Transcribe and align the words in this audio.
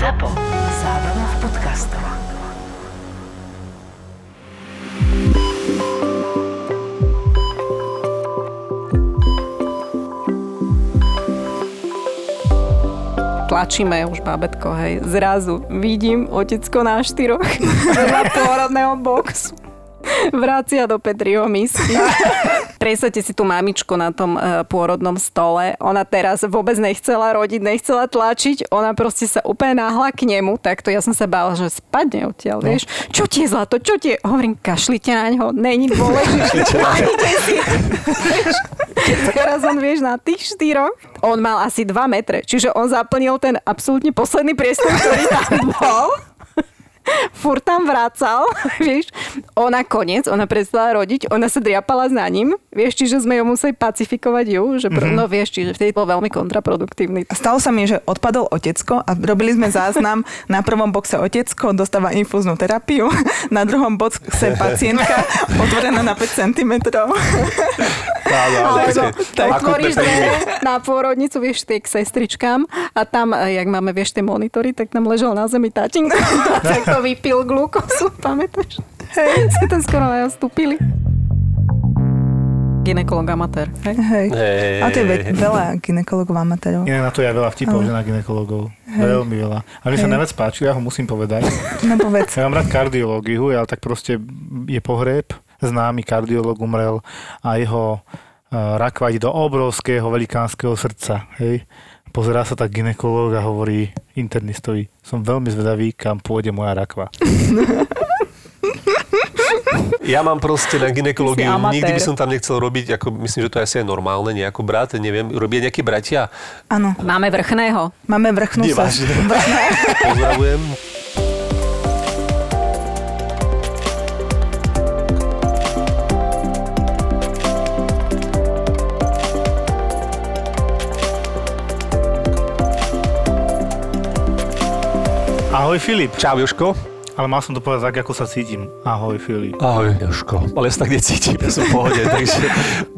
ZAPO. 0.00 0.32
Zábrná 0.80 1.26
v 1.28 1.36
podcastov. 1.44 2.04
tlačíme 13.50 14.06
už 14.08 14.24
babetko, 14.24 14.72
hej. 14.72 15.04
Zrazu 15.04 15.60
vidím 15.68 16.30
otecko 16.32 16.80
na 16.80 17.04
štyroch 17.04 17.44
vedľa 17.98 18.22
pôrodného 18.32 18.96
boxu. 19.04 19.52
Vracia 20.32 20.88
do 20.88 20.96
Petriho 20.96 21.44
misky. 21.44 21.92
Predstavte 22.80 23.20
si 23.20 23.36
tú 23.36 23.44
mamičku 23.44 23.92
na 23.92 24.08
tom 24.08 24.40
e, 24.40 24.64
pôrodnom 24.64 25.20
stole. 25.20 25.76
Ona 25.84 26.00
teraz 26.08 26.40
vôbec 26.48 26.80
nechcela 26.80 27.36
rodiť, 27.36 27.60
nechcela 27.60 28.08
tlačiť. 28.08 28.72
Ona 28.72 28.96
proste 28.96 29.28
sa 29.28 29.44
úplne 29.44 29.84
náhla 29.84 30.08
k 30.16 30.24
nemu. 30.24 30.56
Takto 30.56 30.88
ja 30.88 31.04
som 31.04 31.12
sa 31.12 31.28
bála, 31.28 31.52
že 31.60 31.68
spadne 31.68 32.32
odtiaľ, 32.32 32.64
no. 32.64 32.72
vieš. 32.72 32.88
Čo 33.12 33.28
ti 33.28 33.44
je 33.44 33.52
zlato? 33.52 33.76
Čo 33.76 34.00
ti 34.00 34.16
je? 34.16 34.24
Hovorím, 34.24 34.56
kašlite 34.56 35.12
na 35.12 35.28
ňo. 35.28 35.52
Není 35.52 35.92
dôležité. 35.92 36.64
si. 37.44 37.56
Teraz 39.36 39.60
on, 39.60 39.76
vieš, 39.76 40.00
na 40.00 40.16
tých 40.16 40.40
štyroch, 40.56 40.96
on 41.20 41.36
mal 41.36 41.60
asi 41.60 41.84
2 41.84 41.92
metre, 42.08 42.40
čiže 42.48 42.72
on 42.72 42.88
zaplnil 42.88 43.36
ten 43.36 43.60
absolútne 43.68 44.08
posledný 44.16 44.56
priestor, 44.56 44.88
ktorý 44.88 45.24
tam 45.28 45.68
bol 45.76 46.29
furt 47.40 47.64
tam 47.64 47.86
vracal, 47.86 48.46
vieš. 48.84 49.10
Ona 49.56 49.82
koniec, 49.86 50.26
ona 50.26 50.44
prestala 50.46 50.96
rodiť, 50.96 51.30
ona 51.30 51.48
sa 51.48 51.60
driapala 51.62 52.08
za 52.10 52.24
ním, 52.28 52.56
vieš, 52.74 53.00
čiže 53.00 53.22
sme 53.24 53.38
ju 53.40 53.44
museli 53.46 53.72
pacifikovať 53.74 54.46
ju, 54.50 54.64
že 54.78 54.88
pr- 54.88 55.10
mm-hmm. 55.10 55.18
no 55.18 55.24
vieš, 55.30 55.54
čiže 55.54 55.74
vtedy 55.76 55.90
bol 55.94 56.06
veľmi 56.06 56.28
kontraproduktívny. 56.30 57.26
Stalo 57.32 57.58
sa 57.58 57.70
mi, 57.74 57.86
že 57.86 58.02
odpadol 58.04 58.48
otecko 58.50 59.02
a 59.02 59.10
robili 59.14 59.54
sme 59.54 59.68
záznam 59.72 60.24
na 60.46 60.60
prvom 60.64 60.90
boxe 60.90 61.18
otecko 61.18 61.72
dostáva 61.72 62.12
infúznu 62.14 62.56
terapiu, 62.56 63.08
na 63.54 63.64
druhom 63.64 63.96
boxe 63.96 64.56
pacientka 64.56 65.24
otvorená 65.56 66.02
na 66.04 66.14
5 66.14 66.54
cm. 66.54 66.72
Otvoríš 69.40 69.94
dvere 69.98 70.30
na 70.62 70.78
pôrodnicu, 70.78 71.42
vieš, 71.42 71.66
tie 71.66 71.82
k 71.82 71.86
sestričkám 71.88 72.68
a 72.94 73.00
tam, 73.02 73.34
jak 73.34 73.66
máme, 73.66 73.90
vieš, 73.90 74.14
tie 74.14 74.22
monitory, 74.22 74.70
tak 74.70 74.92
tam 74.94 75.08
ležal 75.10 75.34
na 75.34 75.50
zemi 75.50 75.72
tatinko. 75.74 76.14
tak 76.62 76.82
to 76.94 77.00
vypil 77.02 77.38
glukózu, 77.46 78.10
pamätáš? 78.18 78.82
Hej, 79.14 79.48
si 79.58 79.64
tam 79.66 79.80
skoro 79.82 80.06
aj 80.06 80.34
stúpili. 80.34 80.78
Ginekolog 82.80 83.28
amatér, 83.28 83.68
hej? 83.84 83.96
Hej. 84.00 84.26
Hey. 84.32 84.80
A 84.80 84.88
to 84.88 85.04
je 85.04 85.06
ve- 85.06 85.36
veľa 85.36 85.76
ginekologov 85.84 86.32
amatérov. 86.32 86.88
Inak 86.88 87.02
na 87.06 87.12
to 87.12 87.20
ja 87.20 87.36
veľa 87.36 87.52
vtipov, 87.52 87.84
že 87.84 87.92
na 87.92 88.00
ginekologov. 88.00 88.72
Hej. 88.88 89.04
Veľmi 89.04 89.36
veľa. 89.36 89.58
A 89.60 89.84
mi 89.92 89.96
sa 90.00 90.08
najviac 90.08 90.32
páči, 90.32 90.64
ja 90.64 90.72
ho 90.72 90.80
musím 90.80 91.04
povedať. 91.04 91.44
No 91.84 92.00
povedz. 92.00 92.32
Ja 92.40 92.48
mám 92.48 92.56
rád 92.56 92.72
kardiológiu, 92.72 93.52
ale 93.52 93.68
tak 93.68 93.84
proste 93.84 94.16
je 94.64 94.80
pohreb, 94.80 95.28
známy 95.60 96.00
kardiológ 96.08 96.56
umrel 96.56 97.04
a 97.44 97.60
jeho 97.60 98.00
rakva 98.50 99.12
ide 99.12 99.28
do 99.28 99.30
obrovského 99.30 100.08
velikánskeho 100.08 100.72
srdca. 100.74 101.28
Hej 101.38 101.68
pozerá 102.10 102.42
sa 102.44 102.58
tak 102.58 102.74
ginekológ 102.74 103.38
a 103.38 103.42
hovorí 103.42 103.90
internistovi, 104.18 104.90
som 105.00 105.22
veľmi 105.22 105.48
zvedavý, 105.50 105.94
kam 105.94 106.18
pôjde 106.18 106.50
moja 106.54 106.74
rakva. 106.74 107.08
Ja 110.00 110.26
mám 110.26 110.42
proste 110.42 110.74
na 110.80 110.90
ginekológiu, 110.90 111.46
nikdy 111.70 111.94
by 111.94 112.02
som 112.02 112.18
tam 112.18 112.34
nechcel 112.34 112.58
robiť, 112.58 112.98
ako 112.98 113.14
myslím, 113.22 113.46
že 113.46 113.50
to 113.52 113.58
je 113.62 113.64
asi 113.68 113.76
aj 113.78 113.86
normálne, 113.86 114.34
nejako 114.34 114.66
brat, 114.66 114.98
neviem, 114.98 115.30
robia 115.30 115.62
nejakí 115.62 115.86
bratia? 115.86 116.26
Áno. 116.66 116.98
Máme 116.98 117.30
vrchného. 117.30 117.94
Máme 118.10 118.34
vrchnú 118.34 118.66
sa. 118.74 118.90
Pozdravujem. 120.10 120.60
Ahoj 135.70 135.86
Filip. 135.86 136.10
Čau 136.18 136.34
Joško. 136.34 136.74
Ale 137.14 137.30
mal 137.30 137.38
som 137.46 137.54
to 137.54 137.62
povedať 137.62 137.94
tak, 137.94 138.02
ako 138.02 138.10
sa 138.10 138.26
cítim. 138.26 138.66
Ahoj 138.82 139.22
Filip. 139.22 139.54
Ahoj 139.62 139.94
Joško. 140.02 140.50
Ale 140.58 140.66
ja 140.66 140.74
sa 140.74 140.82
tak 140.82 140.98
necítim, 140.98 141.38
ja 141.38 141.46
som 141.46 141.62
v 141.62 141.70
pohode, 141.70 142.02
takže... 142.10 142.42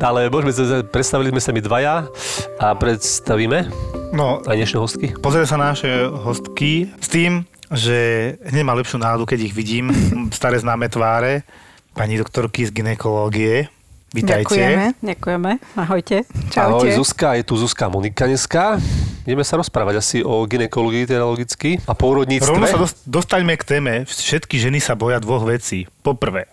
Ale 0.01 0.33
môžeme 0.33 0.81
predstavili 0.89 1.37
sme 1.37 1.45
sa 1.45 1.53
my 1.53 1.61
dvaja 1.61 2.09
a 2.57 2.73
predstavíme 2.73 3.69
no, 4.17 4.41
aj 4.49 4.57
dnešné 4.57 4.79
hostky. 4.81 5.13
Pozrieme 5.21 5.45
sa 5.45 5.61
na 5.61 5.77
naše 5.77 6.09
hostky 6.25 6.89
s 6.97 7.13
tým, 7.13 7.45
že 7.69 8.41
hneď 8.41 8.65
má 8.65 8.73
lepšiu 8.73 9.05
náladu, 9.05 9.29
keď 9.29 9.53
ich 9.53 9.53
vidím. 9.53 9.93
Staré 10.33 10.57
známe 10.57 10.89
tváre. 10.89 11.45
Pani 11.93 12.17
doktorky 12.17 12.65
z 12.65 12.73
ginekológie. 12.73 13.69
Vítajte. 14.13 14.45
Ďakujeme. 14.45 14.87
Ďakujeme. 15.01 15.51
Ahojte. 15.73 16.17
Čaute. 16.53 16.85
Ahoj 16.85 16.89
Zuzka, 17.01 17.33
je 17.41 17.43
tu 17.49 17.57
Zuzka 17.57 17.89
Monika 17.89 18.29
dneska. 18.29 18.77
Ideme 19.25 19.41
sa 19.41 19.57
rozprávať 19.57 20.05
asi 20.05 20.19
o 20.21 20.45
ginekológii, 20.45 21.09
teda 21.09 21.25
logicky, 21.25 21.81
a 21.89 21.97
pôrodníctve. 21.97 22.45
Rovno 22.45 22.69
sa 22.69 22.77
dostaňme 23.09 23.57
k 23.57 23.65
téme. 23.65 23.93
Všetky 24.05 24.61
ženy 24.61 24.85
sa 24.85 25.01
boja 25.01 25.17
dvoch 25.17 25.49
vecí. 25.49 25.89
Poprvé, 26.05 26.53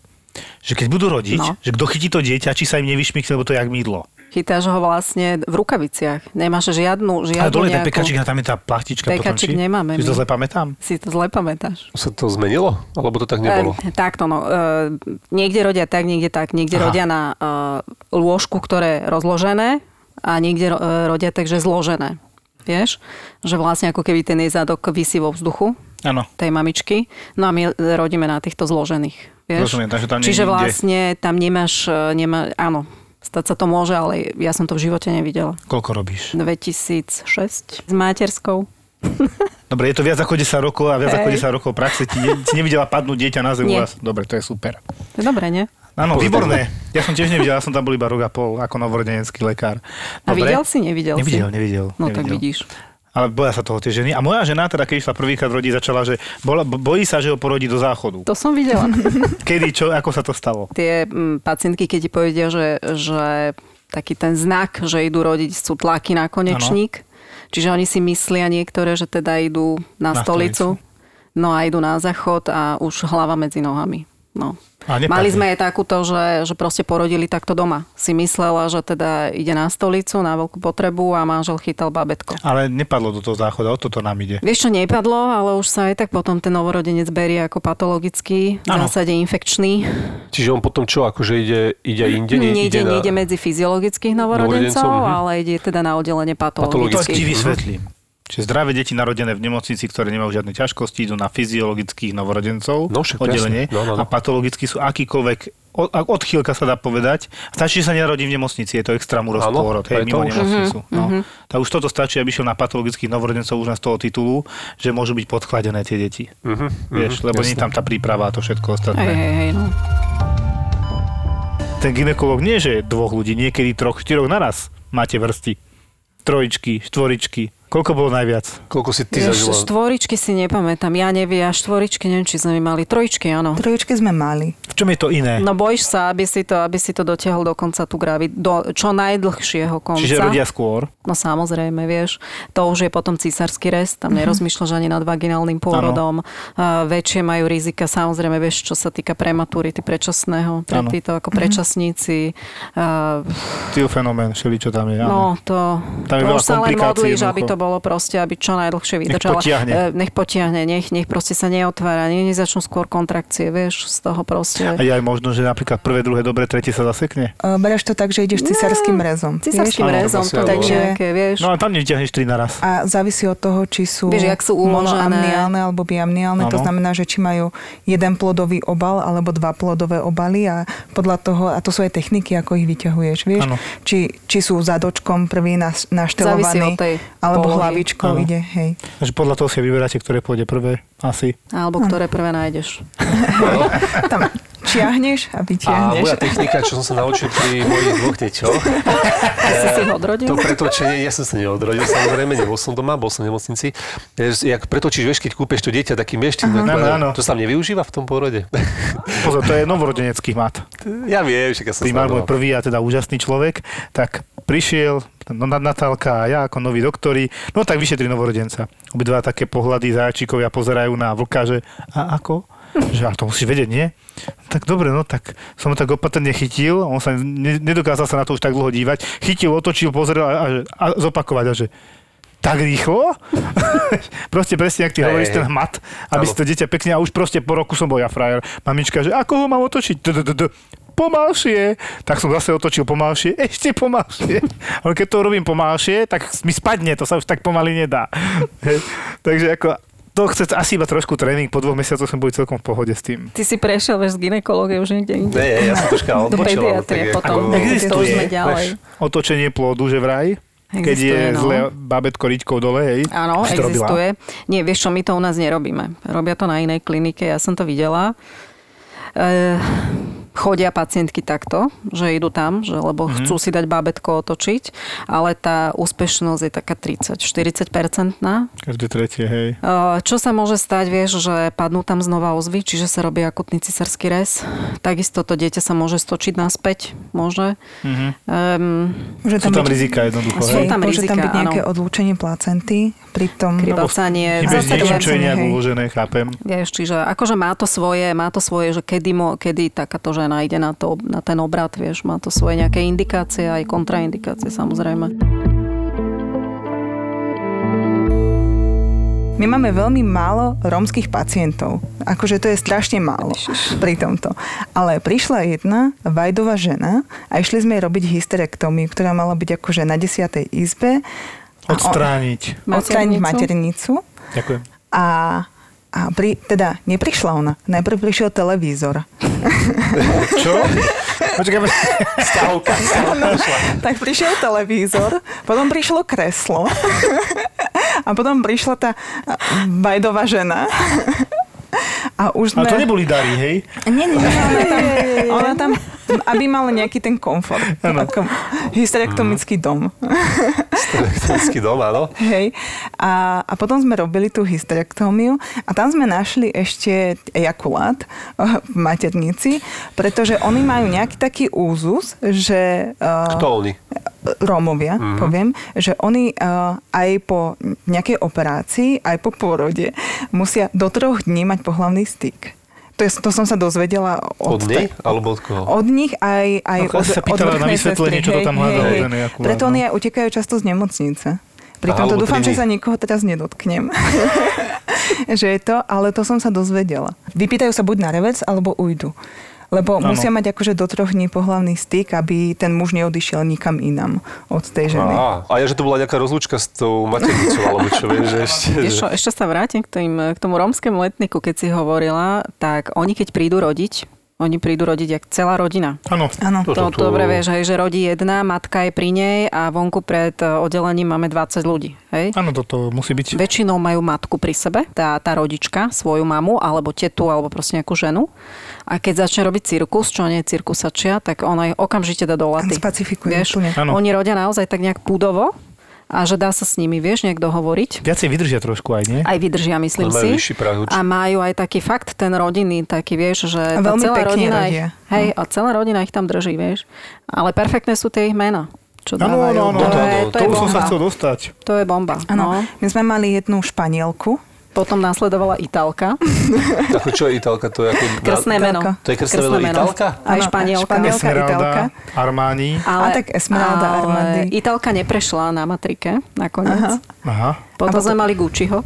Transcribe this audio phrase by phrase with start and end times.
[0.64, 1.60] že keď budú rodiť, no.
[1.60, 4.08] že kto chytí to dieťa, či sa im nevyšmikne, lebo to je jak mydlo.
[4.30, 6.38] Chytáš ho vlastne v rukaviciach.
[6.38, 7.82] Nemáš žiadnu, žiadnu Ale dole nejakú...
[7.82, 9.64] je pekačík a tam je tá plachtička Pekačík potom, či?
[9.66, 9.98] nemáme.
[9.98, 10.68] Si to zle pamätám?
[10.78, 11.90] Si to zle pamätáš.
[11.98, 12.78] Sa to zmenilo?
[12.94, 13.74] Alebo to tak nebolo?
[13.82, 14.46] E, takto, no.
[14.46, 14.50] E,
[15.34, 16.54] niekde rodia tak, niekde tak.
[16.54, 16.84] Niekde Aha.
[16.86, 17.36] rodia na e,
[18.14, 19.70] lôžku, ktoré je rozložené
[20.22, 20.78] a niekde e,
[21.10, 22.22] rodia takže zložené.
[22.70, 23.02] Vieš?
[23.42, 25.74] Že vlastne ako keby ten jej zadok vysí vo vzduchu.
[26.06, 26.30] Áno.
[26.38, 27.10] Tej mamičky.
[27.34, 29.18] No a my rodíme na týchto zložených.
[29.50, 29.74] Vieš?
[29.74, 32.86] Rozumiem, takže tam Čiže vlastne tam nemáš, e, nemá, áno,
[33.20, 35.60] Stať sa to môže, ale ja som to v živote nevidela.
[35.68, 36.34] Koľko robíš?
[36.34, 38.64] 2006 s materskou.
[39.72, 41.20] Dobre, je to viac ako 10 rokov a viac Hej.
[41.22, 42.04] ako 10 rokov praxe.
[42.04, 43.96] Ti, ti nevidela padnúť dieťa na zem u vás?
[44.00, 44.80] Dobre, to je super.
[45.14, 45.68] To je dobré, nie?
[46.00, 46.72] Áno, výborné.
[46.96, 49.84] Ja som tiež nevidel, ja som tam bol iba rok a pol ako novorodenecký lekár.
[50.24, 50.48] Dobre?
[50.48, 51.54] A videl si, nevidel, nevidel si?
[51.54, 52.16] Nevidel, No nevidel.
[52.16, 52.58] tak vidíš.
[53.20, 54.16] Ale boja sa toho tie ženy.
[54.16, 56.16] A moja žena, teda keď išla prvýkrát rodiť, začala, že
[56.48, 58.24] bola, bojí sa, že ho porodí do záchodu.
[58.24, 58.88] To som videla.
[59.50, 60.72] Kedy, čo, ako sa to stalo?
[60.72, 63.52] Tie m, pacientky, keď ti povedia, že, že
[63.92, 67.04] taký ten znak, že idú rodiť, sú tlaky na konečník.
[67.04, 67.08] Ano.
[67.52, 71.82] Čiže oni si myslia niektoré, že teda idú na, na stolicu, stolicu, no a idú
[71.82, 74.09] na záchod a už hlava medzi nohami.
[74.38, 74.54] No.
[74.88, 77.86] Mali sme aj takúto, že, že proste porodili takto doma.
[77.94, 82.40] Si myslela, že teda ide na stolicu, na veľkú potrebu a manžel chytal babetko.
[82.42, 84.42] Ale nepadlo do toho záchoda, o toto nám ide.
[84.42, 88.66] Vieš čo, nepadlo, ale už sa aj tak potom ten novorodenec berie ako patologický, v
[88.66, 89.86] zásade infekčný.
[90.32, 92.40] Čiže on potom čo, akože ide, ide inde?
[92.40, 92.98] Nie, ide, na...
[92.98, 95.18] nejde medzi fyziologických novorodencov, novorodencov mhm.
[95.22, 97.04] ale ide teda na oddelenie patologických.
[97.04, 97.82] To ti vysvetlím.
[98.30, 103.02] Čiže zdravé deti narodené v nemocnici, ktoré nemajú žiadne ťažkosti, idú na fyziologických novorodencov, no,
[103.02, 104.02] oddelenie no, no, no.
[104.02, 107.32] a patologicky sú akýkoľvek odchýlka sa dá povedať.
[107.56, 110.36] Stačí, že sa nenarodí v nemocnici, je to extramuros pôrod, hej, mimo už.
[110.36, 110.78] nemocnicu.
[110.84, 111.04] Uh-huh, no.
[111.08, 111.24] uh-huh.
[111.48, 114.38] Tak už toto stačí, aby šiel na patologických novorodencov už len z toho titulu,
[114.76, 116.28] že môžu byť podchladené tie deti.
[116.44, 119.08] Uh-huh, Vieš, lebo nie je tam tá príprava a to všetko ostatné.
[119.08, 119.64] Hej, hej, hej, no.
[121.80, 125.56] Ten ginekolog nie, že dvoch ľudí, niekedy troch, štyroch naraz máte vrsty.
[126.28, 128.66] Trojičky, štvoričky Koľko bolo najviac?
[128.66, 129.62] Koľko si ty Vieš, zažila?
[129.62, 130.90] štvoričky si nepamätám.
[130.98, 132.82] Ja neviem, a štvoričky, neviem, či sme mali.
[132.82, 133.54] Trojičky, áno.
[133.54, 134.58] Trojičky sme mali.
[134.66, 135.38] V čom je to iné?
[135.38, 138.74] No bojíš sa, aby si to, aby si to dotiahol do konca tú gravid, do
[138.74, 140.02] čo najdlhšieho konca.
[140.02, 140.90] Čiže rodia skôr?
[141.06, 142.18] No samozrejme, vieš.
[142.58, 146.26] To už je potom císarský rest, tam nerozmýšľaš ani nad vaginálnym pôrodom.
[146.58, 152.34] Uh, väčšie majú rizika, samozrejme, vieš, čo sa týka prematurity, predčasného, pre títo ako predčasníci.
[152.74, 153.22] Uh,
[153.78, 155.06] Ty fenomén, všeli, čo tam je.
[155.06, 155.10] áno.
[155.10, 155.78] no, to,
[156.10, 158.96] Tam je to veľa už sa len modlíš, aby to bolo proste, aby čo najdlhšie
[159.04, 159.44] vydržala.
[159.44, 159.72] potiahne.
[159.72, 164.24] Eh, Nech potiahne, nech, nech proste sa neotvára, nech nezačnú skôr kontrakcie, vieš, z toho
[164.24, 164.64] proste.
[164.64, 167.36] A je aj možno, že napríklad prvé, druhé, dobre, tretie sa zasekne?
[167.44, 169.44] Uh, bereš to tak, že ideš cisárským rezom.
[169.44, 171.44] Cisárským rezom, to takže nejaké, vieš.
[171.44, 172.64] No a tam nevyťahneš tri naraz.
[172.64, 176.48] A závisí od toho, či sú, Vieš, jak sú monoamniálne alebo biamniálne.
[176.48, 177.52] To znamená, že či majú
[177.84, 180.64] jeden plodový obal alebo dva plodové obaly a
[180.94, 183.44] podľa toho, a to sú aj techniky, ako ich vyťahuješ, vieš?
[183.84, 187.60] Či, či sú zadočkom prvý naš, Závisí naštelovaný, od tej alebo polohy.
[187.60, 188.70] hlavičkou ide, hej.
[188.98, 191.34] Takže podľa toho si vyberáte, ktoré pôjde prvé, asi.
[191.50, 192.86] Alebo ktoré prvé nájdeš.
[194.12, 194.30] Tam
[194.62, 196.04] čiahneš a A vytiahneš.
[196.04, 198.62] moja technika, čo som sa naučil pri mojich dvoch deťoch,
[199.50, 200.28] Si si odrodil?
[200.28, 203.74] to pretočenie, ja som sa neodrodil, samozrejme, nebol som doma, bol som v nemocnici.
[204.14, 207.08] Je, Jak pretočíš, vieš, keď kúpeš to dieťa takým vieš, tým, Áno, áno.
[207.12, 208.46] to sa tam nevyužíva v tom porode.
[209.26, 210.62] Pozor, to je novorodenecký mat.
[211.10, 212.30] ja viem, však ja som Ty mal môj sledoval.
[212.30, 217.62] prvý a teda úžasný človek, tak prišiel no, Natálka a ja ako noví doktori, no
[217.62, 218.66] tak vyšetri novorodenca.
[218.94, 221.58] Obidva také pohľady zajačíkovia pozerajú na vlka, že
[221.94, 222.50] a ako?
[222.74, 223.90] Že ale to musíš vedieť, nie?
[224.50, 228.26] Tak dobre, no tak som ho tak opatrne chytil, on sa ne, nedokázal sa na
[228.26, 230.46] to už tak dlho dívať, chytil, otočil, pozrel a, a,
[230.78, 231.66] a zopakovať a že
[232.40, 233.20] tak rýchlo?
[234.34, 235.44] proste presne, ak ty hovoríš, hej.
[235.44, 238.08] ten mat, aby si to dieťa pekne, a už proste po roku som bol ja
[238.08, 238.40] frajer.
[238.64, 240.00] Mamička, že ako ho mám otočiť?
[241.00, 241.80] Pomalšie.
[242.04, 244.44] Tak som zase otočil pomalšie, ešte pomalšie.
[244.84, 248.12] Ale keď to robím pomalšie, tak mi spadne, to sa už tak pomaly nedá.
[248.68, 248.84] Hej.
[249.22, 249.80] Takže ako,
[250.10, 253.00] to chce asi iba trošku tréning, po dvoch mesiacoch sme boli celkom v pohode s
[253.00, 253.32] tým.
[253.32, 255.32] Ty si prešiel, vieš, z ginekológie už niekde inde.
[255.32, 256.60] Nie, ja som troška Do odbočil.
[256.60, 257.36] ale pediatrie potom.
[257.48, 258.66] ako- Existuje, ďalej.
[259.00, 260.36] Otočenie plodu, že vraj,
[260.70, 261.40] keď je Existuje, no.
[261.40, 263.02] zle babetko ričkou dole, hej.
[263.10, 263.64] Áno, to robila?
[263.64, 264.08] existuje.
[264.46, 265.96] Nie, vieš čo, my to u nás nerobíme.
[266.04, 268.12] Robia to na inej klinike, ja som to videla.
[269.16, 269.56] E,
[270.34, 273.26] chodia pacientky takto, že idú tam, že, lebo mm-hmm.
[273.26, 274.74] chcú si dať bábetko otočiť,
[275.10, 278.48] ale tá úspešnosť je taká 30-40 percentná.
[278.62, 279.48] Každé tretie, hej.
[280.06, 284.10] Čo sa môže stať, vieš, že padnú tam znova ozvy, čiže sa robí akutný cisársky
[284.10, 284.44] rez.
[284.86, 287.58] Takisto to dieťa sa môže stočiť naspäť, môže.
[287.84, 288.08] Mhm.
[288.30, 290.70] Um, Môže Sú tam byť- rizika jednoducho, Sú hej.
[290.72, 291.70] tam môže tam rizika, byť nejaké áno.
[291.72, 292.80] odlúčenie placenty
[293.12, 293.60] pri tom...
[293.60, 296.28] Zase niečo, čo je nejak uložené, chápem.
[296.42, 300.44] Vieš, čiže akože má to svoje, má to svoje, že kedy, mo, kedy takáto žena
[300.44, 305.16] ide na, to, na ten obrad, vieš, má to svoje nejaké indikácie, aj kontraindikácie samozrejme.
[309.40, 311.80] My máme veľmi málo rómskych pacientov.
[312.04, 313.32] Akože to je strašne málo
[313.80, 314.36] pri tomto.
[314.76, 319.88] Ale prišla jedna vajdová žena a išli sme jej robiť hysterektómiu, ktorá mala byť akože
[319.88, 320.44] na 10.
[320.52, 321.00] izbe.
[321.72, 322.68] On- Odstrániť.
[322.68, 323.96] Odstrániť Maternicu?
[323.96, 324.36] maternicu.
[324.36, 324.62] Ďakujem.
[324.92, 325.06] A,
[325.90, 327.54] a pri, teda neprišla ona.
[327.66, 329.02] Najprv prišiel televízor.
[330.44, 330.54] Čo?
[331.40, 331.60] Počkaj.
[332.20, 333.28] Stavka, stavka.
[333.80, 336.70] Tak prišiel televízor, potom prišlo kreslo
[338.08, 338.90] a potom prišla tá
[339.66, 340.68] vajdová žena.
[342.20, 342.68] A už sme...
[342.68, 343.56] Ale to neboli dary, hej?
[343.88, 344.84] Nie, nie, nie, ona tam,
[345.32, 345.72] ona tam,
[346.26, 347.62] aby mal nejaký ten komfort.
[347.82, 348.26] Ako
[348.74, 349.94] hysterektomický dom.
[350.90, 352.10] Elektronický dom, áno.
[352.18, 352.52] Hej.
[352.98, 358.76] A, a potom sme robili tú hysterektómiu a tam sme našli ešte ejakulát eh, v
[358.76, 359.62] maternici,
[359.94, 362.94] pretože oni majú nejaký taký úzus, že...
[362.98, 363.72] eh, Kto oni?
[364.44, 365.16] Rómovia, mm-hmm.
[365.16, 367.56] poviem, že oni uh, aj po
[367.88, 369.96] nejakej operácii, aj po pôrode
[370.36, 372.59] musia do troch dní mať pohlavný styk.
[373.00, 374.92] To, je, to som sa dozvedela od, Od nej?
[375.02, 375.64] Alebo od koho?
[375.64, 378.28] od nich aj, aj No, od, sa pýtala od na vysvetlenie, sestry.
[378.28, 381.28] čo to tam hej, ten ejakulát, Preto oni aj utekajú často z nemocnice.
[381.80, 383.88] Pri tomto dúfam, že sa nikoho teraz nedotknem.
[385.40, 387.16] že je to, ale to som sa dozvedela.
[387.32, 389.16] Vypýtajú sa buď na revec, alebo ujdu.
[389.70, 390.14] Lebo Áno.
[390.14, 394.66] musia mať akože do troch dní pohlavný styk, aby ten muž neodišiel nikam inam od
[394.66, 395.14] tej ženy.
[395.14, 398.70] Á, a ja, že to bola nejaká rozlúčka s tou maternicou, alebo čo že ešte...
[398.86, 399.14] Vieš čo, že...
[399.14, 403.30] ešte sa vrátim k, tým, k tomu rómskému letniku, keď si hovorila, tak oni keď
[403.30, 406.00] prídu rodiť, oni prídu rodiť jak celá rodina.
[406.08, 406.32] Áno.
[406.32, 409.68] To- To, to- to dobre vieš, hej, že rodí jedna, matka je pri nej a
[409.68, 412.00] vonku pred e, oddelením máme 20 ľudí.
[412.10, 412.32] Hej?
[412.40, 413.36] Áno, toto musí byť.
[413.36, 417.92] Väčšinou majú matku pri sebe, tá, tá rodička, svoju mamu, alebo tetu, alebo proste nejakú
[417.94, 418.32] ženu.
[418.88, 422.48] A keď začne robiť cirkus, čo nie je cirkusačia, tak ona ich okamžite dá do
[422.48, 422.72] laty.
[422.72, 425.52] Spacifikuje Vieš, oni rodia naozaj tak nejak púdovo,
[426.10, 428.02] a že dá sa s nimi, vieš, niekto hovoriť.
[428.02, 429.22] Viacej vydržia trošku aj, nie?
[429.22, 430.58] Aj vydržia, myslím majú si.
[430.90, 434.90] A majú aj taký fakt, ten rodinný, taký vieš, že a veľmi celá rodina ich,
[435.14, 436.90] hej, a celá rodina ich tam drží, vieš.
[437.30, 438.68] Ale perfektné sú tie ich mena
[439.00, 439.58] čo dávajú.
[439.58, 441.40] Áno, áno, to, to, to, to, to už som sa chcel dostať.
[441.66, 442.22] To je bomba.
[442.30, 442.62] Áno, no.
[442.62, 444.38] my sme mali jednu Španielku,
[444.70, 446.16] potom nasledovala Itálka.
[447.02, 447.68] Ako čo je Itálka?
[447.74, 448.06] To je ako...
[448.22, 448.82] Krstné meno.
[448.86, 450.08] To je krstné, krstné meno Itálka?
[450.22, 450.86] Aj Španielka.
[450.86, 451.82] Španielka, Esmeralda, Itálka.
[452.16, 452.70] Armani.
[452.86, 454.42] Ale, a tak Esmeralda, Armani.
[454.54, 457.02] Itálka neprešla na matrike nakoniec.
[457.02, 457.26] Aha.
[457.26, 457.52] Aha.
[457.80, 458.86] Potom, potom sme mali Gucciho.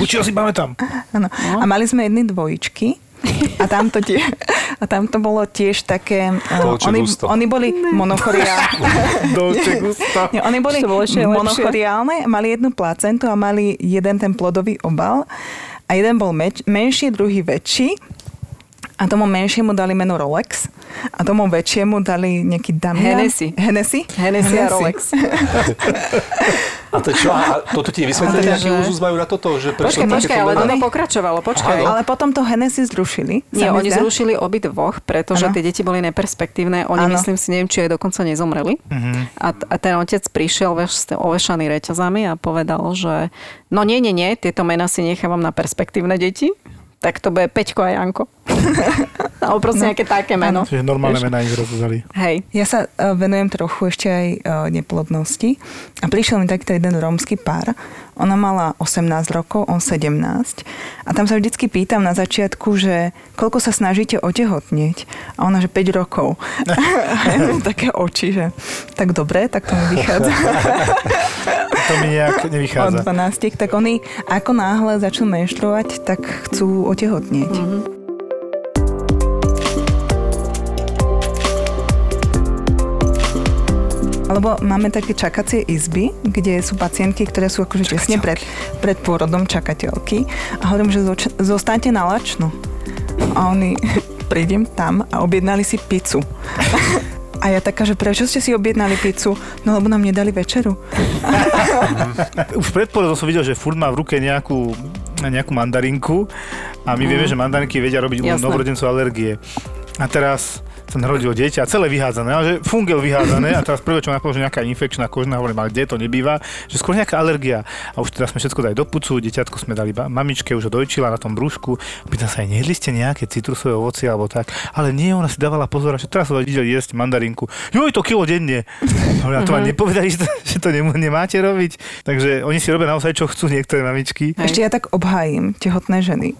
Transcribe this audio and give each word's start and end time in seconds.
Gucciho 0.00 0.22
si 0.24 0.32
pamätám. 0.32 0.78
No. 1.12 1.28
A 1.58 1.64
mali 1.68 1.84
sme 1.84 2.08
jedny 2.08 2.24
dvojičky 2.24 3.09
a 3.60 3.64
tam 3.68 3.90
to, 3.92 4.00
tie, 4.00 4.20
a 4.80 4.84
tam 4.88 5.04
to 5.06 5.20
bolo 5.20 5.44
tiež 5.44 5.84
také... 5.84 6.32
Uh, 6.32 6.76
oni, 6.88 7.04
oni 7.04 7.44
boli 7.46 7.68
monochoriálne. 7.92 8.90
Nie, 10.34 10.40
oni 10.42 10.58
boli 10.64 10.80
monochoriálne, 11.28 12.24
mali 12.24 12.56
jednu 12.56 12.72
placentu 12.72 13.28
a 13.28 13.36
mali 13.36 13.76
jeden 13.76 14.16
ten 14.18 14.32
plodový 14.32 14.80
obal. 14.80 15.28
A 15.90 15.98
jeden 15.98 16.22
bol 16.22 16.30
meč, 16.30 16.62
menší, 16.70 17.10
druhý 17.10 17.42
väčší. 17.42 17.98
A 19.00 19.08
tomu 19.08 19.24
menšiemu 19.24 19.72
dali 19.72 19.96
meno 19.96 20.20
Rolex 20.20 20.68
a 21.16 21.24
tomu 21.24 21.48
väčšiemu 21.48 22.04
dali 22.04 22.44
nejaký 22.44 22.76
Damian. 22.76 23.16
Hennessy. 23.16 23.56
Hennessy? 23.56 24.04
Hennessy 24.20 24.56
a 24.60 24.68
Rolex. 24.68 25.16
A 26.90 26.98
to 26.98 27.14
čo? 27.14 27.30
A 27.30 27.62
toto 27.70 27.94
ti 27.94 28.02
vysvetlili, 28.02 28.50
aký 28.50 28.66
úzus 28.66 28.98
majú 28.98 29.14
na 29.14 29.22
toto? 29.22 29.54
Že 29.62 29.78
počkaj, 29.78 30.10
počkaj, 30.10 30.38
ale 30.42 30.52
to 30.58 30.76
pokračovalo, 30.82 31.38
počkaj. 31.38 31.86
Aha, 31.86 31.86
ale 31.86 32.00
potom 32.02 32.34
to 32.34 32.42
Hennessy 32.42 32.82
zrušili. 32.82 33.46
Nie, 33.54 33.70
oni 33.70 33.94
zdá? 33.94 34.02
zrušili 34.02 34.34
obi 34.34 34.58
dvoch, 34.58 34.98
pretože 35.06 35.46
ano. 35.46 35.54
tie 35.54 35.62
deti 35.62 35.86
boli 35.86 36.02
neperspektívne. 36.02 36.90
Oni, 36.90 37.06
ano. 37.06 37.14
myslím 37.14 37.38
si, 37.38 37.54
neviem, 37.54 37.70
či 37.70 37.86
aj 37.86 37.94
dokonca 37.94 38.26
nezomreli. 38.26 38.74
Uh-huh. 38.82 39.14
A, 39.38 39.54
a 39.54 39.74
ten 39.78 39.94
otec 40.02 40.26
prišiel 40.34 40.74
veš, 40.74 41.14
ovešaný 41.14 41.70
reťazami 41.70 42.26
a 42.26 42.34
povedal, 42.34 42.82
že 42.98 43.30
no 43.70 43.86
nie, 43.86 44.02
nie, 44.02 44.10
nie, 44.10 44.34
tieto 44.34 44.66
mená 44.66 44.90
si 44.90 45.06
nechávam 45.06 45.38
na 45.38 45.54
perspektívne 45.54 46.18
deti 46.18 46.50
tak 47.00 47.16
to 47.18 47.32
bude 47.32 47.48
Peťko 47.48 47.80
a 47.80 47.96
Janko. 47.96 48.28
Alebo 49.40 49.56
proste 49.64 49.88
no, 49.88 49.88
nejaké 49.88 50.04
také 50.04 50.36
meno. 50.36 50.68
Čiže 50.68 50.84
normálne 50.84 51.16
mená 51.16 51.40
ich 51.40 51.56
rozhodali. 51.56 52.04
Hej. 52.12 52.44
Ja 52.52 52.68
sa 52.68 52.84
uh, 52.84 53.16
venujem 53.16 53.48
trochu 53.48 53.88
ešte 53.88 54.06
aj 54.12 54.26
uh, 54.44 54.68
neplodnosti 54.68 55.56
a 56.04 56.12
prišiel 56.12 56.44
mi 56.44 56.46
takto 56.46 56.76
jeden 56.76 56.92
rómsky 57.00 57.40
pár. 57.40 57.72
Ona 58.20 58.36
mala 58.36 58.76
18 58.76 59.08
rokov, 59.32 59.64
on 59.66 59.80
17. 59.80 60.12
A 61.08 61.10
tam 61.16 61.24
sa 61.24 61.40
vždycky 61.40 61.72
pýtam 61.72 62.04
na 62.04 62.12
začiatku, 62.12 62.76
že 62.76 63.16
koľko 63.40 63.58
sa 63.58 63.72
snažíte 63.72 64.20
otehotnieť? 64.20 65.08
A 65.40 65.48
ona, 65.48 65.64
že 65.64 65.72
5 65.72 65.98
rokov. 65.98 66.36
také 67.68 67.88
oči, 67.90 68.36
že 68.36 68.44
tak 68.94 69.16
dobre, 69.16 69.48
tak 69.48 69.66
to 69.66 69.74
mi 69.74 69.96
vychádza. 69.96 70.30
to 71.88 71.92
mi 72.04 72.08
nejak 72.12 72.36
nevychádza. 72.46 73.00
Od 73.00 73.08
12, 73.08 73.56
tak 73.56 73.70
oni 73.72 74.04
ako 74.28 74.52
náhle 74.52 75.00
začnú 75.00 75.26
menštruovať, 75.32 76.04
tak 76.04 76.20
chcú 76.48 76.84
otehotnieť. 76.86 77.52
Mm-hmm. 77.56 77.99
Lebo 84.30 84.54
máme 84.62 84.94
také 84.94 85.10
čakacie 85.10 85.66
izby, 85.66 86.14
kde 86.22 86.62
sú 86.62 86.78
pacientky, 86.78 87.26
ktoré 87.26 87.50
sú 87.50 87.66
akože 87.66 87.98
tesne 87.98 88.16
pred, 88.22 88.38
pred 88.78 88.94
pôrodom 89.02 89.42
čakateľky. 89.42 90.22
A 90.62 90.70
hovorím, 90.70 90.94
že 90.94 91.02
zoč- 91.02 91.34
zostaňte 91.42 91.90
na 91.90 92.06
lačno. 92.06 92.54
A 93.34 93.50
oni, 93.50 93.74
prídem 94.32 94.62
tam 94.62 95.02
a 95.10 95.26
objednali 95.26 95.66
si 95.66 95.76
pizzu. 95.82 96.22
A 97.40 97.56
ja 97.56 97.58
taká, 97.58 97.88
že 97.88 97.96
prečo 97.96 98.28
ste 98.28 98.38
si 98.38 98.52
objednali 98.54 98.94
pizzu? 99.00 99.34
No 99.64 99.74
lebo 99.74 99.90
nám 99.90 100.04
nedali 100.04 100.30
večeru. 100.30 100.76
Už 102.60 102.68
pred 102.70 102.86
pôrodom 102.92 103.16
som 103.18 103.26
videl, 103.26 103.42
že 103.42 103.58
furt 103.58 103.74
má 103.74 103.90
v 103.90 104.04
ruke 104.04 104.20
nejakú 104.20 104.76
nejakú 105.20 105.52
mandarinku 105.52 106.24
a 106.88 106.96
my 106.96 107.04
mm. 107.04 107.10
vieme, 107.12 107.26
že 107.28 107.36
mandarinky 107.36 107.76
vedia 107.76 108.00
robiť 108.00 108.24
u 108.24 108.40
novorodencov 108.40 108.88
alergie. 108.88 109.36
A 110.00 110.08
teraz 110.08 110.64
sa 110.90 110.98
narodilo 110.98 111.30
dieťa 111.30 111.62
a 111.62 111.70
celé 111.70 111.86
vyhádzané, 111.86 112.30
ale 112.30 112.44
že 112.44 112.54
fungel 112.66 112.98
vyhádzané 112.98 113.54
a 113.54 113.62
teraz 113.62 113.78
prvé, 113.80 114.02
čo 114.02 114.10
napadlo, 114.10 114.34
že 114.34 114.42
nejaká 114.42 114.66
infekčná 114.66 115.06
kožná, 115.06 115.38
hovorím, 115.38 115.62
ale 115.62 115.70
kde 115.70 115.86
to 115.86 115.96
nebýva, 115.96 116.42
že 116.66 116.76
skôr 116.82 116.98
nejaká 116.98 117.16
alergia. 117.16 117.62
A 117.94 118.02
už 118.02 118.10
teraz 118.10 118.34
sme 118.34 118.42
všetko 118.42 118.60
dali 118.66 118.74
do 118.74 118.82
pucu, 118.82 119.22
dieťatko 119.22 119.56
sme 119.56 119.78
dali 119.78 119.94
mamičke, 119.94 120.50
už 120.52 120.66
ho 120.66 120.72
dojčila 120.72 121.14
na 121.14 121.18
tom 121.18 121.38
brúšku. 121.38 121.78
Pýtam 122.10 122.26
sa 122.26 122.42
aj, 122.42 122.50
nejedli 122.50 122.74
ste 122.74 122.90
nejaké 122.90 123.30
citrusové 123.30 123.78
ovoci 123.78 124.10
alebo 124.10 124.26
tak, 124.26 124.50
ale 124.74 124.90
nie, 124.90 125.14
ona 125.14 125.30
si 125.30 125.38
dávala 125.38 125.70
pozor, 125.70 125.94
že 125.96 126.10
teraz 126.10 126.26
sa 126.26 126.36
videli 126.42 126.74
jesť 126.74 126.98
mandarinku. 126.98 127.46
Jo, 127.70 127.86
to 127.94 128.02
kilo 128.02 128.26
denne. 128.26 128.66
A 129.22 129.46
to 129.46 129.54
vám 129.54 129.62
mhm. 129.62 129.70
nepovedali, 129.70 130.10
že 130.14 130.18
to, 130.22 130.26
že 130.42 130.56
to 130.58 130.68
nemáte 130.74 131.38
robiť. 131.38 132.02
Takže 132.02 132.42
oni 132.42 132.58
si 132.58 132.68
robia 132.74 132.90
naozaj, 132.90 133.14
čo 133.14 133.30
chcú 133.30 133.46
niektoré 133.46 133.86
mamičky. 133.86 134.34
Ešte 134.34 134.60
ja 134.60 134.70
tak 134.72 134.90
obhájim 134.90 135.54
tehotné 135.54 136.02
ženy. 136.02 136.34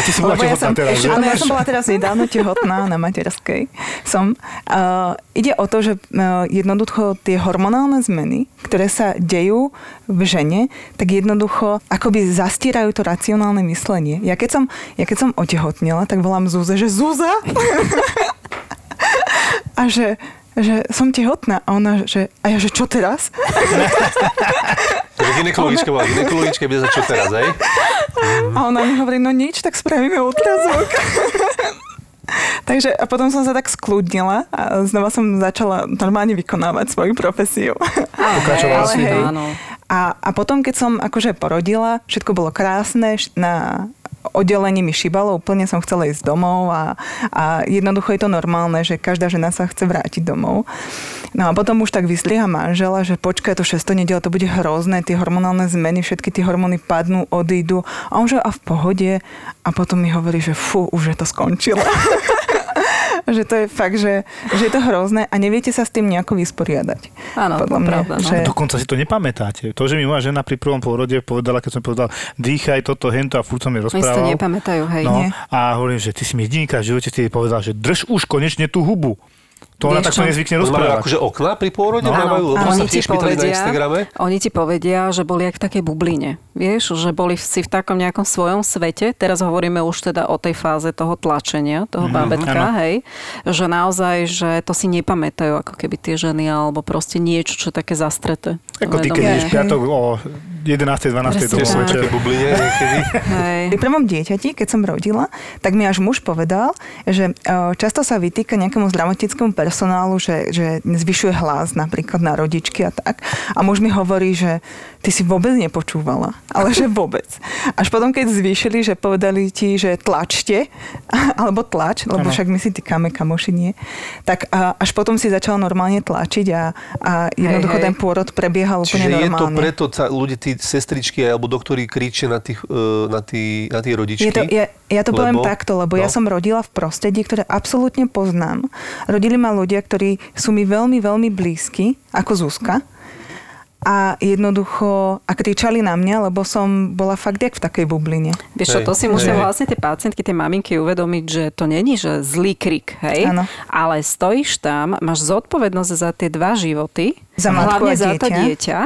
Ty 0.00 0.10
si 0.10 0.20
bola 0.24 0.36
tehotná 0.36 0.54
ja 0.54 0.56
som, 0.56 0.72
teraz, 0.72 0.94
že? 0.96 1.08
Áno, 1.12 1.24
ja 1.24 1.36
som 1.36 1.48
bola 1.52 1.64
teraz 1.66 1.84
nedávno 1.90 2.24
tehotná 2.24 2.88
na 2.88 2.96
materskej. 3.40 3.68
Som. 4.04 4.36
Uh, 4.68 5.16
ide 5.34 5.54
o 5.56 5.66
to, 5.66 5.82
že 5.82 5.92
uh, 5.96 6.46
jednoducho 6.48 7.16
tie 7.24 7.38
hormonálne 7.40 8.02
zmeny, 8.02 8.46
ktoré 8.62 8.88
sa 8.88 9.14
dejú 9.16 9.72
v 10.08 10.20
žene, 10.24 10.60
tak 10.96 11.10
jednoducho 11.10 11.80
akoby 11.88 12.28
zastírajú 12.28 12.92
to 12.92 13.02
racionálne 13.02 13.64
myslenie. 13.64 14.20
Ja 14.22 14.36
keď 14.36 14.50
som, 14.50 14.64
ja 15.00 15.04
keď 15.08 15.16
som 15.18 15.30
otehotnila, 15.36 16.06
tak 16.06 16.20
volám 16.20 16.48
Zúze, 16.48 16.76
že 16.76 16.88
Zúza? 16.88 17.30
A 19.80 19.88
že 19.88 20.20
že 20.60 20.84
som 20.92 21.14
tehotná. 21.14 21.62
A 21.64 21.78
ona, 21.78 22.04
že, 22.04 22.28
a 22.42 22.52
ja, 22.52 22.58
že 22.60 22.68
čo 22.68 22.84
teraz? 22.84 23.30
Ginekologička 25.40 25.88
bola 25.88 26.04
ginekologička, 26.04 26.68
bude 26.68 26.84
za 26.84 26.90
čo 26.90 27.00
teraz, 27.06 27.32
hej? 27.32 27.48
A 28.52 28.68
ona 28.68 28.84
mi 28.84 28.98
hovorí, 28.98 29.16
no 29.22 29.30
nič, 29.30 29.62
tak 29.62 29.78
spravíme 29.78 30.20
ultrazvuk. 30.20 30.90
Takže 32.70 32.94
a 32.94 33.04
potom 33.10 33.34
som 33.34 33.42
sa 33.42 33.50
tak 33.50 33.66
skľudnila 33.66 34.46
a 34.54 34.86
znova 34.86 35.10
som 35.10 35.42
začala 35.42 35.90
normálne 35.90 36.38
vykonávať 36.38 36.94
svoju 36.94 37.18
profesiu. 37.18 37.74
Pokračovala 38.38 38.86
si. 38.86 39.02
A, 39.90 40.14
a 40.14 40.28
potom, 40.30 40.62
keď 40.62 40.74
som 40.78 40.92
akože 41.02 41.34
porodila, 41.34 41.98
všetko 42.06 42.30
bolo 42.30 42.54
krásne, 42.54 43.18
na 43.34 43.90
oddelení 44.30 44.86
mi 44.86 44.94
šibalo, 44.94 45.42
úplne 45.42 45.66
som 45.66 45.82
chcela 45.82 46.06
ísť 46.06 46.22
domov 46.22 46.70
a, 46.70 46.94
a 47.34 47.66
jednoducho 47.66 48.14
je 48.14 48.20
to 48.22 48.30
normálne, 48.30 48.78
že 48.86 49.00
každá 49.00 49.26
žena 49.26 49.50
sa 49.50 49.66
chce 49.66 49.90
vrátiť 49.90 50.22
domov. 50.22 50.68
No 51.34 51.50
a 51.50 51.56
potom 51.56 51.82
už 51.82 51.90
tak 51.90 52.06
vystriha 52.06 52.46
manžela, 52.46 53.02
že 53.02 53.18
počkaj, 53.18 53.58
to 53.58 53.66
6. 53.66 53.82
nedela, 53.98 54.22
to 54.22 54.30
bude 54.30 54.46
hrozné, 54.46 55.02
tie 55.02 55.18
hormonálne 55.18 55.66
zmeny, 55.66 56.06
všetky 56.06 56.30
tie 56.30 56.46
hormóny 56.46 56.78
padnú, 56.78 57.26
odídu. 57.34 57.82
A 58.10 58.22
on 58.22 58.30
že 58.30 58.38
a 58.38 58.50
v 58.54 58.60
pohode. 58.62 59.12
A 59.62 59.68
potom 59.70 60.02
mi 60.02 60.10
hovorí, 60.10 60.38
že 60.38 60.54
fú, 60.54 60.86
už 60.90 61.14
je 61.14 61.16
to 61.18 61.26
skončilo. 61.26 61.82
že 63.26 63.42
to 63.44 63.54
je 63.60 63.66
fakt, 63.66 63.96
že, 63.98 64.24
že 64.54 64.62
je 64.68 64.72
to 64.72 64.80
hrozné 64.80 65.26
a 65.28 65.34
neviete 65.36 65.72
sa 65.74 65.84
s 65.84 65.90
tým 65.92 66.08
nejako 66.08 66.38
vysporiadať. 66.38 67.00
Áno, 67.36 67.60
to 67.64 67.76
mňa, 67.76 67.88
pravda. 67.88 68.14
No. 68.16 68.24
Že... 68.24 68.36
Dokonca 68.46 68.76
si 68.80 68.86
to 68.86 68.96
nepamätáte. 68.96 69.72
To, 69.76 69.82
že 69.84 69.98
mi 69.98 70.04
moja 70.08 70.24
žena 70.30 70.40
pri 70.46 70.56
prvom 70.56 70.80
pôrode 70.80 71.18
povedala, 71.20 71.60
keď 71.60 71.80
som 71.80 71.82
povedal, 71.82 72.08
dýchaj 72.40 72.86
toto, 72.86 73.12
hento 73.12 73.36
a 73.36 73.42
furt 73.42 73.64
som 73.64 73.72
mi 73.72 73.80
rozprával. 73.80 74.04
Oni 74.04 74.14
si 74.14 74.20
to 74.20 74.32
nepamätajú, 74.36 74.84
hej. 74.88 75.04
No, 75.04 75.12
nie. 75.20 75.28
A 75.52 75.76
hovorím, 75.76 76.00
že 76.00 76.16
ty 76.16 76.22
si 76.24 76.38
mi 76.38 76.48
jedinka 76.48 76.80
v 76.80 76.94
živote, 76.94 77.08
ty 77.12 77.28
povedal, 77.28 77.60
že 77.60 77.76
drž 77.76 78.08
už 78.08 78.24
konečne 78.24 78.68
tú 78.68 78.84
hubu. 78.84 79.20
To 79.80 79.88
ona 79.88 80.04
takto 80.04 80.20
nezvykne 80.20 80.60
rozprávať. 80.60 81.00
akože 81.00 81.18
okna 81.18 81.56
pri 81.56 81.70
pôrode 81.72 82.04
no. 82.04 82.12
majú, 82.12 82.52
lebo 82.52 82.68
sa 82.68 82.84
tiež 82.84 83.08
povedia. 83.08 83.56
Oni 84.20 84.36
ti 84.36 84.52
povedia, 84.52 85.08
že 85.08 85.24
boli 85.24 85.48
jak 85.48 85.56
v 85.56 85.62
takej 85.64 85.82
bubline. 85.82 86.36
Vieš, 86.52 87.00
že 87.00 87.16
boli 87.16 87.40
si 87.40 87.64
v 87.64 87.68
takom 87.72 87.96
nejakom 87.96 88.28
svojom 88.28 88.60
svete. 88.60 89.16
Teraz 89.16 89.40
hovoríme 89.40 89.80
už 89.80 90.12
teda 90.12 90.28
o 90.28 90.36
tej 90.36 90.52
fáze 90.52 90.92
toho 90.92 91.16
tlačenia, 91.16 91.88
toho 91.88 92.12
mm-hmm, 92.12 92.28
bábetka, 92.28 92.60
ano. 92.60 92.78
hej. 92.84 92.94
Že 93.48 93.64
naozaj, 93.72 94.16
že 94.28 94.50
to 94.60 94.76
si 94.76 94.84
nepamätajú 94.92 95.64
ako 95.64 95.72
keby 95.80 95.96
tie 95.96 96.20
ženy, 96.20 96.52
alebo 96.52 96.84
proste 96.84 97.16
niečo, 97.16 97.56
čo 97.56 97.72
je 97.72 97.74
také 97.80 97.96
zastreté. 97.96 98.60
Ako 98.84 99.00
ty, 99.00 99.08
keď 99.08 99.22
ideš 99.24 99.46
piatok 99.48 99.80
o 99.88 100.20
11. 100.64 101.08
12. 101.08 101.48
domov 101.48 101.72
večer. 101.88 102.04
bubline 102.12 102.52
niekedy. 102.52 102.98
Pri 103.72 103.78
prvom 103.80 104.04
dieťati, 104.04 104.52
keď 104.52 104.66
som 104.68 104.84
rodila, 104.84 105.32
tak 105.64 105.72
mi 105.72 105.88
až 105.88 106.04
muž 106.04 106.20
povedal, 106.20 106.76
že 107.08 107.32
často 107.80 108.04
sa 108.04 108.20
vytýka 108.20 108.60
nejakému 108.60 108.92
zdravotníckému 108.92 109.56
personálu, 109.56 109.69
že, 110.20 110.50
že 110.50 110.66
zvyšuje 110.84 111.34
hlas 111.38 111.78
napríklad 111.78 112.20
na 112.20 112.34
rodičky 112.36 112.84
a 112.84 112.92
tak. 112.92 113.22
A 113.54 113.62
muž 113.62 113.80
mi 113.80 113.88
hovorí, 113.88 114.34
že 114.34 114.60
ty 115.00 115.08
si 115.08 115.24
vôbec 115.24 115.56
nepočúvala, 115.56 116.36
ale 116.52 116.76
že 116.76 116.84
vôbec. 116.84 117.26
Až 117.72 117.88
potom, 117.88 118.12
keď 118.12 118.28
zvýšili, 118.28 118.84
že 118.84 118.94
povedali 118.96 119.48
ti, 119.48 119.80
že 119.80 119.96
tlačte, 119.96 120.68
alebo 121.40 121.64
tlač, 121.64 122.04
lebo 122.04 122.28
ano. 122.28 122.32
však 122.32 122.46
my 122.48 122.58
si 122.60 122.70
týkame 122.70 123.08
kamoši 123.08 123.52
nie, 123.52 123.72
tak 124.28 124.46
až 124.52 124.90
potom 124.92 125.16
si 125.16 125.32
začala 125.32 125.56
normálne 125.56 126.04
tlačiť 126.04 126.46
a, 126.52 126.62
a 127.00 127.12
jednoducho 127.32 127.76
hej, 127.76 127.82
hej. 127.82 127.86
ten 127.88 127.94
pôrod 127.96 128.28
prebiehal 128.36 128.84
Čiže 128.84 129.08
úplne 129.08 129.16
normálne. 129.30 129.56
je 129.56 129.72
to 129.72 129.86
preto, 129.88 130.04
ľudia, 130.12 130.36
tí 130.36 130.50
sestričky 130.60 131.24
alebo 131.24 131.48
doktori 131.48 131.88
kričia 131.88 132.28
na 132.28 132.40
tých, 132.44 132.60
e, 132.68 133.08
na 133.08 133.20
tí, 133.24 133.72
na 133.72 133.80
tí 133.80 133.90
rodičky? 133.96 134.28
Je 134.28 134.32
to, 134.36 134.44
ja, 134.52 134.64
ja 134.92 135.02
to 135.06 135.16
lebo, 135.16 135.18
poviem 135.24 135.38
takto, 135.40 135.80
lebo 135.80 135.96
no. 135.96 136.00
ja 136.04 136.08
som 136.12 136.28
rodila 136.28 136.60
v 136.60 136.70
prostredí, 136.76 137.24
ktoré 137.24 137.48
absolútne 137.48 138.04
poznám. 138.04 138.68
Rodili 139.08 139.40
ma 139.40 139.54
ľudia, 139.62 139.80
ktorí 139.84 140.16
sú 140.32 140.50
mi 140.50 140.64
veľmi, 140.64 140.98
veľmi 141.00 141.28
blízki, 141.28 141.96
ako 142.16 142.46
Zuzka 142.46 142.80
a 143.80 144.20
jednoducho 144.20 145.24
a 145.24 145.32
kričali 145.32 145.80
na 145.80 145.96
mňa, 145.96 146.28
lebo 146.28 146.44
som 146.44 146.92
bola 146.92 147.16
fakt 147.16 147.40
jak 147.40 147.56
v 147.56 147.64
takej 147.64 147.86
bubline. 147.88 148.32
Vieš 148.52 148.76
čo, 148.76 148.80
to 148.84 148.92
si 148.92 149.08
musia 149.08 149.32
vlastne 149.32 149.64
tie 149.64 149.78
pacientky, 149.78 150.20
tie 150.20 150.36
maminky 150.36 150.76
uvedomiť, 150.76 151.24
že 151.24 151.44
to 151.56 151.64
není, 151.64 151.96
že 151.96 152.20
zlý 152.20 152.52
krik, 152.52 153.00
hej? 153.00 153.32
Ano. 153.32 153.48
Ale 153.72 154.04
stojíš 154.04 154.60
tam, 154.60 155.00
máš 155.00 155.24
zodpovednosť 155.24 155.90
za 155.96 156.10
tie 156.12 156.28
dva 156.28 156.52
životy, 156.52 157.16
za 157.40 157.56
hlavne 157.56 157.92
a 157.92 157.96
dieťa. 157.96 158.04
za 158.04 158.10
to 158.20 158.28
dieťa. 158.28 158.78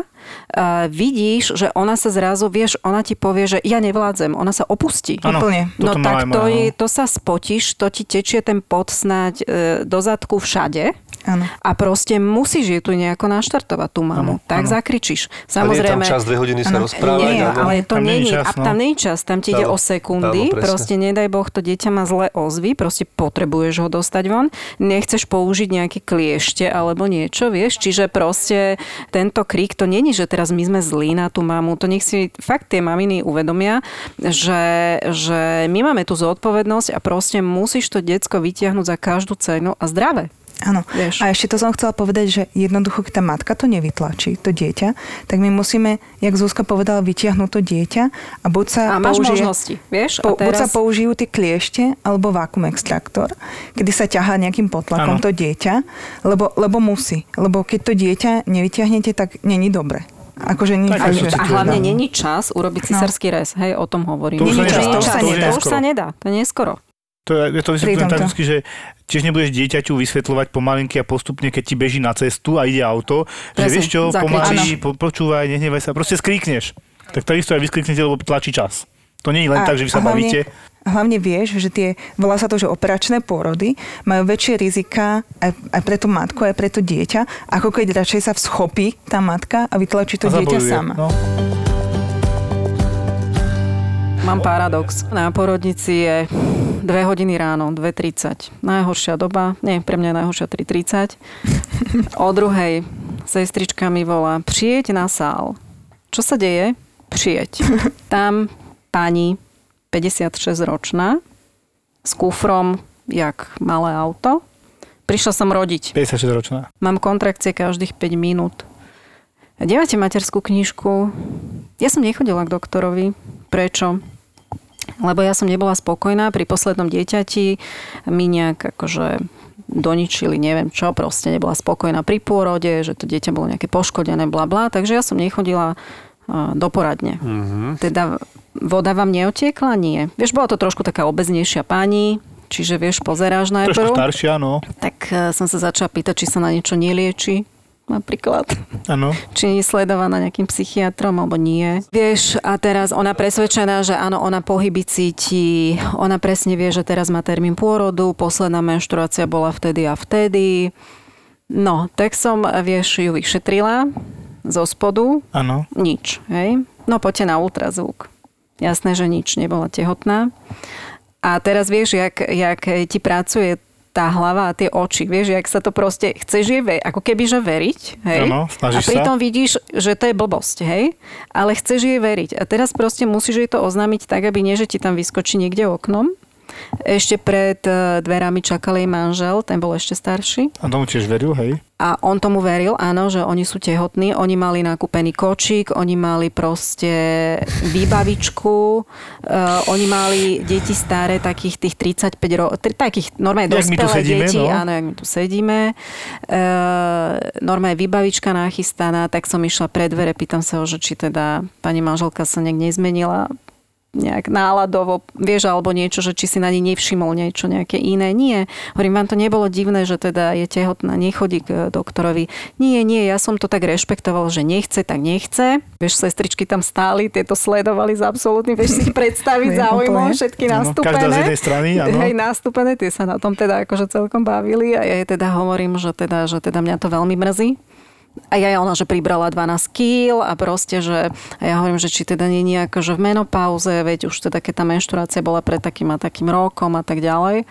Uh, 0.56 0.88
vidíš, 0.88 1.52
že 1.52 1.68
ona 1.76 2.00
sa 2.00 2.08
zrazu, 2.08 2.48
vieš, 2.48 2.80
ona 2.80 3.04
ti 3.04 3.12
povie, 3.12 3.44
že 3.44 3.58
ja 3.60 3.76
nevládzem, 3.76 4.32
ona 4.32 4.56
sa 4.56 4.64
opustí. 4.64 5.20
Ano, 5.20 5.44
Úplne. 5.44 5.76
No 5.76 5.92
tak 6.00 6.32
to, 6.32 6.48
je, 6.48 6.72
to 6.72 6.86
sa 6.88 7.04
spotíš, 7.04 7.76
to 7.76 7.92
ti 7.92 8.08
tečie 8.08 8.40
ten 8.40 8.64
pot 8.64 8.88
snáď 8.88 9.44
uh, 9.44 9.46
do 9.84 9.98
zadku 10.00 10.40
všade. 10.40 10.96
Ano. 11.24 11.48
A 11.64 11.70
proste 11.72 12.20
musíš 12.20 12.68
ju 12.68 12.80
tu 12.84 12.92
nejako 12.92 13.32
naštartovať, 13.32 13.88
tú 13.96 14.04
mamu. 14.04 14.36
Ano, 14.36 14.44
tak 14.44 14.68
ano. 14.68 14.72
zakričíš. 14.76 15.32
Samozrejme. 15.48 16.04
Ale 16.04 16.04
je 16.04 16.04
tam 16.04 16.12
čas 16.20 16.22
dve 16.28 16.36
hodiny 16.36 16.60
sa 16.60 16.76
rozprávať? 16.76 17.24
Nie, 17.24 17.48
ale 17.48 17.72
to 17.80 17.96
tam 17.96 18.04
nie, 18.04 18.28
čas, 18.28 18.46
no. 18.52 18.64
tam 18.64 18.76
nie 18.76 18.90
je 18.92 18.96
čas, 19.00 19.18
tam 19.24 19.38
ti 19.40 19.56
ide 19.56 19.64
o 19.64 19.76
sekundy. 19.80 20.52
Áno, 20.52 20.60
proste 20.60 20.94
nedaj 21.00 21.28
Boh, 21.32 21.48
to 21.48 21.64
dieťa 21.64 21.88
má 21.88 22.04
zlé 22.04 22.28
ozvy, 22.36 22.76
proste 22.76 23.08
potrebuješ 23.08 23.74
ho 23.80 23.88
dostať 23.88 24.24
von. 24.28 24.52
Nechceš 24.76 25.24
použiť 25.24 25.68
nejaké 25.72 25.98
kliešte 26.04 26.68
alebo 26.68 27.08
niečo, 27.08 27.48
vieš. 27.48 27.80
Čiže 27.80 28.12
proste 28.12 28.76
tento 29.08 29.48
krík, 29.48 29.72
to 29.72 29.88
není, 29.88 30.12
že 30.12 30.28
teraz 30.28 30.52
my 30.52 30.60
sme 30.60 30.80
zlí 30.84 31.16
na 31.16 31.32
tú 31.32 31.40
mamu. 31.40 31.80
To 31.80 31.88
nech 31.88 32.04
si 32.04 32.28
fakt 32.36 32.68
tie 32.68 32.84
maminy 32.84 33.24
uvedomia, 33.24 33.80
že, 34.20 35.00
že 35.08 35.72
my 35.72 35.80
máme 35.88 36.04
tú 36.04 36.20
zodpovednosť 36.20 36.92
a 36.92 36.98
proste 37.00 37.40
musíš 37.40 37.88
to 37.88 38.04
decko 38.04 38.44
vytiahnuť 38.44 38.84
za 38.84 38.96
každú 39.00 39.34
cenu 39.40 39.72
a 39.80 39.84
zdravé. 39.88 40.28
Áno. 40.62 40.86
Vieš. 40.94 41.18
A 41.18 41.34
ešte 41.34 41.50
to 41.50 41.56
som 41.58 41.74
chcela 41.74 41.90
povedať, 41.90 42.26
že 42.30 42.42
jednoducho, 42.54 43.02
keď 43.02 43.18
tá 43.18 43.22
matka 43.24 43.52
to 43.58 43.66
nevytlačí, 43.66 44.38
to 44.38 44.54
dieťa, 44.54 44.94
tak 45.26 45.38
my 45.42 45.50
musíme, 45.50 45.98
jak 46.22 46.34
Zuzka 46.38 46.62
povedala, 46.62 47.02
vytiahnuť 47.02 47.50
to 47.50 47.60
dieťa 47.60 48.02
a 48.42 48.46
buď 48.46 48.66
sa 48.70 48.82
a 48.94 49.02
máš 49.02 49.18
použije, 49.18 49.42
možnosti, 49.42 49.74
vieš? 49.90 50.12
Po, 50.22 50.38
teraz... 50.38 50.46
Buď 50.46 50.54
sa 50.62 50.68
použijú 50.70 51.10
tie 51.18 51.28
kliešte, 51.28 51.82
alebo 52.06 52.30
vákum 52.30 52.70
extraktor, 52.70 53.34
kedy 53.74 53.90
sa 53.90 54.06
ťahá 54.06 54.38
nejakým 54.38 54.70
potlakom 54.70 55.18
ano. 55.18 55.22
to 55.22 55.34
dieťa, 55.34 55.74
lebo, 56.22 56.54
lebo 56.54 56.78
musí. 56.78 57.26
Lebo 57.34 57.66
keď 57.66 57.80
to 57.82 57.92
dieťa 57.98 58.32
nevyťahnete, 58.46 59.10
tak 59.12 59.42
není 59.42 59.68
dobre. 59.74 60.06
Akože 60.34 60.74
nič, 60.74 60.98
a, 60.98 61.14
a 61.14 61.44
hlavne 61.46 61.78
není 61.78 62.10
čas 62.10 62.50
urobiť 62.50 62.90
cisársky 62.90 63.30
no. 63.30 63.38
rez, 63.38 63.54
hej, 63.54 63.78
o 63.78 63.86
tom 63.86 64.02
hovorím. 64.02 64.42
To 64.42 64.50
už, 64.50 64.66
sa, 64.66 64.66
nedá. 64.66 64.82
To 64.82 64.98
už 64.98 65.06
sa 65.06 65.20
nedá. 65.22 65.46
To 65.46 65.54
už 65.54 65.64
sa 65.64 65.78
nedá, 65.78 66.06
to 66.18 66.26
neskoro. 66.26 66.74
To 67.24 67.32
je, 67.32 67.56
ja 67.56 67.62
to 67.64 67.72
vysvetľujem 67.72 68.12
tak 68.12 68.28
vždy, 68.28 68.42
že 68.44 68.56
tiež 69.08 69.24
nebudeš 69.24 69.48
dieťaťu 69.56 69.96
vysvetľovať 69.96 70.52
pomalinky 70.52 71.00
a 71.00 71.08
postupne, 71.08 71.48
keď 71.48 71.62
ti 71.64 71.72
beží 71.72 71.96
na 71.96 72.12
cestu 72.12 72.60
a 72.60 72.68
ide 72.68 72.84
auto, 72.84 73.24
že 73.56 73.64
vieš 73.72 73.88
čo, 73.96 74.12
pomaly, 74.12 74.76
po, 74.76 74.92
počúvaj, 74.92 75.48
nehnevaj 75.48 75.80
sa, 75.80 75.96
proste 75.96 76.20
skríkneš. 76.20 76.76
Tak 77.16 77.24
takisto 77.24 77.56
aj 77.56 77.64
vyskríknete, 77.64 78.04
lebo 78.04 78.20
tlačí 78.20 78.52
čas. 78.52 78.84
To 79.24 79.32
nie 79.32 79.48
je 79.48 79.56
len 79.56 79.56
a, 79.56 79.64
tak, 79.64 79.80
že 79.80 79.88
vy 79.88 79.90
sa 79.96 80.04
hlavne, 80.04 80.20
bavíte. 80.20 80.40
Hlavne 80.84 81.16
vieš, 81.16 81.56
že 81.64 81.72
tie, 81.72 81.88
volá 82.20 82.36
sa 82.36 82.44
to, 82.44 82.60
že 82.60 82.68
operačné 82.68 83.24
pôrody 83.24 83.72
majú 84.04 84.28
väčšie 84.28 84.60
rizika 84.60 85.24
aj, 85.40 85.56
aj 85.72 85.80
pre 85.80 85.96
tú 85.96 86.12
matku, 86.12 86.44
aj 86.44 86.52
pre 86.52 86.68
to 86.68 86.84
dieťa, 86.84 87.48
ako 87.48 87.72
keď 87.72 88.04
radšej 88.04 88.20
sa 88.20 88.36
vschopí 88.36 89.00
tá 89.08 89.24
matka 89.24 89.64
a 89.64 89.74
vytlačí 89.80 90.20
to 90.20 90.28
a 90.28 90.44
dieťa 90.44 90.60
sama. 90.60 90.92
No. 90.92 91.08
Mám 94.28 94.44
paradox. 94.44 95.08
Na 95.08 95.32
porodnici 95.32 96.04
je 96.04 96.28
2 96.84 97.08
hodiny 97.08 97.40
ráno, 97.40 97.72
2.30. 97.72 98.60
Najhoršia 98.60 99.16
doba, 99.16 99.56
nie, 99.64 99.80
pre 99.80 99.96
mňa 99.96 100.12
je 100.12 100.18
najhoršia 100.20 100.46
3.30. 100.52 101.16
O 102.20 102.28
druhej 102.36 102.84
sestrička 103.24 103.88
mi 103.88 104.04
volá, 104.04 104.44
prieť 104.44 104.92
na 104.92 105.08
sál. 105.08 105.56
Čo 106.12 106.20
sa 106.20 106.36
deje? 106.36 106.76
Prieť. 107.08 107.64
Tam 108.12 108.52
pani 108.92 109.40
56-ročná 109.88 111.24
s 112.04 112.12
kufrom, 112.12 112.78
jak 113.08 113.48
malé 113.64 113.96
auto. 113.96 114.44
Prišla 115.08 115.32
som 115.32 115.48
rodiť. 115.52 115.96
56-ročná. 115.96 116.68
Mám 116.84 117.00
kontrakcie 117.00 117.56
každých 117.56 117.96
5 117.96 118.12
minút. 118.16 118.68
Dívate 119.56 119.96
materskú 119.96 120.44
knižku? 120.44 121.12
Ja 121.80 121.88
som 121.88 122.04
nechodila 122.04 122.44
k 122.44 122.52
doktorovi. 122.52 123.06
Prečo? 123.48 124.04
Lebo 125.00 125.20
ja 125.24 125.32
som 125.32 125.48
nebola 125.48 125.74
spokojná 125.74 126.30
pri 126.30 126.44
poslednom 126.44 126.88
dieťati, 126.88 127.58
mi 128.08 128.26
nejak 128.28 128.76
akože 128.76 129.24
doničili, 129.64 130.36
neviem 130.36 130.68
čo, 130.68 130.92
proste 130.92 131.32
nebola 131.32 131.56
spokojná 131.56 132.04
pri 132.04 132.20
pôrode, 132.20 132.84
že 132.84 132.92
to 132.92 133.08
dieťa 133.08 133.32
bolo 133.32 133.50
nejaké 133.50 133.66
poškodené, 133.66 134.28
bla 134.28 134.44
bla, 134.44 134.68
takže 134.68 134.92
ja 134.94 135.02
som 135.02 135.16
nechodila 135.16 135.74
do 136.30 136.68
poradne. 136.72 137.20
Mm-hmm. 137.20 137.84
Teda 137.84 138.16
voda 138.56 138.96
vám 138.96 139.12
neotiekla? 139.12 139.76
Nie. 139.76 140.08
Vieš, 140.16 140.32
bola 140.32 140.48
to 140.48 140.56
trošku 140.56 140.80
taká 140.80 141.04
obeznejšia 141.04 141.68
pani, 141.68 142.16
čiže 142.48 142.80
vieš, 142.80 143.04
pozeráš 143.04 143.52
najprv. 143.52 143.76
Trošku 143.76 143.96
staršia, 143.96 144.40
no. 144.40 144.64
Tak 144.80 144.96
e, 145.12 145.36
som 145.36 145.44
sa 145.44 145.60
začala 145.60 145.92
pýtať, 145.92 146.24
či 146.24 146.26
sa 146.32 146.40
na 146.40 146.48
niečo 146.48 146.80
nelieči 146.80 147.44
napríklad. 147.88 148.48
Áno. 148.88 149.12
Či 149.36 149.60
je 149.60 149.64
sledovaná 149.64 150.20
nejakým 150.20 150.48
psychiatrom, 150.48 151.20
alebo 151.20 151.36
nie. 151.36 151.84
Vieš, 151.92 152.40
a 152.40 152.56
teraz 152.56 152.90
ona 152.90 153.12
presvedčená, 153.12 153.84
že 153.84 153.94
áno, 153.96 154.20
ona 154.20 154.40
pohyby 154.40 154.84
cíti, 154.84 155.76
ona 155.96 156.16
presne 156.16 156.56
vie, 156.56 156.72
že 156.72 156.86
teraz 156.86 157.12
má 157.12 157.20
termín 157.20 157.56
pôrodu, 157.56 158.16
posledná 158.16 158.64
menštruácia 158.64 159.28
bola 159.28 159.52
vtedy 159.52 159.84
a 159.84 159.94
vtedy. 159.94 160.72
No, 161.48 161.92
tak 161.92 162.16
som, 162.16 162.44
vieš, 162.44 163.04
ju 163.04 163.12
vyšetrila 163.12 163.92
zo 164.44 164.64
spodu. 164.64 165.20
Áno. 165.32 165.68
Nič, 165.76 166.24
hej. 166.32 166.64
No, 166.84 167.00
poďte 167.00 167.28
na 167.28 167.40
ultrazvuk. 167.40 168.12
Jasné, 168.60 168.96
že 168.96 169.08
nič, 169.08 169.36
nebola 169.36 169.68
tehotná. 169.68 170.32
A 171.24 171.40
teraz 171.40 171.72
vieš, 171.72 171.96
jak, 171.96 172.20
jak 172.20 172.60
ti 172.84 173.00
pracuje 173.00 173.56
tá 173.94 174.10
hlava 174.10 174.50
a 174.50 174.56
tie 174.58 174.66
oči, 174.66 175.06
vieš, 175.06 175.30
jak 175.30 175.46
sa 175.46 175.62
to 175.62 175.70
proste, 175.70 176.18
chceš 176.18 176.44
jej 176.50 176.62
ako 176.82 176.98
keby, 176.98 177.30
že 177.30 177.38
veriť, 177.38 177.80
hej? 178.02 178.26
Ano, 178.26 178.50
a 178.50 178.80
pritom 178.82 179.16
sa. 179.16 179.22
vidíš, 179.22 179.62
že 179.70 179.94
to 179.94 180.10
je 180.10 180.14
blbosť, 180.18 180.66
hej? 180.66 180.84
Ale 181.30 181.54
chceš 181.54 181.86
jej 181.86 182.02
veriť. 182.02 182.34
A 182.34 182.42
teraz 182.42 182.74
proste 182.74 183.06
musíš 183.06 183.46
jej 183.46 183.48
to 183.48 183.62
oznámiť 183.62 184.10
tak, 184.10 184.26
aby 184.26 184.42
nie, 184.42 184.58
že 184.58 184.66
ti 184.66 184.82
tam 184.82 184.98
vyskočí 184.98 185.38
niekde 185.38 185.70
oknom, 185.70 186.10
ešte 186.84 187.16
pred 187.16 187.60
e, 187.64 188.00
dverami 188.04 188.44
čakal 188.44 188.76
jej 188.76 188.88
manžel, 188.88 189.40
ten 189.46 189.62
bol 189.62 189.72
ešte 189.72 189.96
starší. 189.96 190.52
A 190.60 190.68
tomu 190.68 190.84
tiež 190.84 191.06
veril, 191.06 191.32
hej? 191.34 191.58
A 191.74 191.98
on 192.06 192.22
tomu 192.22 192.38
veril, 192.38 192.78
áno, 192.78 193.10
že 193.10 193.18
oni 193.18 193.42
sú 193.42 193.58
tehotní. 193.58 194.14
Oni 194.14 194.38
mali 194.38 194.62
nakúpený 194.62 195.10
kočík, 195.10 195.74
oni 195.74 195.98
mali 195.98 196.30
proste 196.30 197.34
výbavičku, 197.74 198.58
uh, 198.78 199.60
oni 199.66 199.86
mali 199.90 200.22
deti 200.46 200.70
staré, 200.70 201.18
takých 201.18 201.58
tých 201.58 201.74
35 202.14 202.38
rokov, 202.38 202.62
takých 202.78 203.18
normálne 203.18 203.50
dospelé 203.50 204.06
deti, 204.06 204.38
no? 204.38 204.54
áno, 204.54 204.70
jak 204.70 204.84
my 204.86 204.94
tu 204.94 205.04
sedíme. 205.04 205.58
Uh, 206.30 207.18
normálne 207.42 207.74
výbavička 207.74 208.30
nachystaná, 208.30 209.10
tak 209.10 209.26
som 209.26 209.42
išla 209.42 209.66
pred 209.66 209.90
dvere, 209.90 210.14
pýtam 210.14 210.46
sa 210.46 210.62
ho, 210.62 210.64
že 210.70 210.78
či 210.78 210.94
teda 210.94 211.42
pani 211.58 211.82
manželka 211.82 212.22
sa 212.22 212.38
nejak 212.38 212.70
nezmenila 212.70 213.26
nejak 213.94 214.28
náladovo, 214.28 215.06
vieš, 215.14 215.48
alebo 215.48 215.70
niečo, 215.70 216.02
že 216.02 216.12
či 216.12 216.26
si 216.26 216.38
na 216.42 216.50
nej 216.50 216.60
nevšimol 216.60 217.14
niečo 217.14 217.46
nejaké 217.46 217.78
iné. 217.78 218.10
Nie. 218.12 218.50
Hovorím, 218.74 218.98
vám 218.98 219.08
to 219.08 219.16
nebolo 219.16 219.46
divné, 219.48 219.86
že 219.86 219.96
teda 219.96 220.34
je 220.34 220.46
tehotná, 220.50 220.98
nechodí 220.98 221.40
k 221.40 221.70
doktorovi. 221.70 222.28
Nie, 222.58 222.82
nie, 222.82 223.06
ja 223.06 223.16
som 223.22 223.38
to 223.38 223.46
tak 223.46 223.64
rešpektoval, 223.64 224.28
že 224.28 224.42
nechce, 224.42 224.82
tak 224.82 224.98
nechce. 225.00 225.62
Vieš, 225.78 226.04
sestričky 226.04 226.44
tam 226.44 226.60
stáli, 226.60 227.08
tieto 227.08 227.38
sledovali 227.38 227.94
za 227.94 228.10
absolútnym, 228.10 228.58
vieš 228.58 228.82
si 228.82 228.90
predstaviť 228.90 229.50
záujmom, 229.62 230.12
všetky 230.12 230.44
nastúpené. 230.50 230.98
Každá 230.98 231.08
z 231.08 231.18
jednej 231.24 231.40
strany, 231.40 231.68
áno. 231.78 231.96
Hej, 232.04 232.12
nastúpené, 232.12 232.74
tie 232.74 232.90
sa 232.90 233.06
na 233.06 233.16
tom 233.22 233.38
teda 233.38 233.64
akože 233.64 233.86
celkom 233.88 234.26
bavili 234.26 234.74
a 234.74 234.82
ja 234.82 235.06
teda 235.06 235.30
hovorím, 235.32 235.78
že 235.78 235.94
teda, 235.94 236.26
že 236.26 236.42
teda 236.42 236.60
mňa 236.60 236.76
to 236.82 236.90
veľmi 236.90 237.14
mrzí 237.14 237.73
A 238.30 238.38
ja 238.38 238.62
ona, 238.62 238.78
že 238.78 238.86
pribrala 238.86 239.30
12 239.30 239.74
kg 239.74 240.22
a 240.22 240.38
proste, 240.38 240.78
že 240.78 241.10
a 241.38 241.42
ja 241.42 241.58
hovorím, 241.58 241.82
že 241.82 241.90
či 241.90 242.06
teda 242.06 242.30
nie 242.30 242.46
je 242.46 242.82
že 242.82 242.94
v 242.94 243.10
menopauze, 243.10 243.82
veď 243.82 244.10
už 244.10 244.30
teda 244.30 244.38
keď 244.38 244.62
tá 244.62 244.64
menštruácia 244.66 245.20
bola 245.22 245.42
pred 245.42 245.58
takým 245.58 245.90
a 245.90 245.98
takým 245.98 246.30
rokom 246.30 246.78
a 246.78 246.86
tak 246.86 247.02
ďalej. 247.02 247.46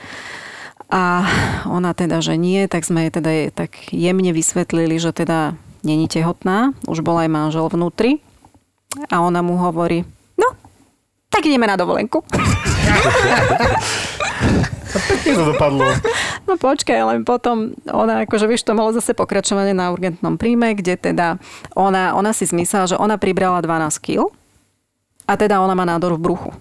A 0.94 1.26
ona 1.68 1.92
teda, 1.98 2.22
že 2.22 2.38
nie, 2.38 2.70
tak 2.70 2.86
sme 2.86 3.08
jej 3.08 3.12
teda 3.12 3.32
tak 3.52 3.76
jemne 3.92 4.32
vysvetlili, 4.32 5.02
že 5.02 5.12
teda 5.12 5.58
není 5.84 6.08
tehotná, 6.08 6.72
už 6.88 7.04
bol 7.04 7.20
aj 7.20 7.30
manžel 7.32 7.68
vnútri. 7.68 8.24
A 9.10 9.26
ona 9.26 9.42
mu 9.42 9.58
hovorí, 9.58 10.06
no, 10.38 10.48
tak 11.34 11.50
ideme 11.50 11.66
na 11.66 11.76
dovolenku. 11.76 12.22
Pekne 14.94 15.32
to 15.34 15.44
dopadlo. 15.58 15.84
No 16.46 16.54
počkaj, 16.60 16.98
ale 16.98 17.14
potom 17.26 17.74
ona, 17.90 18.28
akože 18.28 18.46
vieš, 18.46 18.68
to 18.68 18.78
malo 18.78 18.94
zase 18.94 19.18
pokračovanie 19.18 19.74
na 19.74 19.90
urgentnom 19.90 20.38
príjme, 20.38 20.78
kde 20.78 21.00
teda 21.00 21.42
ona, 21.74 22.14
ona 22.14 22.30
si 22.36 22.46
zmyslela, 22.46 22.86
že 22.86 23.00
ona 23.00 23.18
pribrala 23.18 23.64
12 23.64 23.98
kg 23.98 24.30
a 25.26 25.34
teda 25.34 25.64
ona 25.64 25.74
má 25.74 25.88
nádor 25.88 26.20
v 26.20 26.22
bruchu. 26.22 26.52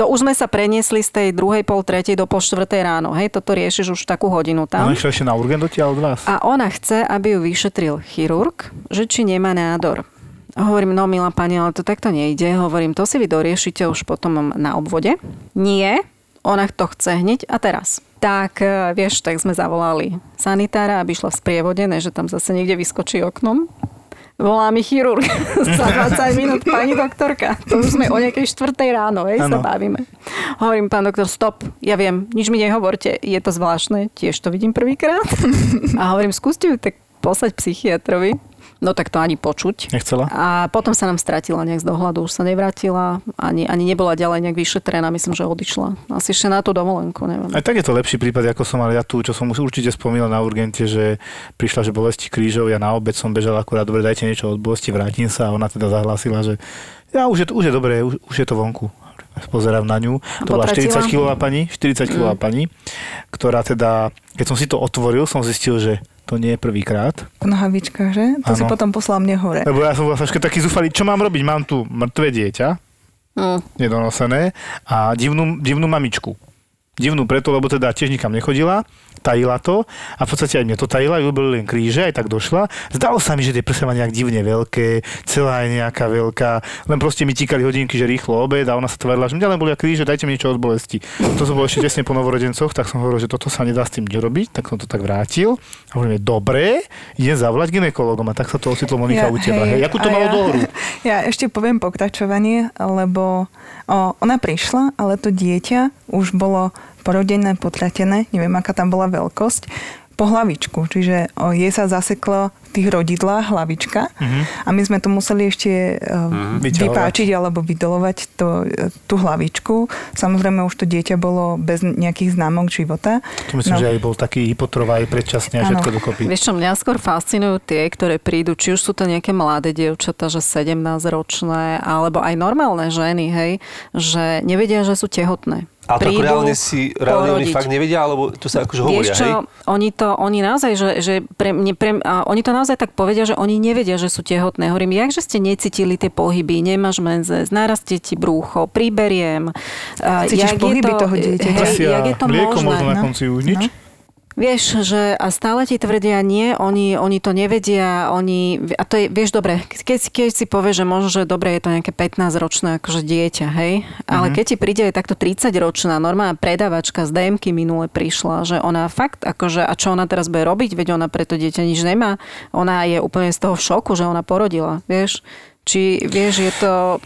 To 0.00 0.08
už 0.08 0.24
sme 0.24 0.32
sa 0.32 0.48
preniesli 0.48 1.04
z 1.04 1.12
tej 1.12 1.28
druhej, 1.36 1.60
pol 1.60 1.84
tretej 1.84 2.16
do 2.16 2.24
pol 2.24 2.40
štvrtej 2.40 2.80
ráno. 2.80 3.12
Hej, 3.12 3.36
toto 3.36 3.52
riešiš 3.52 3.92
už 3.92 4.08
takú 4.08 4.32
hodinu 4.32 4.64
tam. 4.64 4.88
Ona 4.88 4.96
ešte 4.96 5.28
na 5.28 5.36
urgent 5.36 5.60
od 5.60 5.98
vás. 6.00 6.24
A 6.24 6.40
ona 6.40 6.72
chce, 6.72 7.04
aby 7.04 7.36
ju 7.36 7.44
vyšetril 7.44 8.00
chirurg, 8.00 8.72
že 8.88 9.04
či 9.04 9.28
nemá 9.28 9.52
nádor. 9.52 10.08
Hovorím, 10.58 10.94
no 10.94 11.06
milá 11.06 11.30
pani, 11.30 11.58
ale 11.58 11.70
to 11.70 11.86
takto 11.86 12.10
nejde. 12.10 12.50
Hovorím, 12.58 12.94
to 12.94 13.06
si 13.06 13.22
vy 13.22 13.30
doriešite 13.30 13.86
už 13.86 14.02
potom 14.02 14.50
na 14.56 14.74
obvode. 14.74 15.14
Nie, 15.54 16.02
ona 16.42 16.66
to 16.66 16.88
chce 16.90 17.20
hneď 17.20 17.46
a 17.46 17.60
teraz. 17.60 18.00
Tak, 18.20 18.60
e, 18.60 18.92
vieš, 18.92 19.24
tak 19.24 19.40
sme 19.40 19.56
zavolali 19.56 20.20
sanitára, 20.36 21.00
aby 21.00 21.16
šla 21.16 21.32
v 21.32 21.40
sprievode, 21.40 21.84
ne, 21.88 22.00
že 22.00 22.12
tam 22.12 22.28
zase 22.28 22.52
niekde 22.52 22.76
vyskočí 22.76 23.24
oknom. 23.24 23.68
Volá 24.40 24.72
mi 24.72 24.80
chirurg 24.80 25.20
za 25.68 25.86
20 26.16 26.40
minút, 26.40 26.64
pani 26.64 26.96
doktorka. 26.96 27.60
To 27.68 27.84
už 27.84 28.00
sme 28.00 28.08
o 28.08 28.16
nejakej 28.16 28.48
štvrtej 28.48 28.88
ráno, 28.96 29.28
hej, 29.28 29.44
sa 29.44 29.60
bavíme. 29.60 30.00
Hovorím, 30.64 30.88
pán 30.88 31.04
doktor, 31.04 31.28
stop, 31.28 31.60
ja 31.84 32.00
viem, 32.00 32.24
nič 32.32 32.48
mi 32.48 32.56
nehovorte, 32.56 33.20
je 33.20 33.40
to 33.40 33.52
zvláštne, 33.52 34.08
tiež 34.16 34.40
to 34.40 34.48
vidím 34.48 34.72
prvýkrát. 34.72 35.28
A 36.00 36.16
hovorím, 36.16 36.32
skúste 36.32 36.72
ju 36.72 36.76
tak 36.80 36.96
poslať 37.20 37.52
psychiatrovi. 37.60 38.40
No 38.80 38.96
tak 38.96 39.12
to 39.12 39.20
ani 39.20 39.36
počuť. 39.36 39.92
Nechcela? 39.92 40.24
A 40.32 40.64
potom 40.72 40.96
sa 40.96 41.04
nám 41.04 41.20
stratila 41.20 41.68
nejak 41.68 41.84
z 41.84 41.86
dohľadu, 41.86 42.24
už 42.24 42.32
sa 42.32 42.48
nevrátila, 42.48 43.20
ani, 43.36 43.68
ani 43.68 43.84
nebola 43.84 44.16
ďalej 44.16 44.40
nejak 44.40 44.56
vyšetrená, 44.56 45.12
myslím, 45.12 45.36
že 45.36 45.44
odišla. 45.44 46.00
Asi 46.08 46.32
ešte 46.32 46.48
na 46.48 46.64
tú 46.64 46.72
dovolenku, 46.72 47.28
neviem. 47.28 47.52
Aj 47.52 47.60
tak 47.60 47.76
je 47.76 47.84
to 47.84 47.92
lepší 47.92 48.16
prípad, 48.16 48.56
ako 48.56 48.64
som 48.64 48.80
mal 48.80 48.88
ja 48.88 49.04
tu, 49.04 49.20
čo 49.20 49.36
som 49.36 49.52
už 49.52 49.60
určite 49.60 49.92
spomínal 49.92 50.32
na 50.32 50.40
urgente, 50.40 50.88
že 50.88 51.20
prišla, 51.60 51.92
že 51.92 51.92
bolesti 51.92 52.32
krížov, 52.32 52.72
ja 52.72 52.80
na 52.80 52.96
obed 52.96 53.12
som 53.12 53.36
bežal 53.36 53.52
akurát, 53.60 53.84
dobre, 53.84 54.00
dajte 54.00 54.24
niečo 54.24 54.48
od 54.48 54.56
bolesti, 54.56 54.88
vrátim 54.96 55.28
sa 55.28 55.52
a 55.52 55.54
ona 55.54 55.68
teda 55.68 55.92
zahlásila, 55.92 56.40
že 56.40 56.56
ja 57.12 57.28
už 57.28 57.44
je 57.44 57.46
už 57.52 57.64
je 57.68 57.72
dobré, 57.76 58.00
už, 58.00 58.16
už 58.32 58.36
je 58.40 58.46
to 58.48 58.56
vonku 58.56 58.88
pozerám 59.48 59.86
na 59.86 59.96
ňu. 59.96 60.18
To 60.44 60.58
bola 60.58 60.68
40 60.68 61.06
kilová 61.06 61.38
pani, 61.38 61.70
40 61.70 62.10
kilová 62.10 62.34
mm. 62.36 62.40
pani, 62.42 62.62
ktorá 63.32 63.62
teda, 63.62 64.10
keď 64.36 64.46
som 64.46 64.56
si 64.58 64.66
to 64.66 64.76
otvoril, 64.76 65.24
som 65.24 65.40
zistil, 65.40 65.80
že 65.80 66.02
to 66.30 66.38
nie 66.38 66.54
je 66.54 66.62
prvýkrát. 66.62 67.26
V 67.42 67.50
nohavičkách, 67.50 68.14
že? 68.14 68.38
To 68.46 68.54
ano. 68.54 68.58
si 68.58 68.62
potom 68.70 68.94
poslal 68.94 69.18
mne 69.18 69.34
hore. 69.42 69.66
Lebo 69.66 69.82
ja 69.82 69.98
som 69.98 70.06
bol 70.06 70.14
taký 70.14 70.62
zúfalý, 70.62 70.86
čo 70.94 71.02
mám 71.02 71.18
robiť? 71.18 71.42
Mám 71.42 71.66
tu 71.66 71.82
mŕtve 71.90 72.30
dieťa, 72.30 72.78
mm. 73.34 73.58
nedonosené 73.82 74.54
a 74.86 75.10
divnú, 75.18 75.58
divnú 75.58 75.90
mamičku. 75.90 76.38
Divnú 76.94 77.26
preto, 77.26 77.50
lebo 77.50 77.66
teda 77.66 77.90
tiež 77.90 78.14
nikam 78.14 78.30
nechodila 78.30 78.86
tajila 79.20 79.60
to 79.60 79.84
a 80.16 80.22
v 80.24 80.28
podstate 80.28 80.60
aj 80.60 80.64
mne 80.64 80.76
to 80.80 80.88
tajila, 80.88 81.20
ju 81.20 81.30
boli 81.30 81.60
len 81.60 81.64
kríže, 81.68 82.08
aj 82.08 82.16
tak 82.16 82.26
došla. 82.32 82.72
Zdalo 82.92 83.20
sa 83.20 83.36
mi, 83.36 83.44
že 83.44 83.52
tie 83.52 83.64
prsia 83.64 83.84
má 83.84 83.92
nejak 83.92 84.12
divne 84.12 84.40
veľké, 84.40 85.04
celá 85.28 85.64
je 85.64 85.76
nejaká 85.80 86.08
veľká, 86.08 86.50
len 86.88 86.98
proste 86.98 87.28
mi 87.28 87.36
tíkali 87.36 87.62
hodinky, 87.62 88.00
že 88.00 88.08
rýchlo 88.08 88.40
obed 88.40 88.66
a 88.66 88.74
ona 88.74 88.88
sa 88.88 88.96
tvárila, 88.96 89.28
že 89.28 89.36
mňa 89.36 89.48
len 89.52 89.60
boli 89.60 89.72
kríže, 89.76 90.08
dajte 90.08 90.24
mi 90.24 90.34
niečo 90.34 90.50
od 90.50 90.58
bolesti. 90.58 90.98
To 91.38 91.42
som 91.44 91.54
bol 91.54 91.68
ešte 91.68 91.84
tesne 91.84 92.02
po 92.02 92.16
novorodencoch, 92.16 92.72
tak 92.72 92.88
som 92.88 93.04
hovoril, 93.04 93.20
že 93.20 93.30
toto 93.30 93.52
sa 93.52 93.62
nedá 93.62 93.84
s 93.84 93.94
tým 93.94 94.08
robiť, 94.08 94.56
tak 94.56 94.72
som 94.72 94.80
to 94.80 94.88
tak 94.88 95.04
vrátil. 95.04 95.60
A 95.90 96.00
hovorím, 96.00 96.18
dobre, 96.20 96.84
idem 97.16 97.36
zavolať 97.36 97.70
ginekologom 97.70 98.26
a 98.30 98.34
tak 98.34 98.48
sa 98.48 98.58
to 98.58 98.72
ocitlo 98.72 98.98
Monika 98.98 99.28
ja, 99.28 99.32
u 99.32 99.38
teba. 99.38 99.62
Hej, 99.66 99.78
hej, 99.78 99.82
ako 99.86 99.96
to 99.98 100.08
malo 100.08 100.26
ja, 100.26 100.32
dohru? 100.32 100.60
Ja 101.08 101.24
ešte 101.24 101.48
poviem 101.48 101.80
pokračovanie, 101.80 102.76
lebo 102.76 103.48
o, 103.88 103.98
ona 104.20 104.36
prišla, 104.36 104.94
ale 105.00 105.16
to 105.16 105.32
dieťa 105.32 106.12
už 106.12 106.36
bolo 106.36 106.76
porodené, 107.00 107.56
potratené, 107.56 108.28
neviem, 108.30 108.52
aká 108.54 108.76
tam 108.76 108.92
bola 108.92 109.08
veľkosť, 109.08 109.66
po 110.20 110.28
hlavičku. 110.28 110.84
Čiže 110.84 111.32
jej 111.32 111.72
sa 111.72 111.88
zaseklo 111.88 112.52
tých 112.70 112.88
rodidlách 112.88 113.50
hlavička 113.50 114.08
uh-huh. 114.08 114.42
a 114.64 114.68
my 114.70 114.82
sme 114.86 114.98
to 115.02 115.10
museli 115.10 115.50
ešte 115.50 115.98
uh-huh. 115.98 116.62
vypáčiť 116.62 117.28
alebo 117.34 117.60
vydolovať 117.60 118.16
to, 118.38 118.70
tú 119.10 119.14
hlavičku. 119.18 119.90
Samozrejme 120.14 120.62
už 120.64 120.74
to 120.80 120.84
dieťa 120.86 121.18
bolo 121.18 121.58
bez 121.58 121.82
nejakých 121.82 122.38
známok 122.38 122.70
života. 122.70 123.20
To 123.50 123.58
myslím, 123.58 123.74
no. 123.76 123.80
že 123.82 123.90
aj 123.90 123.98
bol 123.98 124.14
taký 124.14 124.46
hypotrova 124.54 125.02
aj 125.02 125.06
predčasne 125.10 125.60
a 125.60 125.66
všetko 125.66 125.90
dokopy. 126.00 126.22
Vieš 126.30 126.50
čo, 126.50 126.52
mňa 126.54 126.78
skôr 126.78 126.96
fascinujú 127.02 127.58
tie, 127.62 127.90
ktoré 127.90 128.22
prídu, 128.22 128.54
či 128.54 128.72
už 128.74 128.80
sú 128.80 128.92
to 128.94 129.04
nejaké 129.04 129.34
mladé 129.34 129.74
dievčatá, 129.74 130.30
že 130.30 130.38
17 130.38 130.78
ročné, 131.10 131.82
alebo 131.82 132.22
aj 132.22 132.34
normálne 132.38 132.88
ženy, 132.88 133.26
hej, 133.30 133.52
že 133.92 134.40
nevedia, 134.46 134.86
že 134.86 134.94
sú 134.94 135.10
tehotné 135.10 135.66
a 135.90 135.98
to 135.98 136.06
ako 136.06 136.22
reálne 136.22 136.54
si, 136.54 136.94
reálne 136.94 137.34
oni 137.34 137.50
fakt 137.50 137.66
nevedia, 137.66 138.06
alebo 138.06 138.30
to 138.30 138.46
sa 138.46 138.62
akože 138.62 138.80
hovoria, 138.86 139.00
Vieš 139.00 139.08
čo, 139.18 139.26
hej? 139.26 139.34
oni 139.66 139.88
to, 139.90 140.08
oni 140.14 140.38
naozaj, 140.38 140.72
že, 140.78 140.90
že 141.02 141.14
pre, 141.34 141.50
mne, 141.50 141.74
pre, 141.74 141.98
a 142.06 142.22
oni 142.30 142.46
to 142.46 142.54
naozaj 142.60 142.76
tak 142.76 142.92
povedia, 142.92 143.24
že 143.24 143.32
oni 143.32 143.56
nevedia, 143.56 143.96
že 143.96 144.12
sú 144.12 144.20
tehotné. 144.20 144.68
Hovorím, 144.68 144.92
jak, 144.92 145.16
že 145.16 145.24
ste 145.24 145.40
necítili 145.40 145.96
tie 145.96 146.12
pohyby, 146.12 146.60
nemáš 146.60 147.00
menzes, 147.00 147.48
narastie 147.48 147.96
ti 147.96 148.20
brúcho, 148.20 148.68
priberiem. 148.68 149.56
Cítiš 149.96 150.60
jak 150.60 150.60
pohyby 150.60 150.92
to, 150.92 151.00
toho 151.08 151.14
dieťa? 151.16 151.50
Hej, 151.56 151.76
jak 151.80 152.04
je 152.04 152.16
to 152.20 152.26
Mlieko 152.28 152.60
možné? 152.60 152.68
možno 152.68 152.84
na 152.84 152.96
no? 152.96 153.02
konci 153.08 153.24
už 153.32 153.42
nič? 153.48 153.64
No? 153.64 153.89
Vieš, 154.38 154.86
že 154.86 155.18
a 155.18 155.26
stále 155.34 155.66
ti 155.66 155.74
tvrdia 155.74 156.22
nie, 156.22 156.54
oni, 156.54 156.94
oni 156.94 157.18
to 157.18 157.34
nevedia, 157.34 158.14
oni, 158.14 158.62
a 158.78 158.86
to 158.86 158.94
je, 159.02 159.06
vieš, 159.10 159.34
dobre, 159.34 159.58
keď, 159.66 160.06
keď 160.06 160.30
si 160.30 160.44
povieš, 160.46 160.80
že 160.80 160.86
možno, 160.86 161.08
že 161.10 161.22
dobre, 161.26 161.58
je 161.58 161.62
to 161.66 161.74
nejaké 161.74 161.90
15-ročné 161.90 162.78
akože 162.78 163.02
dieťa, 163.02 163.46
hej, 163.50 163.82
ale 164.06 164.30
mm-hmm. 164.30 164.36
keď 164.38 164.44
ti 164.46 164.54
príde 164.54 164.82
aj 164.86 164.94
takto 164.94 165.18
30-ročná 165.18 165.98
normálna 165.98 166.38
predávačka 166.38 167.10
z 167.10 167.10
DMky 167.10 167.50
minule 167.50 167.90
prišla, 167.90 168.46
že 168.46 168.56
ona 168.62 168.86
fakt, 168.86 169.26
akože, 169.26 169.66
a 169.66 169.74
čo 169.74 169.98
ona 169.98 170.06
teraz 170.06 170.30
bude 170.30 170.46
robiť, 170.46 170.78
veď 170.78 170.94
ona 170.94 171.10
preto 171.10 171.34
dieťa 171.34 171.66
nič 171.66 171.82
nemá, 171.82 172.22
ona 172.54 172.86
je 172.86 173.02
úplne 173.02 173.34
z 173.34 173.38
toho 173.42 173.58
v 173.58 173.66
šoku, 173.66 173.98
že 173.98 174.06
ona 174.06 174.22
porodila, 174.22 174.86
vieš, 174.86 175.26
či 175.70 176.02
vieš, 176.02 176.42
je 176.42 176.52
to... 176.58 176.98